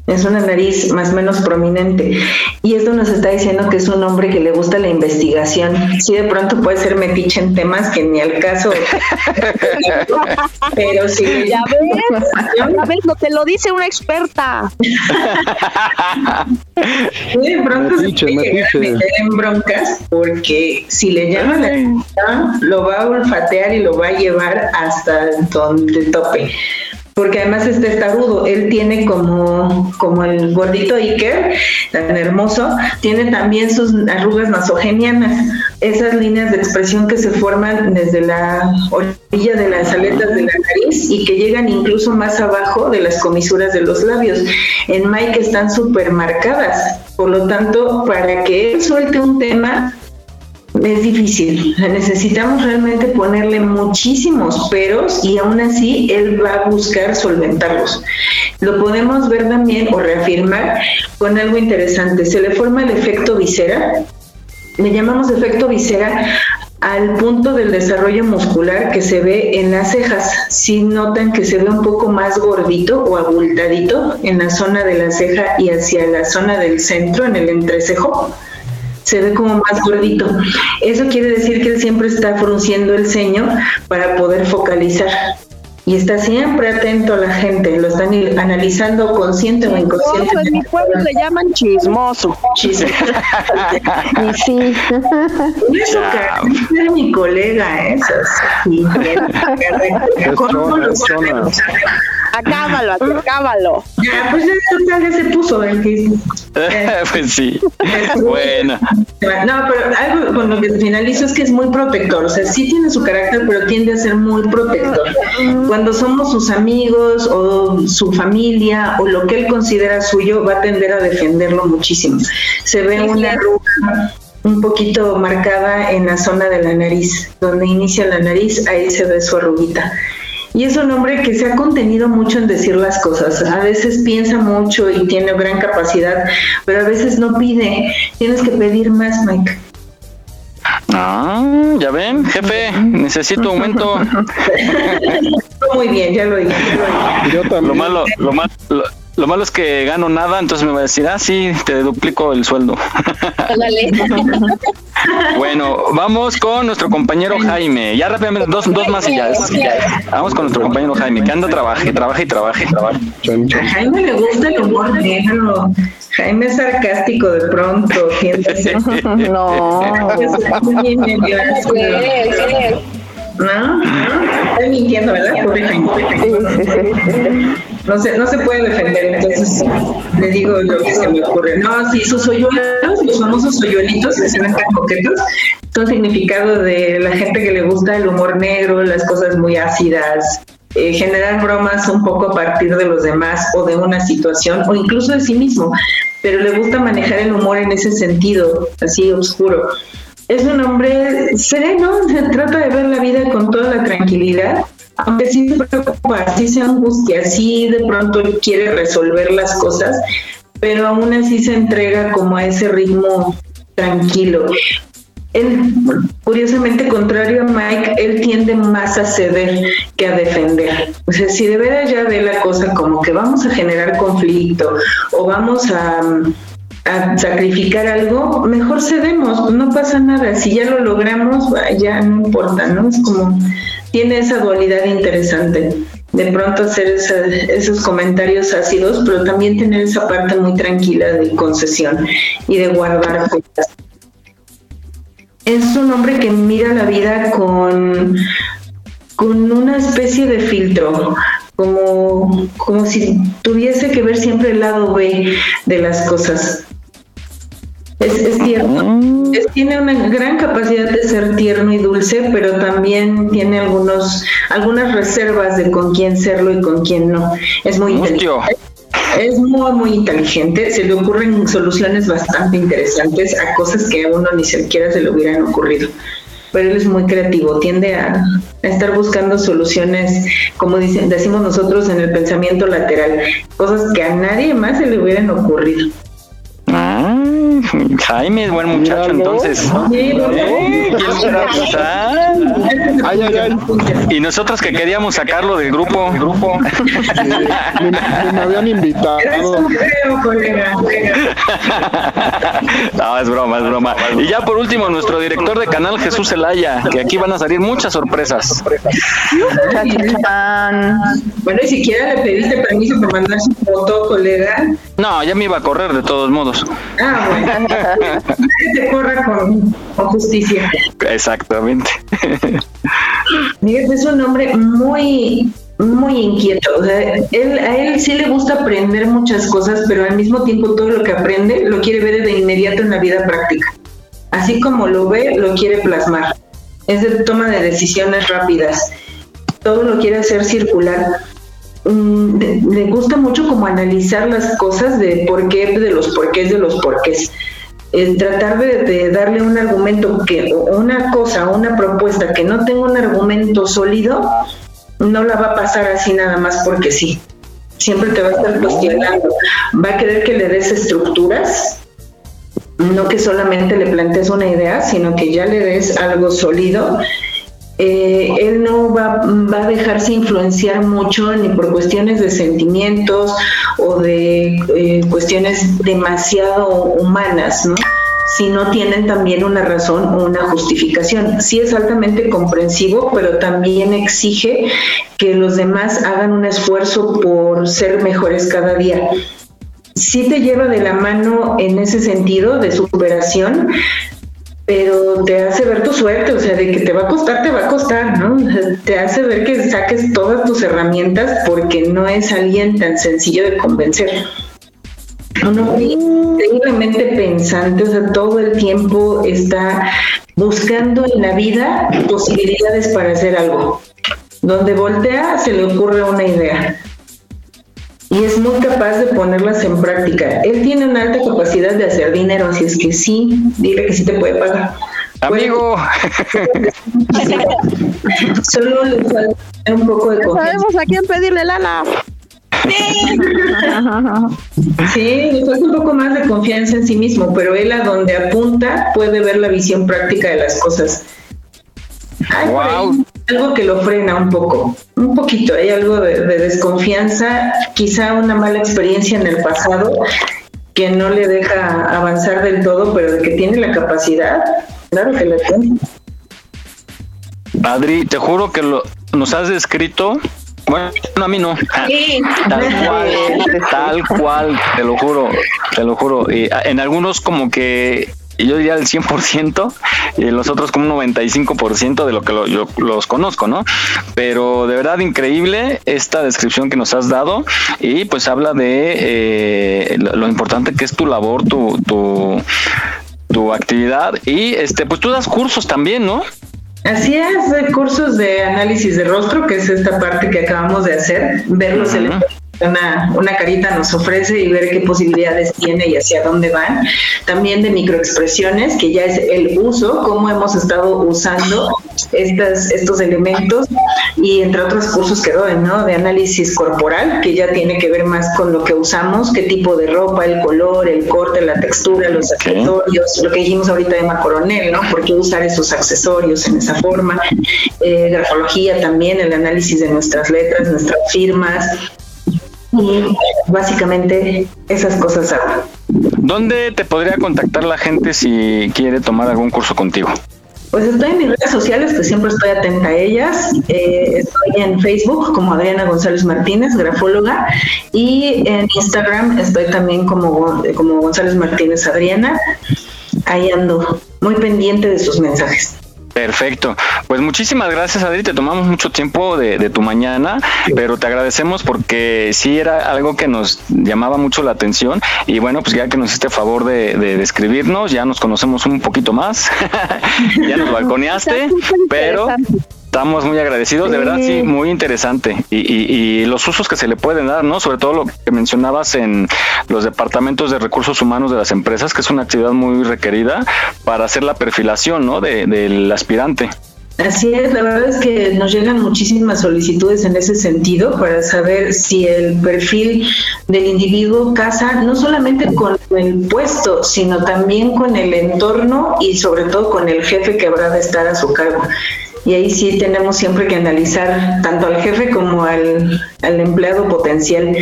[0.05, 2.19] es una nariz más o menos prominente.
[2.61, 5.75] Y esto nos está diciendo que es un hombre que le gusta la investigación.
[6.01, 8.71] Sí, de pronto puede ser metiche en temas que ni al caso.
[10.75, 11.45] Pero sí.
[11.47, 12.25] Ya ves,
[12.57, 14.69] ya ves, no te lo dice una experta.
[17.31, 22.84] Sí, de pronto se puede meter en broncas porque si le llama la atención, lo
[22.84, 26.51] va a olfatear y lo va a llevar hasta donde tope
[27.14, 31.53] porque además este testarudo, él tiene como, como el gordito Iker,
[31.91, 35.48] tan hermoso, tiene también sus arrugas nasogenianas,
[35.80, 40.52] esas líneas de expresión que se forman desde la orilla de las aletas de la
[40.52, 44.40] nariz y que llegan incluso más abajo de las comisuras de los labios.
[44.88, 49.94] En Mike están súper marcadas, por lo tanto, para que él suelte un tema,
[50.81, 51.75] es difícil.
[51.77, 58.03] Necesitamos realmente ponerle muchísimos peros y aún así él va a buscar solventarlos.
[58.59, 60.79] Lo podemos ver también o reafirmar
[61.17, 62.25] con algo interesante.
[62.25, 64.03] Se le forma el efecto visera.
[64.77, 66.39] Le llamamos efecto visera
[66.81, 70.33] al punto del desarrollo muscular que se ve en las cejas.
[70.49, 74.95] Si notan que se ve un poco más gordito o abultadito en la zona de
[74.95, 78.35] la ceja y hacia la zona del centro, en el entrecejo
[79.03, 80.25] se ve como más gordito.
[80.81, 83.47] Eso quiere decir que él siempre está frunciendo el ceño
[83.88, 85.09] para poder focalizar.
[85.85, 90.47] Y está siempre atento a la gente, lo están analizando consciente o inconsciente.
[90.47, 92.38] en mi pueblo le llaman chismoso.
[92.55, 92.93] Chismoso.
[94.30, 94.73] y sí.
[95.81, 95.99] Eso
[96.85, 98.13] es mi colega, eso.
[98.63, 98.85] Sí,
[102.34, 103.84] Acábalo, acábalo.
[104.03, 104.43] Ya, pues
[104.88, 105.84] ya, ya se puso el
[107.11, 107.60] pues sí.
[108.22, 108.80] bueno.
[109.45, 112.26] No, pero algo con lo que finalizo es que es muy protector.
[112.26, 115.07] O sea, sí tiene su carácter, pero tiende a ser muy protector.
[115.68, 120.61] Cuando somos sus amigos o su familia o lo que él considera suyo, va a
[120.61, 122.19] tender a defenderlo muchísimo.
[122.64, 128.07] Se ve una arruga un poquito marcada en la zona de la nariz, donde inicia
[128.07, 129.91] la nariz, ahí se ve su arruguita.
[130.53, 133.41] Y es un hombre que se ha contenido mucho en decir las cosas.
[133.43, 136.25] A veces piensa mucho y tiene gran capacidad,
[136.65, 137.93] pero a veces no pide.
[138.19, 139.57] Tienes que pedir más, Mike.
[140.93, 141.43] Ah,
[141.80, 143.99] ya ven, jefe, necesito aumento.
[145.73, 146.53] Muy bien, ya lo dije.
[147.61, 148.84] Lo malo, lo malo, lo,
[149.15, 152.34] lo malo es que gano nada, entonces me va a decir, ah, sí, te duplico
[152.34, 152.76] el sueldo.
[155.38, 157.95] bueno, vamos con nuestro compañero Jaime.
[157.95, 159.30] Ya rápidamente, dos, dos más y ya.
[160.10, 162.65] Vamos con nuestro compañero Jaime, que anda, trabaje, trabaje y trabaje.
[162.65, 165.69] A Jaime le gusta el humor negro.
[166.11, 168.73] Jaime es sarcástico de pronto, siéntese.
[169.03, 169.81] No.
[173.35, 173.81] ¿No?
[174.52, 175.44] Estoy mintiendo, ¿verdad?
[175.44, 175.90] Pobre Jaime.
[177.85, 179.61] No se, no se puede defender, entonces
[180.18, 181.57] le digo lo que se me ocurre.
[181.57, 185.19] No, sí, sus hoyuelos, los famosos hoyuelitos que se ven tan coquetos,
[185.73, 190.41] son significado de la gente que le gusta el humor negro, las cosas muy ácidas,
[190.76, 194.73] eh, generar bromas un poco a partir de los demás o de una situación o
[194.73, 195.72] incluso de sí mismo,
[196.22, 199.69] pero le gusta manejar el humor en ese sentido, así oscuro.
[200.30, 204.65] Es un hombre sereno, se trata de ver la vida con toda la tranquilidad,
[204.98, 209.95] aunque sí se preocupa, sí se angustia, sí de pronto quiere resolver las cosas,
[210.60, 213.36] pero aún así se entrega como a ese ritmo
[213.76, 214.45] tranquilo.
[215.34, 215.74] Él,
[216.24, 219.65] curiosamente, contrario a Mike, él tiende más a ceder
[219.95, 220.94] que a defender.
[221.06, 224.76] O sea, si de veras ya ve la cosa como que vamos a generar conflicto
[225.11, 226.02] o vamos a,
[226.86, 230.36] a sacrificar algo, mejor cedemos, no pasa nada.
[230.36, 232.90] Si ya lo logramos, ya no importa, ¿no?
[232.90, 233.40] Es como,
[233.94, 235.72] tiene esa dualidad interesante
[236.14, 242.07] de pronto hacer esos comentarios ácidos, pero también tener esa parte muy tranquila de concesión
[242.48, 243.70] y de guardar cosas.
[245.45, 248.15] Es un hombre que mira la vida con,
[249.15, 251.15] con una especie de filtro,
[251.56, 255.36] como, como si tuviese que ver siempre el lado B
[255.68, 256.65] de las cosas.
[257.99, 259.32] Es, es tierno.
[259.34, 264.94] Es- tiene una gran capacidad de ser tierno y dulce, pero también tiene algunos, algunas
[264.94, 267.32] reservas de con quién serlo y con quién no.
[267.64, 268.57] Es muy inteligente.
[269.20, 270.72] Es muy, muy inteligente.
[270.72, 275.11] Se le ocurren soluciones bastante interesantes a cosas que a uno ni siquiera se le
[275.11, 275.88] hubieran ocurrido.
[276.52, 278.24] Pero él es muy creativo, tiende a,
[278.64, 280.26] a estar buscando soluciones,
[280.57, 283.20] como dicen, decimos nosotros, en el pensamiento lateral,
[283.57, 285.90] cosas que a nadie más se le hubieran ocurrido.
[286.68, 287.12] Ah,
[288.05, 289.71] Jaime es buen muchacho, entonces.
[289.93, 290.17] Eh.
[294.09, 296.11] Y nosotros que queríamos sacarlo del grupo.
[296.11, 296.59] grupo.
[298.34, 299.19] me habían invitado.
[302.93, 303.95] No, es broma, es broma.
[304.17, 307.59] Y ya por último, nuestro director de canal, Jesús Zelaya, que aquí van a salir
[307.59, 308.63] muchas sorpresas.
[311.43, 314.67] Bueno, y siquiera le pediste permiso para mandar su foto, colega.
[314.98, 316.65] No, ya me iba a correr de todos modos.
[317.02, 317.68] Ah, bueno.
[317.68, 320.72] Que te corra con, con justicia.
[321.10, 321.90] Exactamente.
[323.61, 326.70] Miguel es un hombre muy, muy inquieto.
[326.78, 330.76] O sea, él, a él sí le gusta aprender muchas cosas, pero al mismo tiempo
[330.76, 333.74] todo lo que aprende lo quiere ver de inmediato en la vida práctica.
[334.32, 336.36] Así como lo ve, lo quiere plasmar.
[336.88, 338.91] Es de toma de decisiones rápidas.
[339.64, 341.06] Todo lo quiere hacer circular.
[341.85, 346.49] Mm, de- Le gusta mucho como analizar las cosas de por qué, de los porqués,
[346.51, 347.31] de los porqués.
[347.91, 352.64] El tratar de, de darle un argumento que, o una cosa, una propuesta que no
[352.65, 354.27] tenga un argumento sólido,
[354.99, 357.19] no la va a pasar así nada más porque sí.
[357.77, 359.30] Siempre te va a estar cuestionando.
[359.84, 361.80] Va a querer que le des estructuras,
[362.77, 366.97] no que solamente le plantees una idea, sino que ya le des algo sólido.
[367.79, 373.33] Eh, él no va, a dejarse influenciar mucho ni por cuestiones de sentimientos
[373.79, 377.75] o de eh, cuestiones demasiado humanas, ¿no?
[378.37, 381.41] si no tienen también una razón o una justificación.
[381.41, 384.71] Sí es altamente comprensivo, pero también exige
[385.17, 389.09] que los demás hagan un esfuerzo por ser mejores cada día.
[389.95, 393.69] Sí te lleva de la mano en ese sentido de superación,
[394.65, 397.52] pero te hace ver tu suerte, o sea, de que te va a costar, te
[397.52, 398.38] va a costar, ¿no?
[398.85, 403.57] Te hace ver que saques todas tus herramientas porque no es alguien tan sencillo de
[403.57, 404.10] convencer.
[405.45, 409.91] Un hombre increíblemente pensante, o sea, todo el tiempo está
[410.35, 413.81] buscando en la vida posibilidades para hacer algo.
[414.41, 416.80] Donde voltea se le ocurre una idea
[418.14, 420.41] y es muy capaz de ponerlas en práctica.
[420.41, 424.06] Él tiene una alta capacidad de hacer dinero, así es que sí, dile que sí
[424.06, 424.76] te puede pagar.
[425.22, 425.76] Amigo.
[428.44, 430.52] Solo le falta un poco de confianza.
[430.52, 431.84] sabemos a quién pedirle lana.
[434.94, 438.15] Sí, le falta un poco más de confianza en sí mismo, pero él a donde
[438.15, 441.03] apunta puede ver la visión práctica de las cosas.
[442.45, 447.53] Por ahí algo que lo frena un poco, un poquito, hay algo de, de desconfianza,
[447.73, 449.91] quizá una mala experiencia en el pasado
[450.73, 454.43] que no le deja avanzar del todo, pero de que tiene la capacidad,
[454.89, 455.77] claro que la tiene.
[457.63, 458.83] Adri, te juro que lo,
[459.13, 460.19] nos has descrito.
[460.65, 461.55] Bueno, a mí no.
[462.49, 463.11] Tal cual,
[463.71, 465.29] tal cual, te lo juro,
[465.75, 466.31] te lo juro.
[466.31, 468.11] Y ah, en algunos como que
[468.48, 469.74] yo diría el 100%
[470.18, 473.64] y los otros como un 95% de lo que lo- yo los conozco, ¿no?
[474.15, 477.45] Pero de verdad increíble esta descripción que nos has dado
[477.80, 482.41] y pues habla de eh, lo, lo importante que es tu labor, tu, tu,
[483.32, 486.24] tu actividad y este pues tú das cursos también, ¿no?
[486.84, 491.44] Así es, cursos de análisis de rostro, que es esta parte que acabamos de hacer,
[491.48, 495.97] ver los elementos que una, una carita nos ofrece y ver qué posibilidades tiene y
[495.97, 496.85] hacia dónde van.
[497.25, 501.75] También de microexpresiones, que ya es el uso, cómo hemos estado usando
[502.11, 503.67] estas, estos elementos
[504.17, 505.85] y entre otros cursos que doy, ¿no?
[505.85, 509.75] De análisis corporal, que ya tiene que ver más con lo que usamos, qué tipo
[509.75, 513.99] de ropa, el color, el corte, la textura, los accesorios, lo que dijimos ahorita de
[513.99, 514.81] Emma Coronel, ¿no?
[514.91, 517.19] ¿Por qué usar esos accesorios en esa forma?
[517.81, 521.65] Eh, grafología también, el análisis de nuestras letras, nuestras firmas.
[522.73, 523.15] Y
[523.47, 525.63] básicamente esas cosas hago.
[525.87, 530.09] ¿Dónde te podría contactar la gente si quiere tomar algún curso contigo?
[530.71, 533.51] Pues estoy en mis redes sociales, que siempre estoy atenta a ellas.
[533.67, 537.47] Eh, estoy en Facebook como Adriana González Martínez, grafóloga,
[537.91, 542.39] y en Instagram estoy también como, como González Martínez Adriana.
[543.25, 545.75] Ahí ando, muy pendiente de sus mensajes.
[546.14, 546.76] Perfecto.
[547.07, 548.23] Pues muchísimas gracias, Adri.
[548.23, 550.38] Te tomamos mucho tiempo de, de tu mañana,
[550.76, 555.02] pero te agradecemos porque sí era algo que nos llamaba mucho la atención.
[555.26, 558.80] Y bueno, pues ya que nos hiciste favor de, de describirnos, ya nos conocemos un
[558.80, 559.49] poquito más.
[560.48, 561.49] ya nos balconeaste,
[561.90, 562.27] pero
[562.94, 563.90] estamos muy agradecidos.
[563.90, 565.36] De verdad, sí, muy interesante.
[565.49, 567.60] Y, y- y los usos que se le pueden dar, ¿no?
[567.60, 569.28] Sobre todo lo que mencionabas en
[569.68, 573.45] los departamentos de recursos humanos de las empresas, que es una actividad muy requerida
[573.84, 575.22] para hacer la perfilación, ¿no?
[575.22, 576.49] De- del aspirante.
[576.99, 581.74] Así es, la verdad es que nos llegan muchísimas solicitudes en ese sentido para saber
[581.74, 583.10] si el perfil
[583.48, 589.45] del individuo casa no solamente con el puesto, sino también con el entorno y sobre
[589.45, 591.64] todo con el jefe que habrá de estar a su cargo.
[592.25, 597.55] Y ahí sí tenemos siempre que analizar tanto al jefe como al, empleado potencial.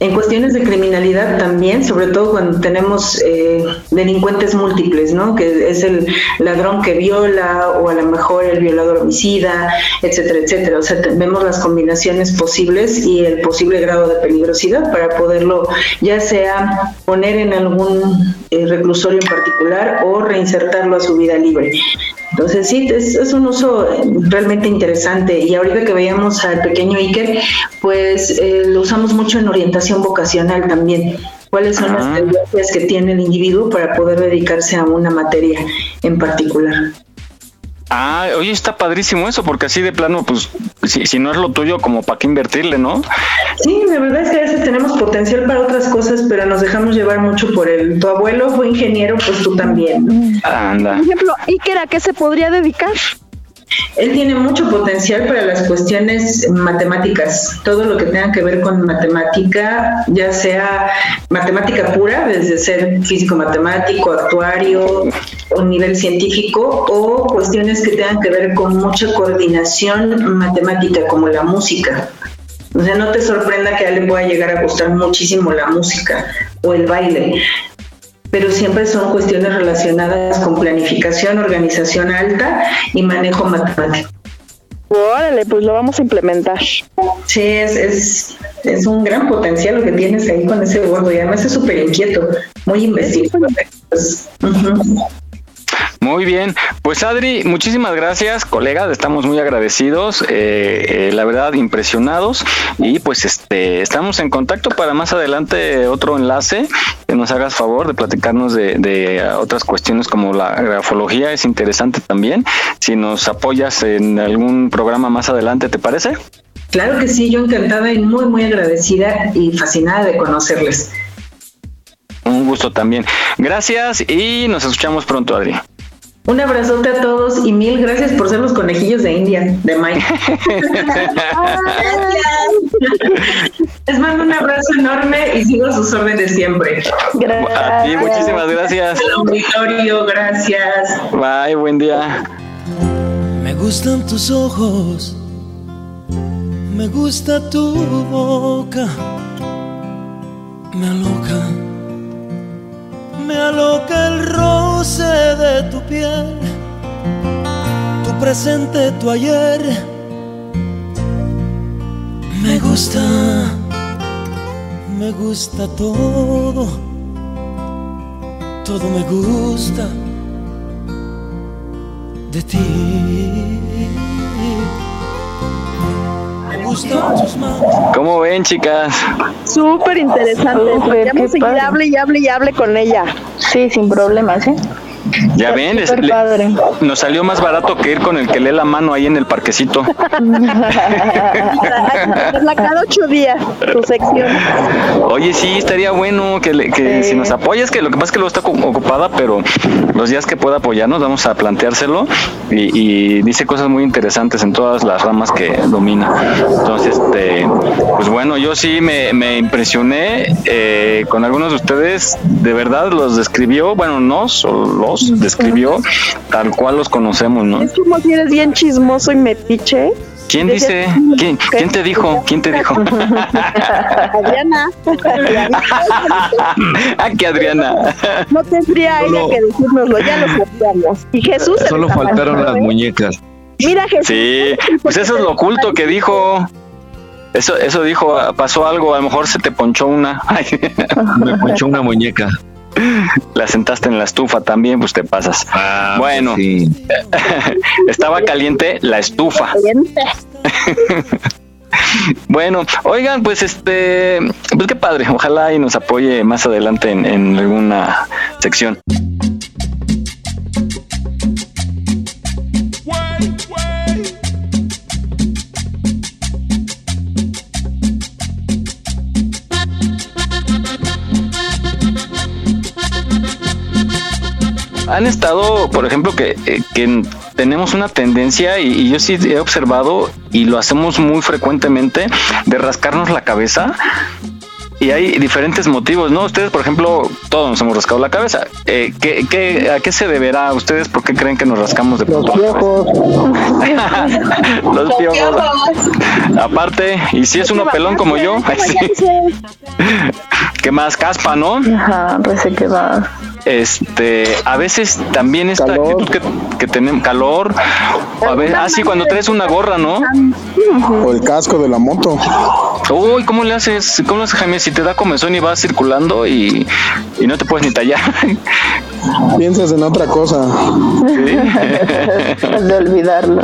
[0.00, 5.36] En cuestiones de criminalidad también, sobre todo cuando tenemos eh, delincuentes múltiples, ¿no?
[5.36, 6.06] Que es el
[6.40, 9.72] ladrón que viola o a lo mejor el violador homicida,
[10.02, 10.78] etcétera, etcétera.
[10.80, 15.68] O sea, vemos las combinaciones posibles y el posible grado de peligrosidad para poderlo
[16.00, 21.70] ya sea poner en algún eh, reclusorio en particular o reinsertarlo a su vida libre.
[22.34, 23.86] Entonces sí, es, es un uso
[24.28, 27.38] realmente interesante y ahorita que veíamos al pequeño Iker,
[27.80, 31.16] pues eh, lo usamos mucho en orientación vocacional también.
[31.50, 35.60] ¿Cuáles son las tendencias que tiene el individuo para poder dedicarse a una materia
[36.02, 36.74] en particular?
[37.96, 40.48] Ah, oye, está padrísimo eso, porque así de plano, pues,
[40.82, 43.02] si, si no es lo tuyo, como para qué invertirle, ¿no?
[43.62, 46.96] Sí, la verdad es que a veces tenemos potencial para otras cosas, pero nos dejamos
[46.96, 50.40] llevar mucho por el tu abuelo fue ingeniero, pues tú también.
[50.42, 50.96] Anda.
[50.96, 52.94] Por ejemplo, Iker, ¿a qué se podría dedicar?
[53.96, 58.82] Él tiene mucho potencial para las cuestiones matemáticas, todo lo que tenga que ver con
[58.82, 60.90] matemática, ya sea
[61.30, 65.04] matemática pura, desde ser físico matemático, actuario,
[65.56, 71.42] un nivel científico, o cuestiones que tengan que ver con mucha coordinación matemática, como la
[71.42, 72.08] música.
[72.74, 76.26] O sea, no te sorprenda que a él pueda llegar a gustar muchísimo la música
[76.62, 77.40] o el baile,
[78.34, 84.10] pero siempre son cuestiones relacionadas con planificación, organización alta y manejo matemático.
[84.88, 86.58] Órale, pues lo vamos a implementar.
[87.26, 91.18] Sí, es, es, es un gran potencial lo que tienes ahí con ese gordo y
[91.18, 92.28] además es súper inquieto,
[92.66, 93.46] muy investigado.
[93.88, 94.98] Pues, ujú.
[96.04, 102.44] Muy bien, pues Adri, muchísimas gracias, colegas, estamos muy agradecidos, eh, eh, la verdad impresionados
[102.76, 106.68] y pues este estamos en contacto para más adelante otro enlace
[107.08, 112.02] que nos hagas favor de platicarnos de, de, otras cuestiones como la grafología, es interesante
[112.06, 112.44] también.
[112.80, 116.18] Si nos apoyas en algún programa más adelante, ¿te parece?
[116.70, 120.92] Claro que sí, yo encantada y muy, muy agradecida y fascinada de conocerles.
[122.26, 123.06] Un gusto también.
[123.38, 125.54] Gracias y nos escuchamos pronto, Adri.
[126.26, 130.00] Un abrazote a todos y mil gracias por ser los conejillos de India, de Mike.
[133.86, 136.82] Les mando un abrazo enorme y sigo sus órdenes siempre.
[137.12, 137.58] Gracias.
[137.58, 138.98] A ti, muchísimas gracias.
[139.18, 140.98] auditorio, gracias.
[141.12, 142.24] Bye, buen día.
[143.42, 145.14] Me gustan tus ojos,
[146.74, 147.74] me gusta tu
[148.10, 148.86] boca,
[150.72, 151.50] me aloca,
[153.26, 156.38] me aloca el roce de tu piel,
[158.04, 159.60] tu presente, tu ayer.
[162.42, 163.00] Me gusta,
[164.98, 166.66] me gusta todo,
[168.64, 169.88] todo me gusta
[172.30, 173.63] de ti.
[177.94, 178.94] ¿Cómo ven, chicas?
[179.44, 180.74] Súper interesante.
[180.74, 181.60] Súper, Podríamos qué seguir padre.
[181.60, 183.04] hable y hable y hable con ella.
[183.38, 184.54] Sí, sin problemas, ¿eh?
[185.36, 185.82] Ya ven, le-
[186.80, 189.26] nos salió más barato que ir con el que lee la mano ahí en el
[189.26, 189.84] parquecito.
[192.42, 193.36] La cada ocho días,
[193.72, 194.28] tu sección.
[195.10, 198.12] Oye, sí, estaría bueno que, le- que si nos apoyas, que lo que pasa es
[198.12, 199.42] que luego está ocu- ocupada, pero
[199.94, 202.06] los días que pueda apoyarnos vamos a planteárselo
[202.50, 202.78] y,
[203.18, 206.12] y dice cosas muy interesantes en todas las ramas que domina.
[206.58, 207.46] Entonces, este,
[207.96, 213.16] pues bueno, yo sí me, me impresioné eh, con algunos de ustedes, de verdad los
[213.16, 215.78] describió, bueno, nos o los describió
[216.30, 217.62] tal cual los conocemos, ¿no?
[217.62, 219.92] Es como si eres bien chismoso y metiche.
[220.28, 220.86] ¿Quién dice?
[221.18, 222.22] ¿Quién, quién te dijo?
[222.26, 222.74] ¿Quién te dijo?
[222.74, 224.70] Adriana.
[226.98, 227.94] ah, que Adriana.
[228.30, 231.06] No tendría ella que decírnoslo, ya lo sabíamos.
[231.12, 231.56] Y Jesús.
[231.68, 232.60] Solo faltaron las ¿eh?
[232.60, 233.20] muñecas.
[233.58, 234.06] Mira, Jesús.
[234.08, 236.48] Sí, pues eso es lo oculto que dijo.
[237.32, 240.22] Eso, eso dijo, pasó algo, a lo mejor se te ponchó una.
[241.18, 242.28] Me ponchó una muñeca.
[243.34, 245.46] la sentaste en la estufa también, pues te pasas.
[245.52, 246.86] Ah, bueno, pues sí.
[247.88, 249.52] estaba caliente la estufa.
[252.28, 254.18] Bueno, oigan, pues este,
[254.56, 258.06] pues qué padre, ojalá y nos apoye más adelante en, en alguna
[258.40, 258.78] sección.
[274.94, 277.02] Han estado, por ejemplo, que, eh, que
[277.34, 282.06] tenemos una tendencia, y, y yo sí he observado, y lo hacemos muy frecuentemente,
[282.46, 283.74] de rascarnos la cabeza.
[284.78, 286.24] Y hay diferentes motivos, ¿no?
[286.24, 288.46] Ustedes, por ejemplo, todos nos hemos rascado la cabeza.
[288.66, 290.52] Eh, ¿qué, qué, a qué se deberá?
[290.52, 292.36] ¿Ustedes por qué creen que nos rascamos de pronto?
[292.36, 292.52] la
[293.72, 294.60] cabeza?
[294.62, 295.42] Los piojos.
[296.40, 298.58] Aparte, y si es uno pelón como yo, ay,
[298.96, 299.04] sí.
[300.64, 301.56] ¿qué más caspa, no?
[301.56, 303.06] Ajá, resequedad.
[303.44, 306.22] Este, a veces también esta actitud que,
[306.58, 307.54] que tenemos, calor,
[308.20, 310.00] o a veces, ah, sí, cuando traes una gorra, ¿no?
[311.04, 312.18] O el casco de la moto.
[312.90, 314.02] Uy, ¿cómo le haces?
[314.06, 314.58] ¿Cómo le haces, Jaime?
[314.58, 316.66] Si te da comezón y vas circulando y,
[317.20, 318.00] y no te puedes ni tallar.
[319.36, 320.46] Piensas en otra cosa.
[321.04, 323.42] de olvidarlo.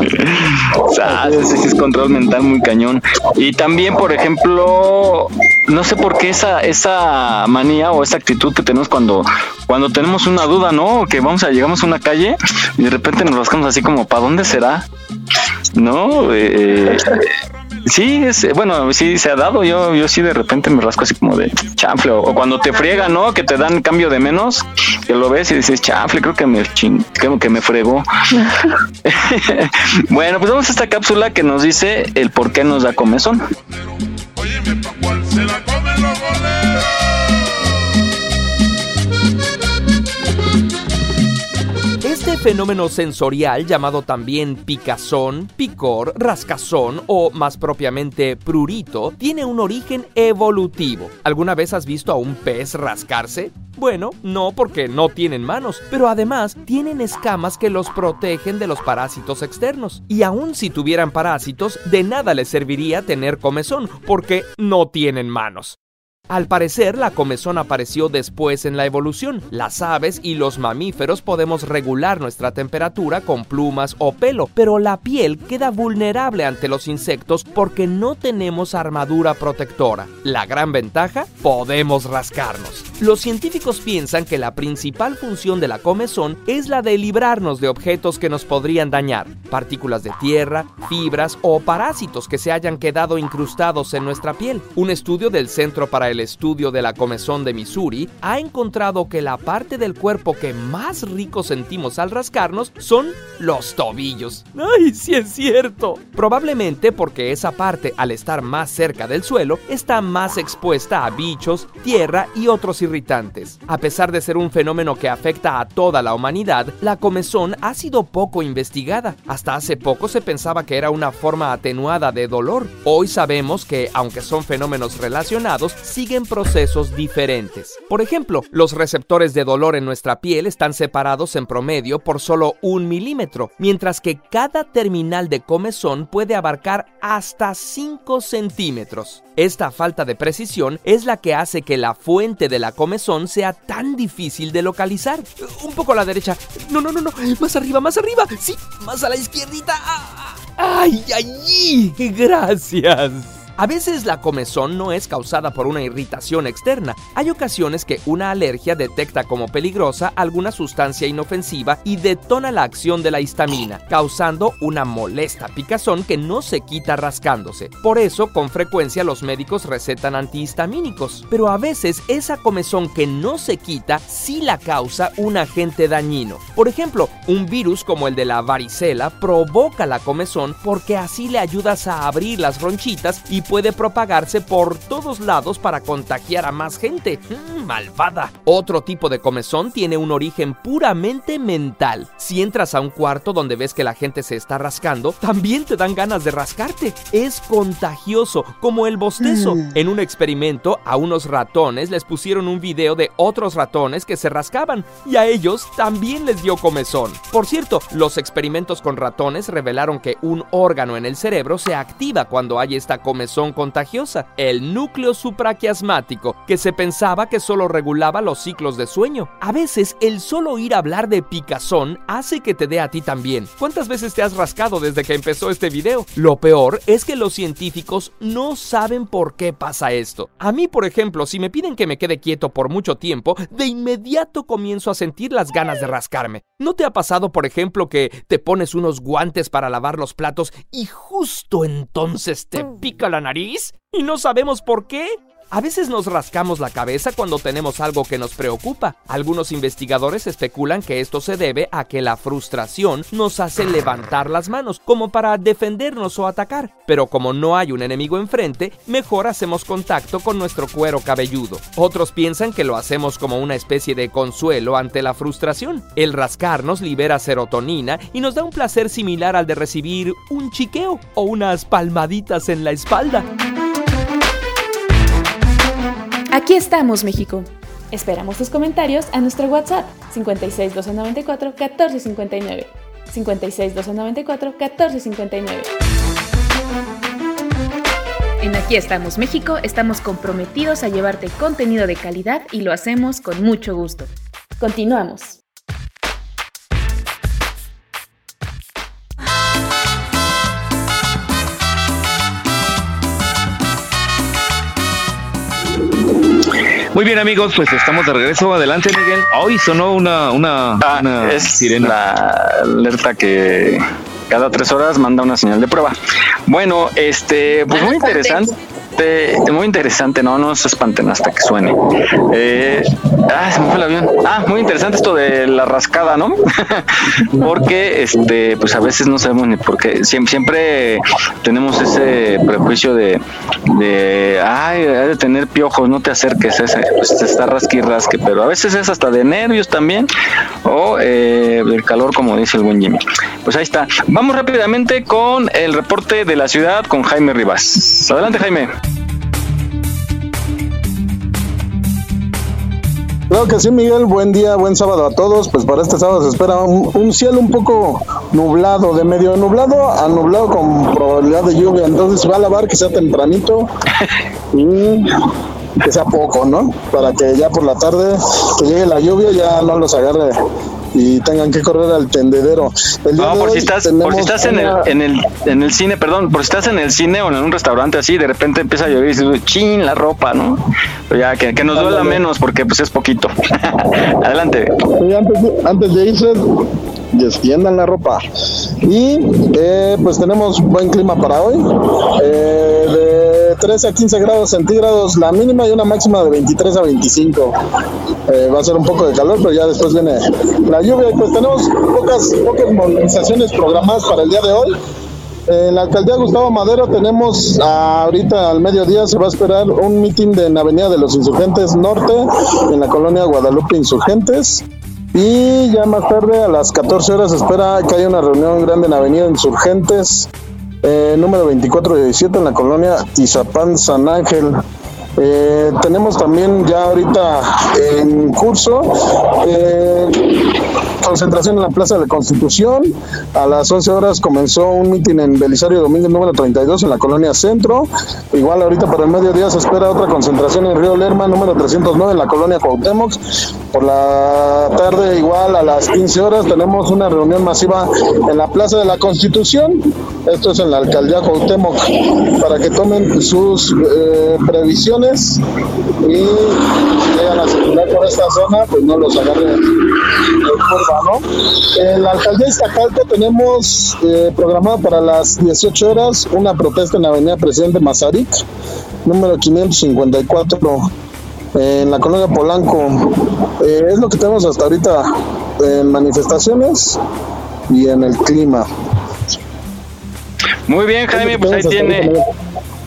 [1.02, 3.02] Ah, ese sí es control mental muy cañón.
[3.34, 5.28] Y también, por ejemplo,
[5.68, 7.09] no sé por qué esa, esa
[7.48, 9.24] manía o esa actitud que tenemos cuando,
[9.66, 11.06] cuando tenemos una duda, ¿no?
[11.06, 12.36] Que vamos a, llegamos a una calle
[12.78, 14.84] y de repente nos rascamos así como, ¿para dónde será?
[15.74, 16.34] ¿No?
[16.34, 16.96] Eh,
[17.86, 19.62] sí, es, bueno, sí se ha dado.
[19.62, 22.10] Yo, yo sí de repente me rasco así como de chanfle.
[22.10, 23.32] O, cuando te friegan, ¿no?
[23.32, 24.64] Que te dan cambio de menos,
[25.06, 28.02] que lo ves y dices, chanfle, creo que me, chin- que, que me fregó.
[30.10, 33.40] bueno, pues vamos a esta cápsula que nos dice el por qué nos da comezón.
[34.42, 34.74] Este
[42.40, 51.10] fenómeno sensorial, llamado también picazón, picor, rascazón o más propiamente prurito, tiene un origen evolutivo.
[51.22, 53.52] ¿Alguna vez has visto a un pez rascarse?
[53.76, 58.80] Bueno, no porque no tienen manos, pero además tienen escamas que los protegen de los
[58.80, 60.02] parásitos externos.
[60.08, 65.78] Y aun si tuvieran parásitos, de nada les serviría tener comezón, porque no tienen manos.
[66.30, 69.42] Al parecer, la comezón apareció después en la evolución.
[69.50, 75.00] Las aves y los mamíferos podemos regular nuestra temperatura con plumas o pelo, pero la
[75.00, 80.06] piel queda vulnerable ante los insectos porque no tenemos armadura protectora.
[80.22, 82.84] La gran ventaja, podemos rascarnos.
[83.00, 87.66] Los científicos piensan que la principal función de la comezón es la de librarnos de
[87.66, 93.18] objetos que nos podrían dañar, partículas de tierra, fibras o parásitos que se hayan quedado
[93.18, 94.62] incrustados en nuestra piel.
[94.76, 99.22] Un estudio del Centro para el Estudio de la Comezón de Missouri ha encontrado que
[99.22, 104.44] la parte del cuerpo que más rico sentimos al rascarnos son los tobillos.
[104.56, 105.94] ¡Ay, sí es cierto!
[106.14, 111.68] Probablemente porque esa parte, al estar más cerca del suelo, está más expuesta a bichos,
[111.82, 113.58] tierra y otros irritantes.
[113.66, 117.74] A pesar de ser un fenómeno que afecta a toda la humanidad, la comezón ha
[117.74, 119.16] sido poco investigada.
[119.26, 122.66] Hasta hace poco se pensaba que era una forma atenuada de dolor.
[122.84, 127.74] Hoy sabemos que, aunque son fenómenos relacionados, siguen procesos diferentes.
[127.86, 132.54] Por ejemplo, los receptores de dolor en nuestra piel están separados en promedio por solo
[132.62, 139.22] un milímetro, mientras que cada terminal de comezón puede abarcar hasta 5 centímetros.
[139.36, 143.52] Esta falta de precisión es la que hace que la fuente de la comezón sea
[143.52, 145.20] tan difícil de localizar.
[145.62, 146.34] Un poco a la derecha.
[146.70, 147.10] No, no, no, no.
[147.38, 148.24] Más arriba, más arriba.
[148.38, 148.54] Sí,
[148.86, 149.74] más a la izquierdita.
[149.76, 150.34] Ah.
[150.56, 151.92] ¡Ay, ay!
[152.16, 153.39] Gracias.
[153.60, 156.96] A veces la comezón no es causada por una irritación externa.
[157.14, 163.02] Hay ocasiones que una alergia detecta como peligrosa alguna sustancia inofensiva y detona la acción
[163.02, 167.68] de la histamina, causando una molesta picazón que no se quita rascándose.
[167.82, 171.26] Por eso, con frecuencia los médicos recetan antihistamínicos.
[171.28, 176.38] Pero a veces esa comezón que no se quita sí la causa un agente dañino.
[176.56, 181.38] Por ejemplo, un virus como el de la varicela provoca la comezón porque así le
[181.38, 186.78] ayudas a abrir las ronchitas y puede propagarse por todos lados para contagiar a más
[186.78, 187.18] gente.
[187.28, 188.30] Mm, malvada.
[188.44, 192.06] Otro tipo de comezón tiene un origen puramente mental.
[192.16, 195.76] Si entras a un cuarto donde ves que la gente se está rascando, también te
[195.76, 196.94] dan ganas de rascarte.
[197.10, 199.56] Es contagioso, como el bostezo.
[199.74, 204.28] En un experimento, a unos ratones les pusieron un video de otros ratones que se
[204.28, 207.10] rascaban y a ellos también les dio comezón.
[207.32, 212.26] Por cierto, los experimentos con ratones revelaron que un órgano en el cerebro se activa
[212.26, 218.40] cuando hay esta comezón contagiosa, el núcleo supraquiasmático, que se pensaba que solo regulaba los
[218.40, 219.28] ciclos de sueño.
[219.40, 223.46] A veces el solo oír hablar de picazón hace que te dé a ti también.
[223.58, 226.04] ¿Cuántas veces te has rascado desde que empezó este video?
[226.16, 230.30] Lo peor es que los científicos no saben por qué pasa esto.
[230.38, 233.66] A mí, por ejemplo, si me piden que me quede quieto por mucho tiempo, de
[233.66, 236.42] inmediato comienzo a sentir las ganas de rascarme.
[236.58, 240.52] ¿No te ha pasado, por ejemplo, que te pones unos guantes para lavar los platos
[240.70, 243.74] y justo entonces te pica la nariz?
[243.92, 245.08] ¿Y no sabemos por qué?
[245.52, 248.94] A veces nos rascamos la cabeza cuando tenemos algo que nos preocupa.
[249.08, 254.48] Algunos investigadores especulan que esto se debe a que la frustración nos hace levantar las
[254.48, 256.70] manos, como para defendernos o atacar.
[256.86, 261.58] Pero como no hay un enemigo enfrente, mejor hacemos contacto con nuestro cuero cabelludo.
[261.74, 265.82] Otros piensan que lo hacemos como una especie de consuelo ante la frustración.
[265.96, 271.00] El rascarnos libera serotonina y nos da un placer similar al de recibir un chiqueo
[271.14, 273.24] o unas palmaditas en la espalda.
[276.32, 277.42] Aquí estamos, México.
[277.90, 282.66] Esperamos tus comentarios a nuestro WhatsApp 56 294 1459.
[283.10, 285.62] 56 294 1459.
[288.42, 293.42] En Aquí estamos, México, estamos comprometidos a llevarte contenido de calidad y lo hacemos con
[293.42, 294.04] mucho gusto.
[294.60, 295.39] Continuamos.
[307.00, 308.52] Muy bien amigos, pues estamos de regreso.
[308.52, 309.20] Adelante Miguel.
[309.38, 311.88] Hoy sonó una, una, Ah, una es sirena.
[311.88, 313.78] la alerta que
[314.28, 315.92] cada tres horas manda una señal de prueba.
[316.44, 318.52] Bueno, este, pues muy interesante.
[319.52, 321.74] Muy interesante, no, no se espanten hasta que suene.
[322.32, 322.82] Eh,
[323.34, 324.08] ah, se me fue el avión.
[324.26, 326.34] Ah, muy interesante esto de la rascada, ¿no?
[327.40, 330.04] Porque, este, pues a veces no sabemos ni por qué.
[330.04, 330.98] Siempre, siempre
[331.42, 333.20] tenemos ese prejuicio de,
[333.78, 337.80] de, ay, ha de tener piojos, no te acerques, ese, pues te está rasque.
[338.18, 340.06] Pero a veces es hasta de nervios también
[340.64, 342.98] o eh, del calor, como dice el buen Jimmy.
[343.44, 343.86] Pues ahí está.
[344.06, 348.10] Vamos rápidamente con el reporte de la ciudad con Jaime Rivas.
[348.10, 348.68] Adelante, Jaime.
[353.30, 354.06] Claro que sí, Miguel.
[354.06, 355.48] Buen día, buen sábado a todos.
[355.48, 358.02] Pues para este sábado se espera un, un cielo un poco
[358.32, 361.86] nublado, de medio nublado a nublado con probabilidad de lluvia.
[361.86, 363.68] Entonces va a lavar que sea tempranito
[364.52, 365.04] y
[365.80, 366.72] que sea poco, ¿no?
[366.90, 368.18] Para que ya por la tarde
[368.58, 370.30] que llegue la lluvia ya no los agarre
[370.94, 372.72] y tengan que correr al tendedero.
[373.12, 376.30] no, por si estás, por si estás en, el, en, el, en el cine, perdón,
[376.30, 378.88] por si estás en el cine o en un restaurante así, de repente empieza a
[378.88, 380.56] llover y dices, chin, la ropa, ¿no?
[381.16, 383.28] Ya, que, que nos duela menos porque pues es poquito.
[384.24, 384.70] Adelante.
[385.16, 386.32] antes, de, antes de irse,
[387.18, 388.18] extiendan la ropa.
[388.82, 389.18] Y
[389.58, 391.54] eh, pues tenemos buen clima para hoy.
[392.22, 396.82] Eh, de 13 a 15 grados centígrados la mínima y una máxima de 23 a
[396.82, 397.52] 25.
[398.32, 400.18] Eh, va a ser un poco de calor, pero ya después viene
[400.68, 401.10] la lluvia.
[401.10, 404.76] Y pues tenemos pocas, pocas movilizaciones programadas para el día de hoy.
[405.46, 410.32] En la alcaldía Gustavo Madero tenemos ahorita al mediodía se va a esperar un mitin
[410.32, 412.12] de en Avenida de los Insurgentes Norte,
[412.70, 414.62] en la colonia Guadalupe Insurgentes.
[415.12, 418.92] Y ya más tarde, a las 14 horas, espera que haya una reunión grande en
[418.92, 420.28] Avenida Insurgentes,
[420.82, 424.54] eh, número 2417, en la colonia Tizapán San Ángel.
[425.16, 427.40] Eh, tenemos también ya ahorita
[427.98, 428.80] en curso
[429.46, 430.08] eh,
[431.04, 432.82] concentración en la Plaza de la Constitución.
[433.34, 437.34] A las 11 horas comenzó un mitin en Belisario Domínguez número 32 en la colonia
[437.34, 437.88] Centro.
[438.32, 442.18] Igual ahorita para el mediodía se espera otra concentración en Río Lerma número 309 en
[442.18, 443.12] la colonia Cuauhtémoc.
[443.72, 447.88] Por la tarde igual a las 15 horas tenemos una reunión masiva
[448.30, 449.80] en la Plaza de la Constitución.
[450.30, 451.76] Esto es en la alcaldía Cuauhtémoc
[452.40, 458.82] para que tomen sus eh, previsiones y si llegan a circular por esta zona pues
[458.82, 461.82] no los agarren curva, ¿no?
[461.82, 467.04] En la alcaldía de Iztacalco tenemos eh, programado para las 18 horas una protesta en
[467.04, 468.28] la avenida Presidente Mazarik,
[469.06, 470.90] número 554
[471.54, 473.12] en la colonia Polanco.
[473.64, 475.02] Eh, es lo que tenemos hasta ahorita
[475.62, 476.98] en manifestaciones
[477.70, 478.66] y en el clima.
[480.68, 482.12] Muy bien, Jaime, pues ahí tiene,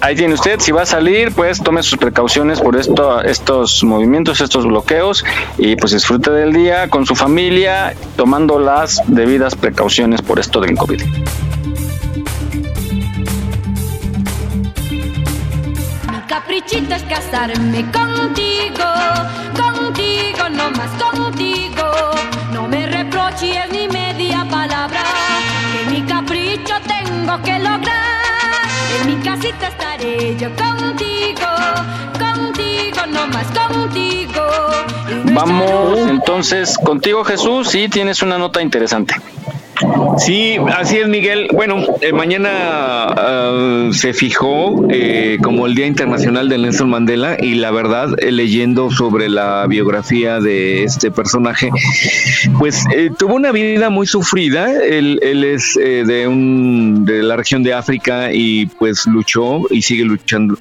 [0.03, 0.59] ahí tiene usted.
[0.59, 5.23] Si va a salir, pues tome sus precauciones por esto, estos movimientos, estos bloqueos
[5.57, 10.77] y pues disfrute del día con su familia, tomando las debidas precauciones por esto del
[10.77, 11.01] COVID.
[16.11, 18.85] Mi caprichito es casarme contigo,
[19.55, 21.83] contigo, no más contigo.
[22.51, 25.01] No me reproches ni media palabra,
[25.71, 28.02] que mi capricho tengo que lograr.
[28.99, 31.47] En mi casita estaré yo contigo,
[32.19, 34.41] contigo, no más contigo.
[35.33, 39.15] Vamos entonces contigo Jesús y tienes una nota interesante.
[40.17, 41.47] Sí, así es, Miguel.
[41.53, 47.55] Bueno, eh, mañana ah, se fijó eh, como el Día Internacional de Nelson Mandela y
[47.55, 51.71] la verdad, eh, leyendo sobre la biografía de este personaje,
[52.59, 54.71] pues eh, tuvo una vida muy sufrida.
[54.83, 60.03] Él, él es de, un, de la región de África y pues luchó y sigue
[60.03, 60.57] luchando.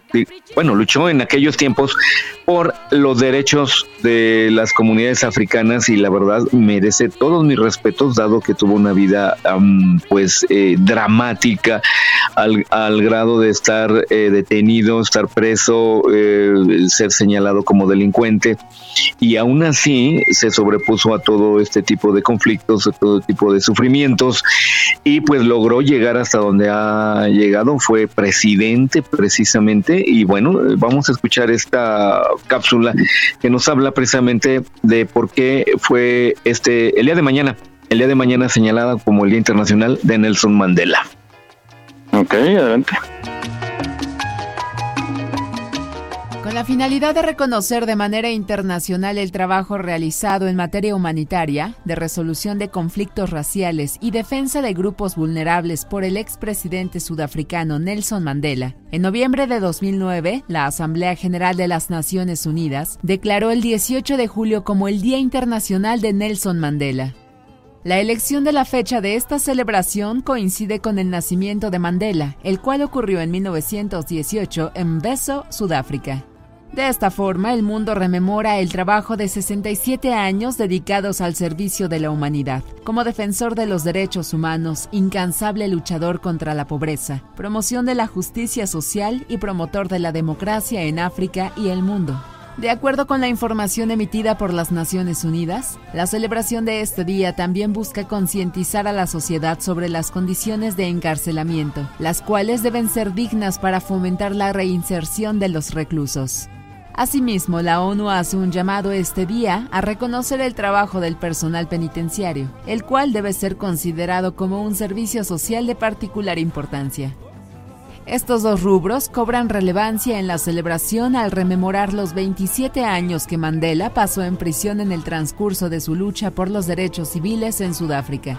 [0.55, 1.97] Bueno, luchó en aquellos tiempos
[2.45, 8.41] por los derechos de las comunidades africanas y la verdad merece todos mis respetos dado
[8.41, 11.81] que tuvo una vida am, pues eh, dramática
[12.35, 16.55] al, al grado de estar eh, detenido, estar preso, eh,
[16.89, 18.57] ser señalado como delincuente.
[19.21, 23.61] Y aún así se sobrepuso a todo este tipo de conflictos, a todo tipo de
[23.61, 24.43] sufrimientos
[25.05, 30.42] y pues logró llegar hasta donde ha llegado, fue presidente precisamente y bueno,
[30.77, 32.95] vamos a escuchar esta cápsula
[33.41, 37.57] que nos habla precisamente de por qué fue este el día de mañana,
[37.89, 41.07] el día de mañana señalada como el Día Internacional de Nelson Mandela.
[42.13, 42.93] Ok, adelante.
[46.53, 51.95] Con la finalidad de reconocer de manera internacional el trabajo realizado en materia humanitaria, de
[51.95, 58.77] resolución de conflictos raciales y defensa de grupos vulnerables por el expresidente sudafricano Nelson Mandela,
[58.91, 64.29] en noviembre de 2009, la Asamblea General de las Naciones Unidas declaró el 18 de
[64.29, 67.15] julio como el Día Internacional de Nelson Mandela.
[67.83, 72.61] La elección de la fecha de esta celebración coincide con el nacimiento de Mandela, el
[72.61, 76.27] cual ocurrió en 1918 en Beso, Sudáfrica.
[76.73, 82.01] De esta forma, el mundo rememora el trabajo de 67 años dedicados al servicio de
[82.01, 87.95] la humanidad, como defensor de los derechos humanos, incansable luchador contra la pobreza, promoción de
[87.95, 92.19] la justicia social y promotor de la democracia en África y el mundo.
[92.57, 97.35] De acuerdo con la información emitida por las Naciones Unidas, la celebración de este día
[97.35, 103.15] también busca concientizar a la sociedad sobre las condiciones de encarcelamiento, las cuales deben ser
[103.15, 106.49] dignas para fomentar la reinserción de los reclusos.
[106.95, 112.49] Asimismo, la ONU hace un llamado este día a reconocer el trabajo del personal penitenciario,
[112.67, 117.15] el cual debe ser considerado como un servicio social de particular importancia.
[118.05, 123.95] Estos dos rubros cobran relevancia en la celebración al rememorar los 27 años que Mandela
[123.95, 128.39] pasó en prisión en el transcurso de su lucha por los derechos civiles en Sudáfrica.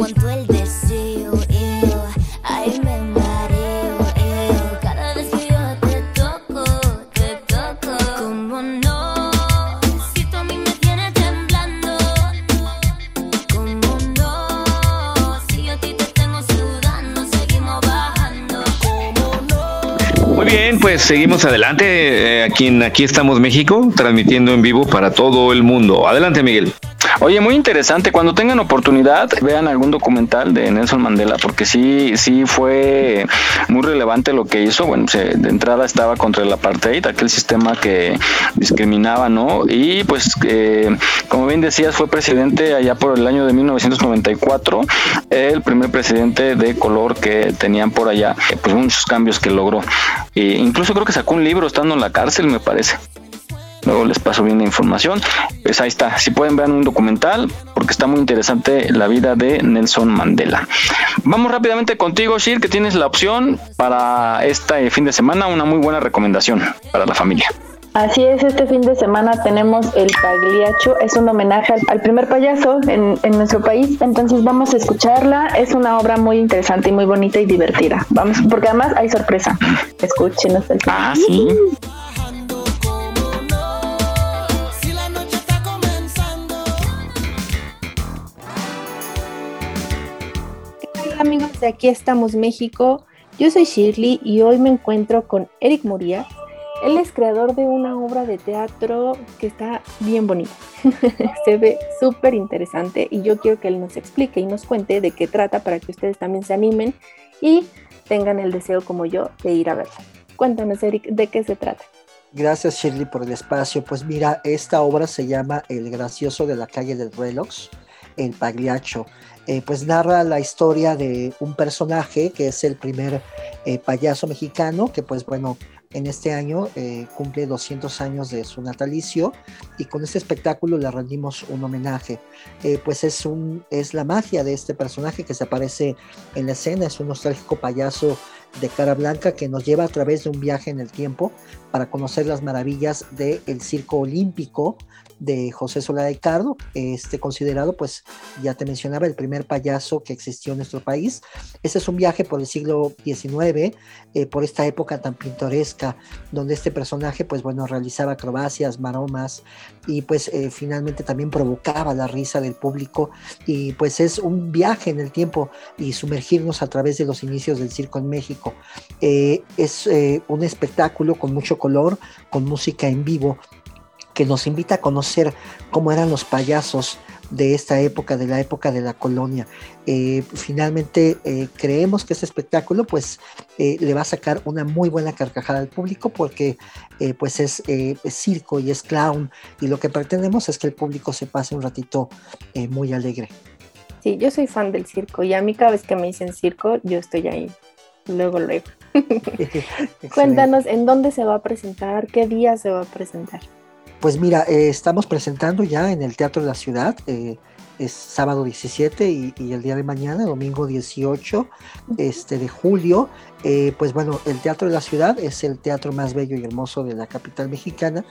[20.91, 21.85] pues seguimos adelante.
[21.85, 26.05] eh, aquí Aquí estamos México, transmitiendo en vivo para todo el mundo.
[26.05, 26.73] Adelante, Miguel.
[27.19, 28.11] Oye, muy interesante.
[28.11, 33.25] Cuando tengan oportunidad, vean algún documental de Nelson Mandela, porque sí, sí fue
[33.69, 34.85] muy relevante lo que hizo.
[34.85, 38.17] Bueno, se- de entrada estaba contra el apartheid, aquel sistema que
[38.55, 39.63] discriminaba, ¿no?
[39.67, 40.95] Y pues, eh,
[41.27, 44.81] como bien decías, fue presidente allá por el año de 1994,
[45.29, 49.81] el primer presidente de color que tenían por allá, pues muchos cambios que logró.
[50.35, 52.97] E incluso creo que sacó un libro estando en la cárcel, me parece.
[53.85, 55.21] Luego les paso bien la información.
[55.63, 56.17] Pues ahí está.
[56.17, 60.67] Si pueden ver un documental, porque está muy interesante la vida de Nelson Mandela.
[61.23, 65.79] Vamos rápidamente contigo, Shir, que tienes la opción para este fin de semana, una muy
[65.79, 67.47] buena recomendación para la familia.
[67.93, 72.29] Así es, este fin de semana tenemos el Pagliaccio, es un homenaje al, al primer
[72.29, 76.93] payaso en, en nuestro país, entonces vamos a escucharla, es una obra muy interesante y
[76.93, 79.59] muy bonita y divertida, vamos, porque además hay sorpresa,
[80.01, 80.97] escuchen hasta el final.
[80.97, 81.49] Ah, sí.
[91.61, 93.05] Hola amigos de Aquí estamos México,
[93.37, 96.25] yo soy Shirley y hoy me encuentro con Eric Muria.
[96.83, 100.51] Él es creador de una obra de teatro que está bien bonita.
[101.45, 105.11] se ve súper interesante y yo quiero que él nos explique y nos cuente de
[105.11, 106.95] qué trata para que ustedes también se animen
[107.41, 107.65] y
[108.07, 109.93] tengan el deseo como yo de ir a verla.
[110.35, 111.83] Cuéntanos Eric, ¿de qué se trata?
[112.33, 113.83] Gracias Shirley por el espacio.
[113.83, 117.49] Pues mira, esta obra se llama El gracioso de la calle del reloj,
[118.17, 119.05] El Pagliaccio.
[119.47, 123.21] Eh, pues narra la historia de un personaje que es el primer
[123.65, 125.57] eh, payaso mexicano, que pues bueno,
[125.93, 129.33] en este año eh, cumple 200 años de su natalicio
[129.77, 132.19] y con este espectáculo le rendimos un homenaje.
[132.85, 135.95] Pues es, un, es la magia de este personaje que se aparece
[136.35, 138.17] en la escena, es un nostálgico payaso
[138.61, 141.31] de cara blanca que nos lleva a través de un viaje en el tiempo
[141.71, 144.77] para conocer las maravillas del circo olímpico
[145.21, 148.03] de José Solá de Cardo, este considerado, pues
[148.41, 151.21] ya te mencionaba, el primer payaso que existió en nuestro país.
[151.61, 153.77] Este es un viaje por el siglo XIX,
[154.15, 155.95] eh, por esta época tan pintoresca,
[156.31, 159.43] donde este personaje, pues bueno, realizaba acrobacias, maromas
[159.85, 163.11] y pues eh, finalmente también provocaba la risa del público
[163.45, 167.59] y pues es un viaje en el tiempo y sumergirnos a través de los inicios
[167.59, 168.55] del circo en México.
[169.01, 169.87] Eh, es
[170.27, 171.99] un espectáculo con mucho color,
[172.31, 173.37] con música en vivo,
[174.21, 175.33] que nos invita a conocer
[175.71, 176.99] cómo eran los payasos
[177.31, 179.47] de esta época, de la época de la colonia.
[179.87, 183.19] Eh, finalmente eh, creemos que este espectáculo pues
[183.57, 186.55] eh, le va a sacar una muy buena carcajada al público porque
[187.17, 191.13] pues es, es circo y es clown y lo que pretendemos es que el público
[191.13, 192.07] se pase un ratito
[192.69, 193.27] muy alegre.
[194.03, 196.79] Sí, yo soy fan del circo y a mí cada vez que me dicen circo,
[196.83, 197.51] yo estoy ahí.
[198.05, 198.65] Luego, luego.
[200.13, 203.41] Cuéntanos en dónde se va a presentar, qué día se va a presentar.
[204.01, 207.37] Pues mira, eh, estamos presentando ya en el Teatro de la Ciudad, eh,
[207.77, 211.47] es sábado 17 y, y el día de mañana, domingo 18
[211.99, 213.09] este, de julio.
[213.43, 216.83] Eh, pues bueno, el Teatro de la Ciudad es el teatro más bello y hermoso
[216.83, 218.03] de la capital mexicana,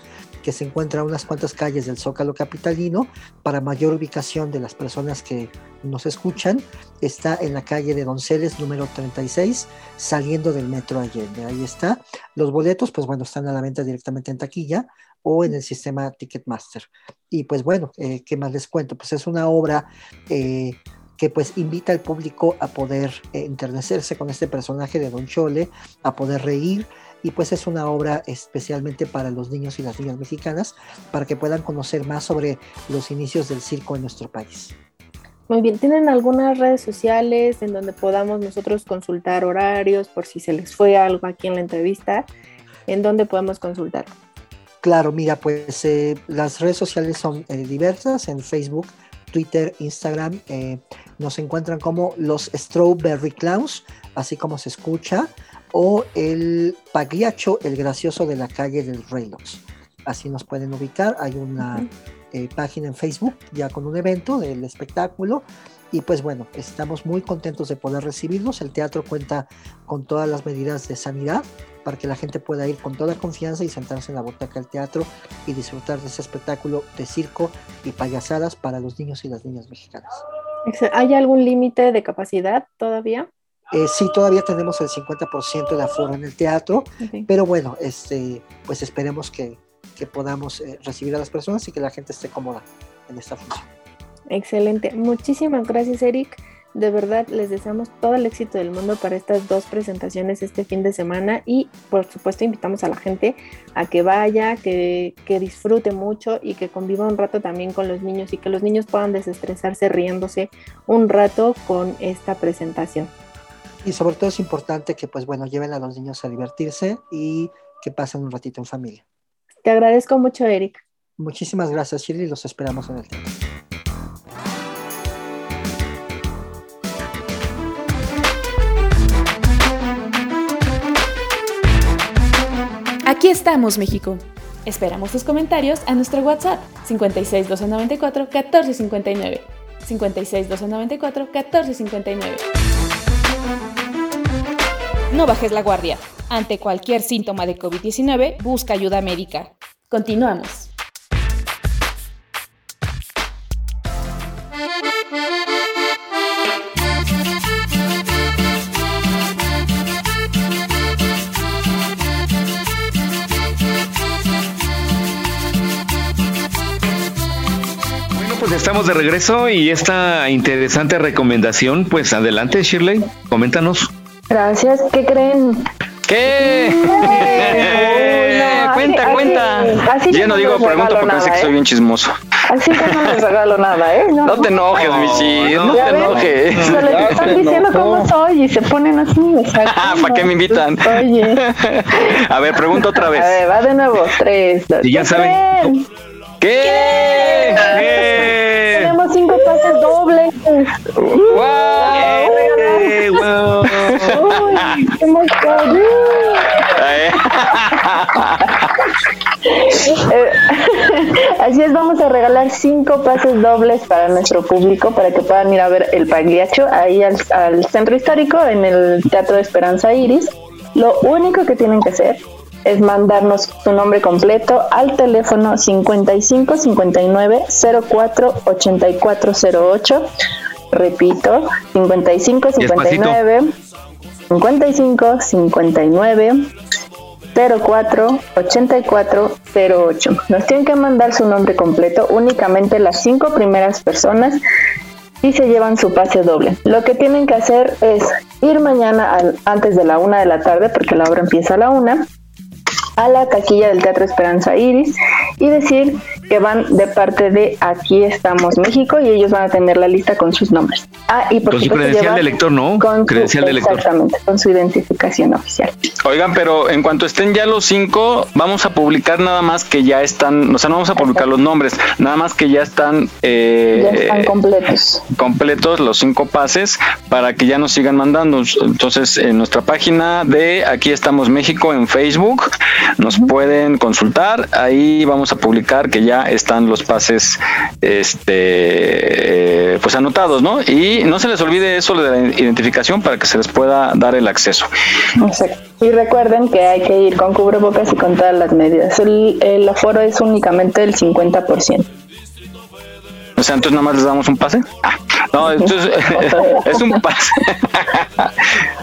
[0.45, 3.09] que se encuentra a unas cuantas calles del Zócalo Capitalino.
[3.43, 5.51] Para mayor ubicación de las personas que
[5.83, 6.61] nos escuchan,
[7.01, 11.45] está en la calle de Donceles número 36, saliendo del Metro Allende.
[11.45, 12.01] Ahí está.
[12.37, 14.87] Los boletos, pues bueno, están a la venta directamente en taquilla
[15.23, 16.85] o en el sistema Ticketmaster.
[17.29, 18.97] Y pues bueno, eh, ¿qué más les cuento?
[18.97, 19.89] Pues es una obra
[20.29, 20.73] eh,
[21.17, 25.69] que pues invita al público a poder eh, enternecerse con este personaje de Don Chole,
[26.03, 26.87] a poder reír.
[27.23, 30.75] Y pues es una obra especialmente para los niños y las niñas mexicanas,
[31.13, 34.75] para que puedan conocer más sobre los inicios del circo en nuestro país.
[35.51, 40.53] Muy bien, ¿tienen algunas redes sociales en donde podamos nosotros consultar horarios por si se
[40.53, 42.25] les fue algo aquí en la entrevista?
[42.87, 44.07] ¿En dónde podemos consultar?
[44.81, 48.87] Claro, mira, pues eh, las redes sociales son eh, diversas, en Facebook,
[49.31, 50.79] Twitter, Instagram, eh,
[51.19, 53.85] nos encuentran como los Strawberry Clowns,
[54.15, 55.29] así como se escucha,
[55.73, 59.61] o el Pagliacho, el gracioso de la calle del Reynolds.
[60.07, 61.87] Así nos pueden ubicar, hay una
[62.55, 65.43] página en Facebook ya con un evento del espectáculo.
[65.93, 68.61] Y pues bueno, estamos muy contentos de poder recibirlos.
[68.61, 69.49] El teatro cuenta
[69.87, 71.43] con todas las medidas de sanidad
[71.85, 74.69] para que la gente pueda ir con toda confianza y sentarse en la butaca del
[74.69, 75.05] teatro
[75.47, 77.51] y disfrutar de ese espectáculo de circo
[77.85, 80.13] y payasadas para los niños y las niñas mexicanas.
[80.93, 83.29] ¿Hay algún límite de capacidad todavía?
[83.73, 86.85] Eh, sí, todavía tenemos el 50% de aforo en el teatro,
[87.27, 89.57] pero bueno, este, pues esperemos que,
[89.97, 92.63] que podamos eh, recibir a las personas y que la gente esté cómoda
[93.09, 93.80] en esta función.
[94.31, 94.93] Excelente.
[94.95, 96.37] Muchísimas gracias, Eric.
[96.73, 100.85] De verdad, les deseamos todo el éxito del mundo para estas dos presentaciones este fin
[100.85, 103.35] de semana y por supuesto invitamos a la gente
[103.75, 108.03] a que vaya, que, que disfrute mucho y que conviva un rato también con los
[108.03, 110.49] niños y que los niños puedan desestresarse riéndose
[110.87, 113.09] un rato con esta presentación.
[113.85, 117.51] Y sobre todo es importante que, pues bueno, lleven a los niños a divertirse y
[117.83, 119.05] que pasen un ratito en familia.
[119.65, 120.79] Te agradezco mucho, Eric.
[121.17, 123.31] Muchísimas gracias, Shirley, los esperamos en el teatro.
[133.11, 134.19] Aquí estamos, México.
[134.65, 139.41] Esperamos tus comentarios a nuestro WhatsApp 56 294 1459.
[139.85, 142.37] 56 294 1459.
[145.13, 145.99] No bajes la guardia.
[146.29, 149.55] Ante cualquier síntoma de COVID-19, busca ayuda médica.
[149.89, 150.70] Continuamos.
[168.71, 173.91] Estamos de regreso y esta interesante recomendación, pues adelante Shirley, coméntanos.
[174.29, 175.65] Gracias, ¿qué creen?
[176.07, 176.71] ¿Qué?
[178.69, 179.61] no, cuenta, así- cuenta.
[179.93, 181.53] así Yo que no digo regalo porque sé que soy ¿eh?
[181.53, 182.13] bien chismoso.
[182.49, 184.05] Así que no les regalo nada, ¿eh?
[184.13, 186.67] No te enojes, No, Michi, no, no, te enojes.
[186.67, 189.21] Se les están diciendo cómo soy y se ponen así.
[189.67, 190.79] Ah, ¿Para qué me invitan?
[191.01, 191.35] Oye.
[192.29, 193.21] A ver, pregunto otra A vez.
[193.21, 194.05] ver, va de nuevo.
[194.21, 194.85] Tres, dos.
[194.85, 195.87] Y ya ¿qué saben.
[196.39, 196.63] ¿Qué?
[196.63, 198.20] ¿Qué?
[202.83, 203.63] Eh, wow.
[203.63, 204.57] Uy,
[211.41, 215.61] Así es, vamos a regalar cinco pases dobles para nuestro público para que puedan ir
[215.61, 220.29] a ver el Pagliacho ahí al, al centro histórico en el Teatro de Esperanza Iris.
[220.75, 222.17] Lo único que tienen que hacer
[222.65, 227.45] es mandarnos su nombre completo al teléfono 55 59
[227.89, 229.33] 04 84
[229.73, 230.03] 08.
[230.73, 233.41] Repito, 55 59
[234.29, 236.47] 55 59
[237.35, 240.17] 04 84 08.
[240.29, 244.35] Nos tienen que mandar su nombre completo, únicamente las cinco primeras personas
[245.23, 246.57] y se llevan su pase doble.
[246.65, 248.03] Lo que tienen que hacer es
[248.41, 251.59] ir mañana al- antes de la una de la tarde, porque la obra empieza a
[251.59, 252.07] la una,
[252.97, 254.97] a la taquilla del Teatro Esperanza Iris
[255.39, 255.97] y decir
[256.31, 260.17] que van de parte de Aquí estamos México y ellos van a tener la lista
[260.17, 260.89] con sus nombres.
[261.09, 262.79] Ah, y por Con su credencial de lector, ¿no?
[262.79, 263.77] con su- Credencial de lector.
[263.77, 265.71] Exactamente, con su identificación oficial.
[266.05, 270.03] Oigan, pero en cuanto estén ya los cinco, vamos a publicar nada más que ya
[270.03, 273.81] están, o sea, no vamos a publicar los nombres, nada más que ya están, eh,
[273.93, 275.03] Ya están completos.
[275.17, 276.79] completos los cinco pases
[277.09, 278.41] para que ya nos sigan mandando.
[278.63, 282.45] Entonces, en nuestra página de Aquí estamos México en Facebook,
[282.99, 284.49] nos pueden consultar.
[284.53, 287.39] Ahí vamos a publicar que ya están los pases,
[287.81, 290.61] este, eh, pues anotados, ¿no?
[290.63, 294.15] Y no se les olvide eso de la identificación para que se les pueda dar
[294.15, 294.67] el acceso.
[295.27, 295.59] Exacto.
[295.81, 298.99] Y recuerden que hay que ir con cubrebocas y con todas las medidas.
[298.99, 302.00] El, el aforo es únicamente el 50%.
[303.41, 304.61] O sea, entonces nada más les damos un pase.
[304.83, 304.99] Ah,
[305.33, 305.91] no, entonces
[306.67, 307.33] es un pase.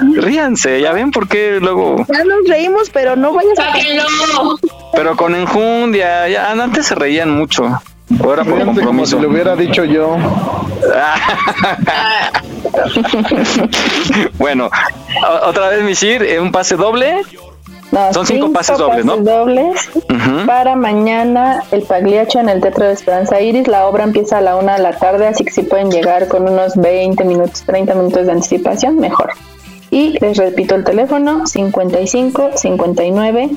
[0.16, 2.04] Ríanse, ya ven por qué luego.
[2.12, 3.74] Ya nos reímos, pero no vayas a...
[4.94, 7.66] Pero con enjundia, ya antes se reían mucho.
[8.24, 9.18] Ahora por Fíjate como compromiso.
[9.18, 10.18] si lo hubiera dicho yo.
[14.40, 14.72] bueno,
[15.44, 17.22] otra vez, Michir, eh, un pase doble.
[17.92, 19.16] No, Son cinco pases dobles, ¿no?
[19.18, 20.46] dobles Ujú.
[20.46, 23.68] para mañana el Pagliacho en el Teatro de Esperanza Iris.
[23.68, 26.44] La obra empieza a la una de la tarde, así que si pueden llegar con
[26.50, 29.32] unos 20 minutos, 30 minutos de anticipación, mejor.
[29.90, 33.52] Y les repito el teléfono 55 59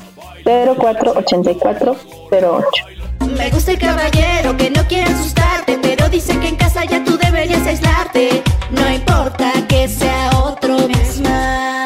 [0.44, 2.66] 048408.
[3.36, 7.19] Me gusta el caballero que no quiere asustarte, pero dice que en casa ya tú
[7.19, 8.43] deberías aislarte.
[8.70, 11.80] No importa que sea otro mes más.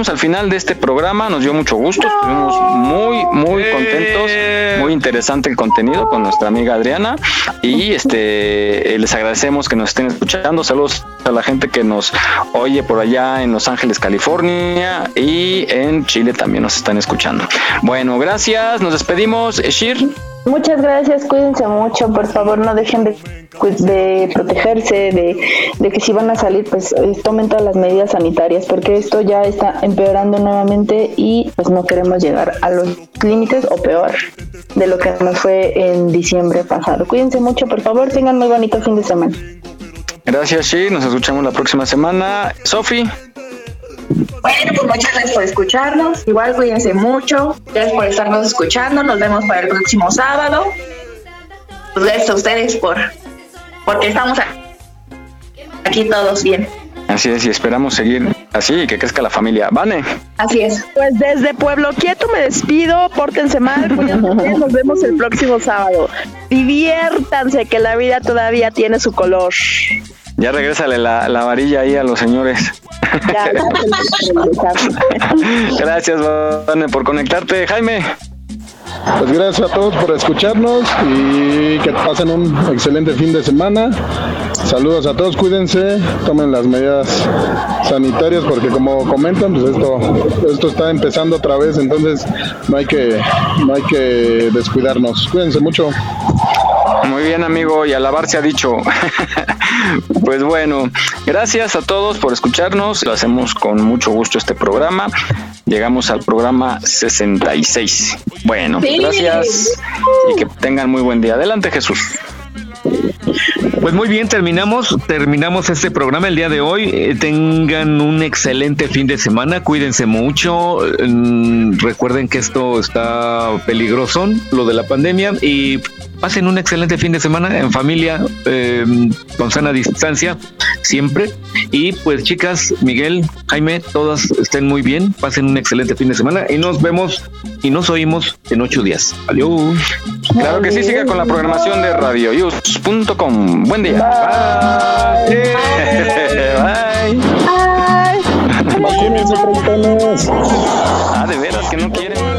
[0.00, 4.30] Llegamos al final de este programa, nos dio mucho gusto, estuvimos muy, muy contentos,
[4.78, 7.16] muy interesante el contenido con nuestra amiga Adriana
[7.60, 12.14] y este eh, les agradecemos que nos estén escuchando, saludos a la gente que nos
[12.54, 17.46] oye por allá en Los Ángeles, California y en Chile también nos están escuchando.
[17.82, 20.08] Bueno, gracias, nos despedimos, Shir.
[20.46, 23.16] Muchas gracias, cuídense mucho, por favor no dejen de,
[23.78, 25.36] de protegerse, de,
[25.78, 29.20] de que si van a salir pues eh, tomen todas las medidas sanitarias porque esto
[29.20, 34.12] ya está empeorando nuevamente y pues no queremos llegar a los límites o peor
[34.74, 37.06] de lo que nos fue en diciembre pasado.
[37.06, 39.36] Cuídense mucho, por favor, tengan muy bonito fin de semana.
[40.24, 42.54] Gracias, Shir, nos escuchamos la próxima semana.
[42.64, 43.04] Sofi.
[44.10, 46.26] Bueno, pues muchas gracias por escucharnos.
[46.26, 47.56] Igual cuídense mucho.
[47.72, 49.02] Gracias por estarnos escuchando.
[49.02, 50.64] Nos vemos para el próximo sábado.
[51.94, 52.96] Pues gracias a ustedes por
[53.84, 54.38] porque estamos
[55.84, 56.68] aquí todos bien.
[57.08, 59.68] Así es, y esperamos seguir así y que crezca la familia.
[59.72, 60.04] Vane.
[60.36, 60.84] Así es.
[60.94, 66.08] Pues desde Pueblo Quieto me despido, pórtense mal, cuídense bien, nos vemos el próximo sábado.
[66.50, 69.52] Diviértanse, que la vida todavía tiene su color.
[70.40, 72.82] Ya regrésale la, la varilla ahí a los señores.
[75.78, 76.20] Gracias,
[76.66, 77.66] Vane, por conectarte.
[77.66, 78.02] Jaime.
[79.18, 83.90] Pues gracias a todos por escucharnos y que pasen un excelente fin de semana.
[84.52, 87.26] Saludos a todos, cuídense, tomen las medidas
[87.88, 89.98] sanitarias porque como comentan, pues esto,
[90.50, 92.26] esto está empezando otra vez, entonces
[92.68, 93.20] no hay que,
[93.66, 95.28] no hay que descuidarnos.
[95.28, 95.90] Cuídense mucho.
[97.04, 98.76] Muy bien, amigo, y alabar se ha dicho.
[100.24, 100.90] pues bueno,
[101.26, 103.04] gracias a todos por escucharnos.
[103.04, 105.06] Lo hacemos con mucho gusto este programa.
[105.66, 108.18] Llegamos al programa 66.
[108.44, 108.98] Bueno, Sí.
[108.98, 109.80] gracias
[110.32, 111.34] y que tengan muy buen día.
[111.34, 111.98] Adelante, Jesús.
[113.80, 116.90] Pues muy bien, terminamos, terminamos este programa el día de hoy.
[116.92, 120.78] Eh, tengan un excelente fin de semana, cuídense mucho.
[121.06, 125.78] Mm, recuerden que esto está peligroso, lo de la pandemia, y
[126.20, 128.84] pasen un excelente fin de semana en familia, eh,
[129.36, 130.36] con sana distancia,
[130.82, 131.30] siempre.
[131.70, 136.44] Y pues chicas, Miguel, Jaime, todas estén muy bien, pasen un excelente fin de semana
[136.48, 137.24] y nos vemos
[137.62, 139.14] y nos oímos en ocho días.
[139.28, 139.78] Adiós.
[140.32, 143.64] Claro que sí, siga con la programación de radioyus.com.
[143.64, 143.98] Buen día.
[145.26, 147.14] Bye.
[147.14, 147.40] Bye.
[148.80, 150.28] Vacúnense, treintones.
[150.30, 152.29] Ah, de veras que no quieren.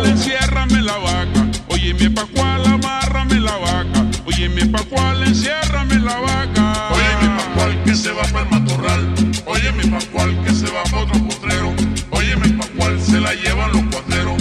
[4.72, 6.90] Pascual, enciérrame la vaca.
[6.92, 9.14] Óyeme Pascual que se va para el matorral,
[9.46, 11.74] óyeme Pascual que se va para otro potrero,
[12.12, 14.41] óyeme Pascual se la llevan los cuadreros,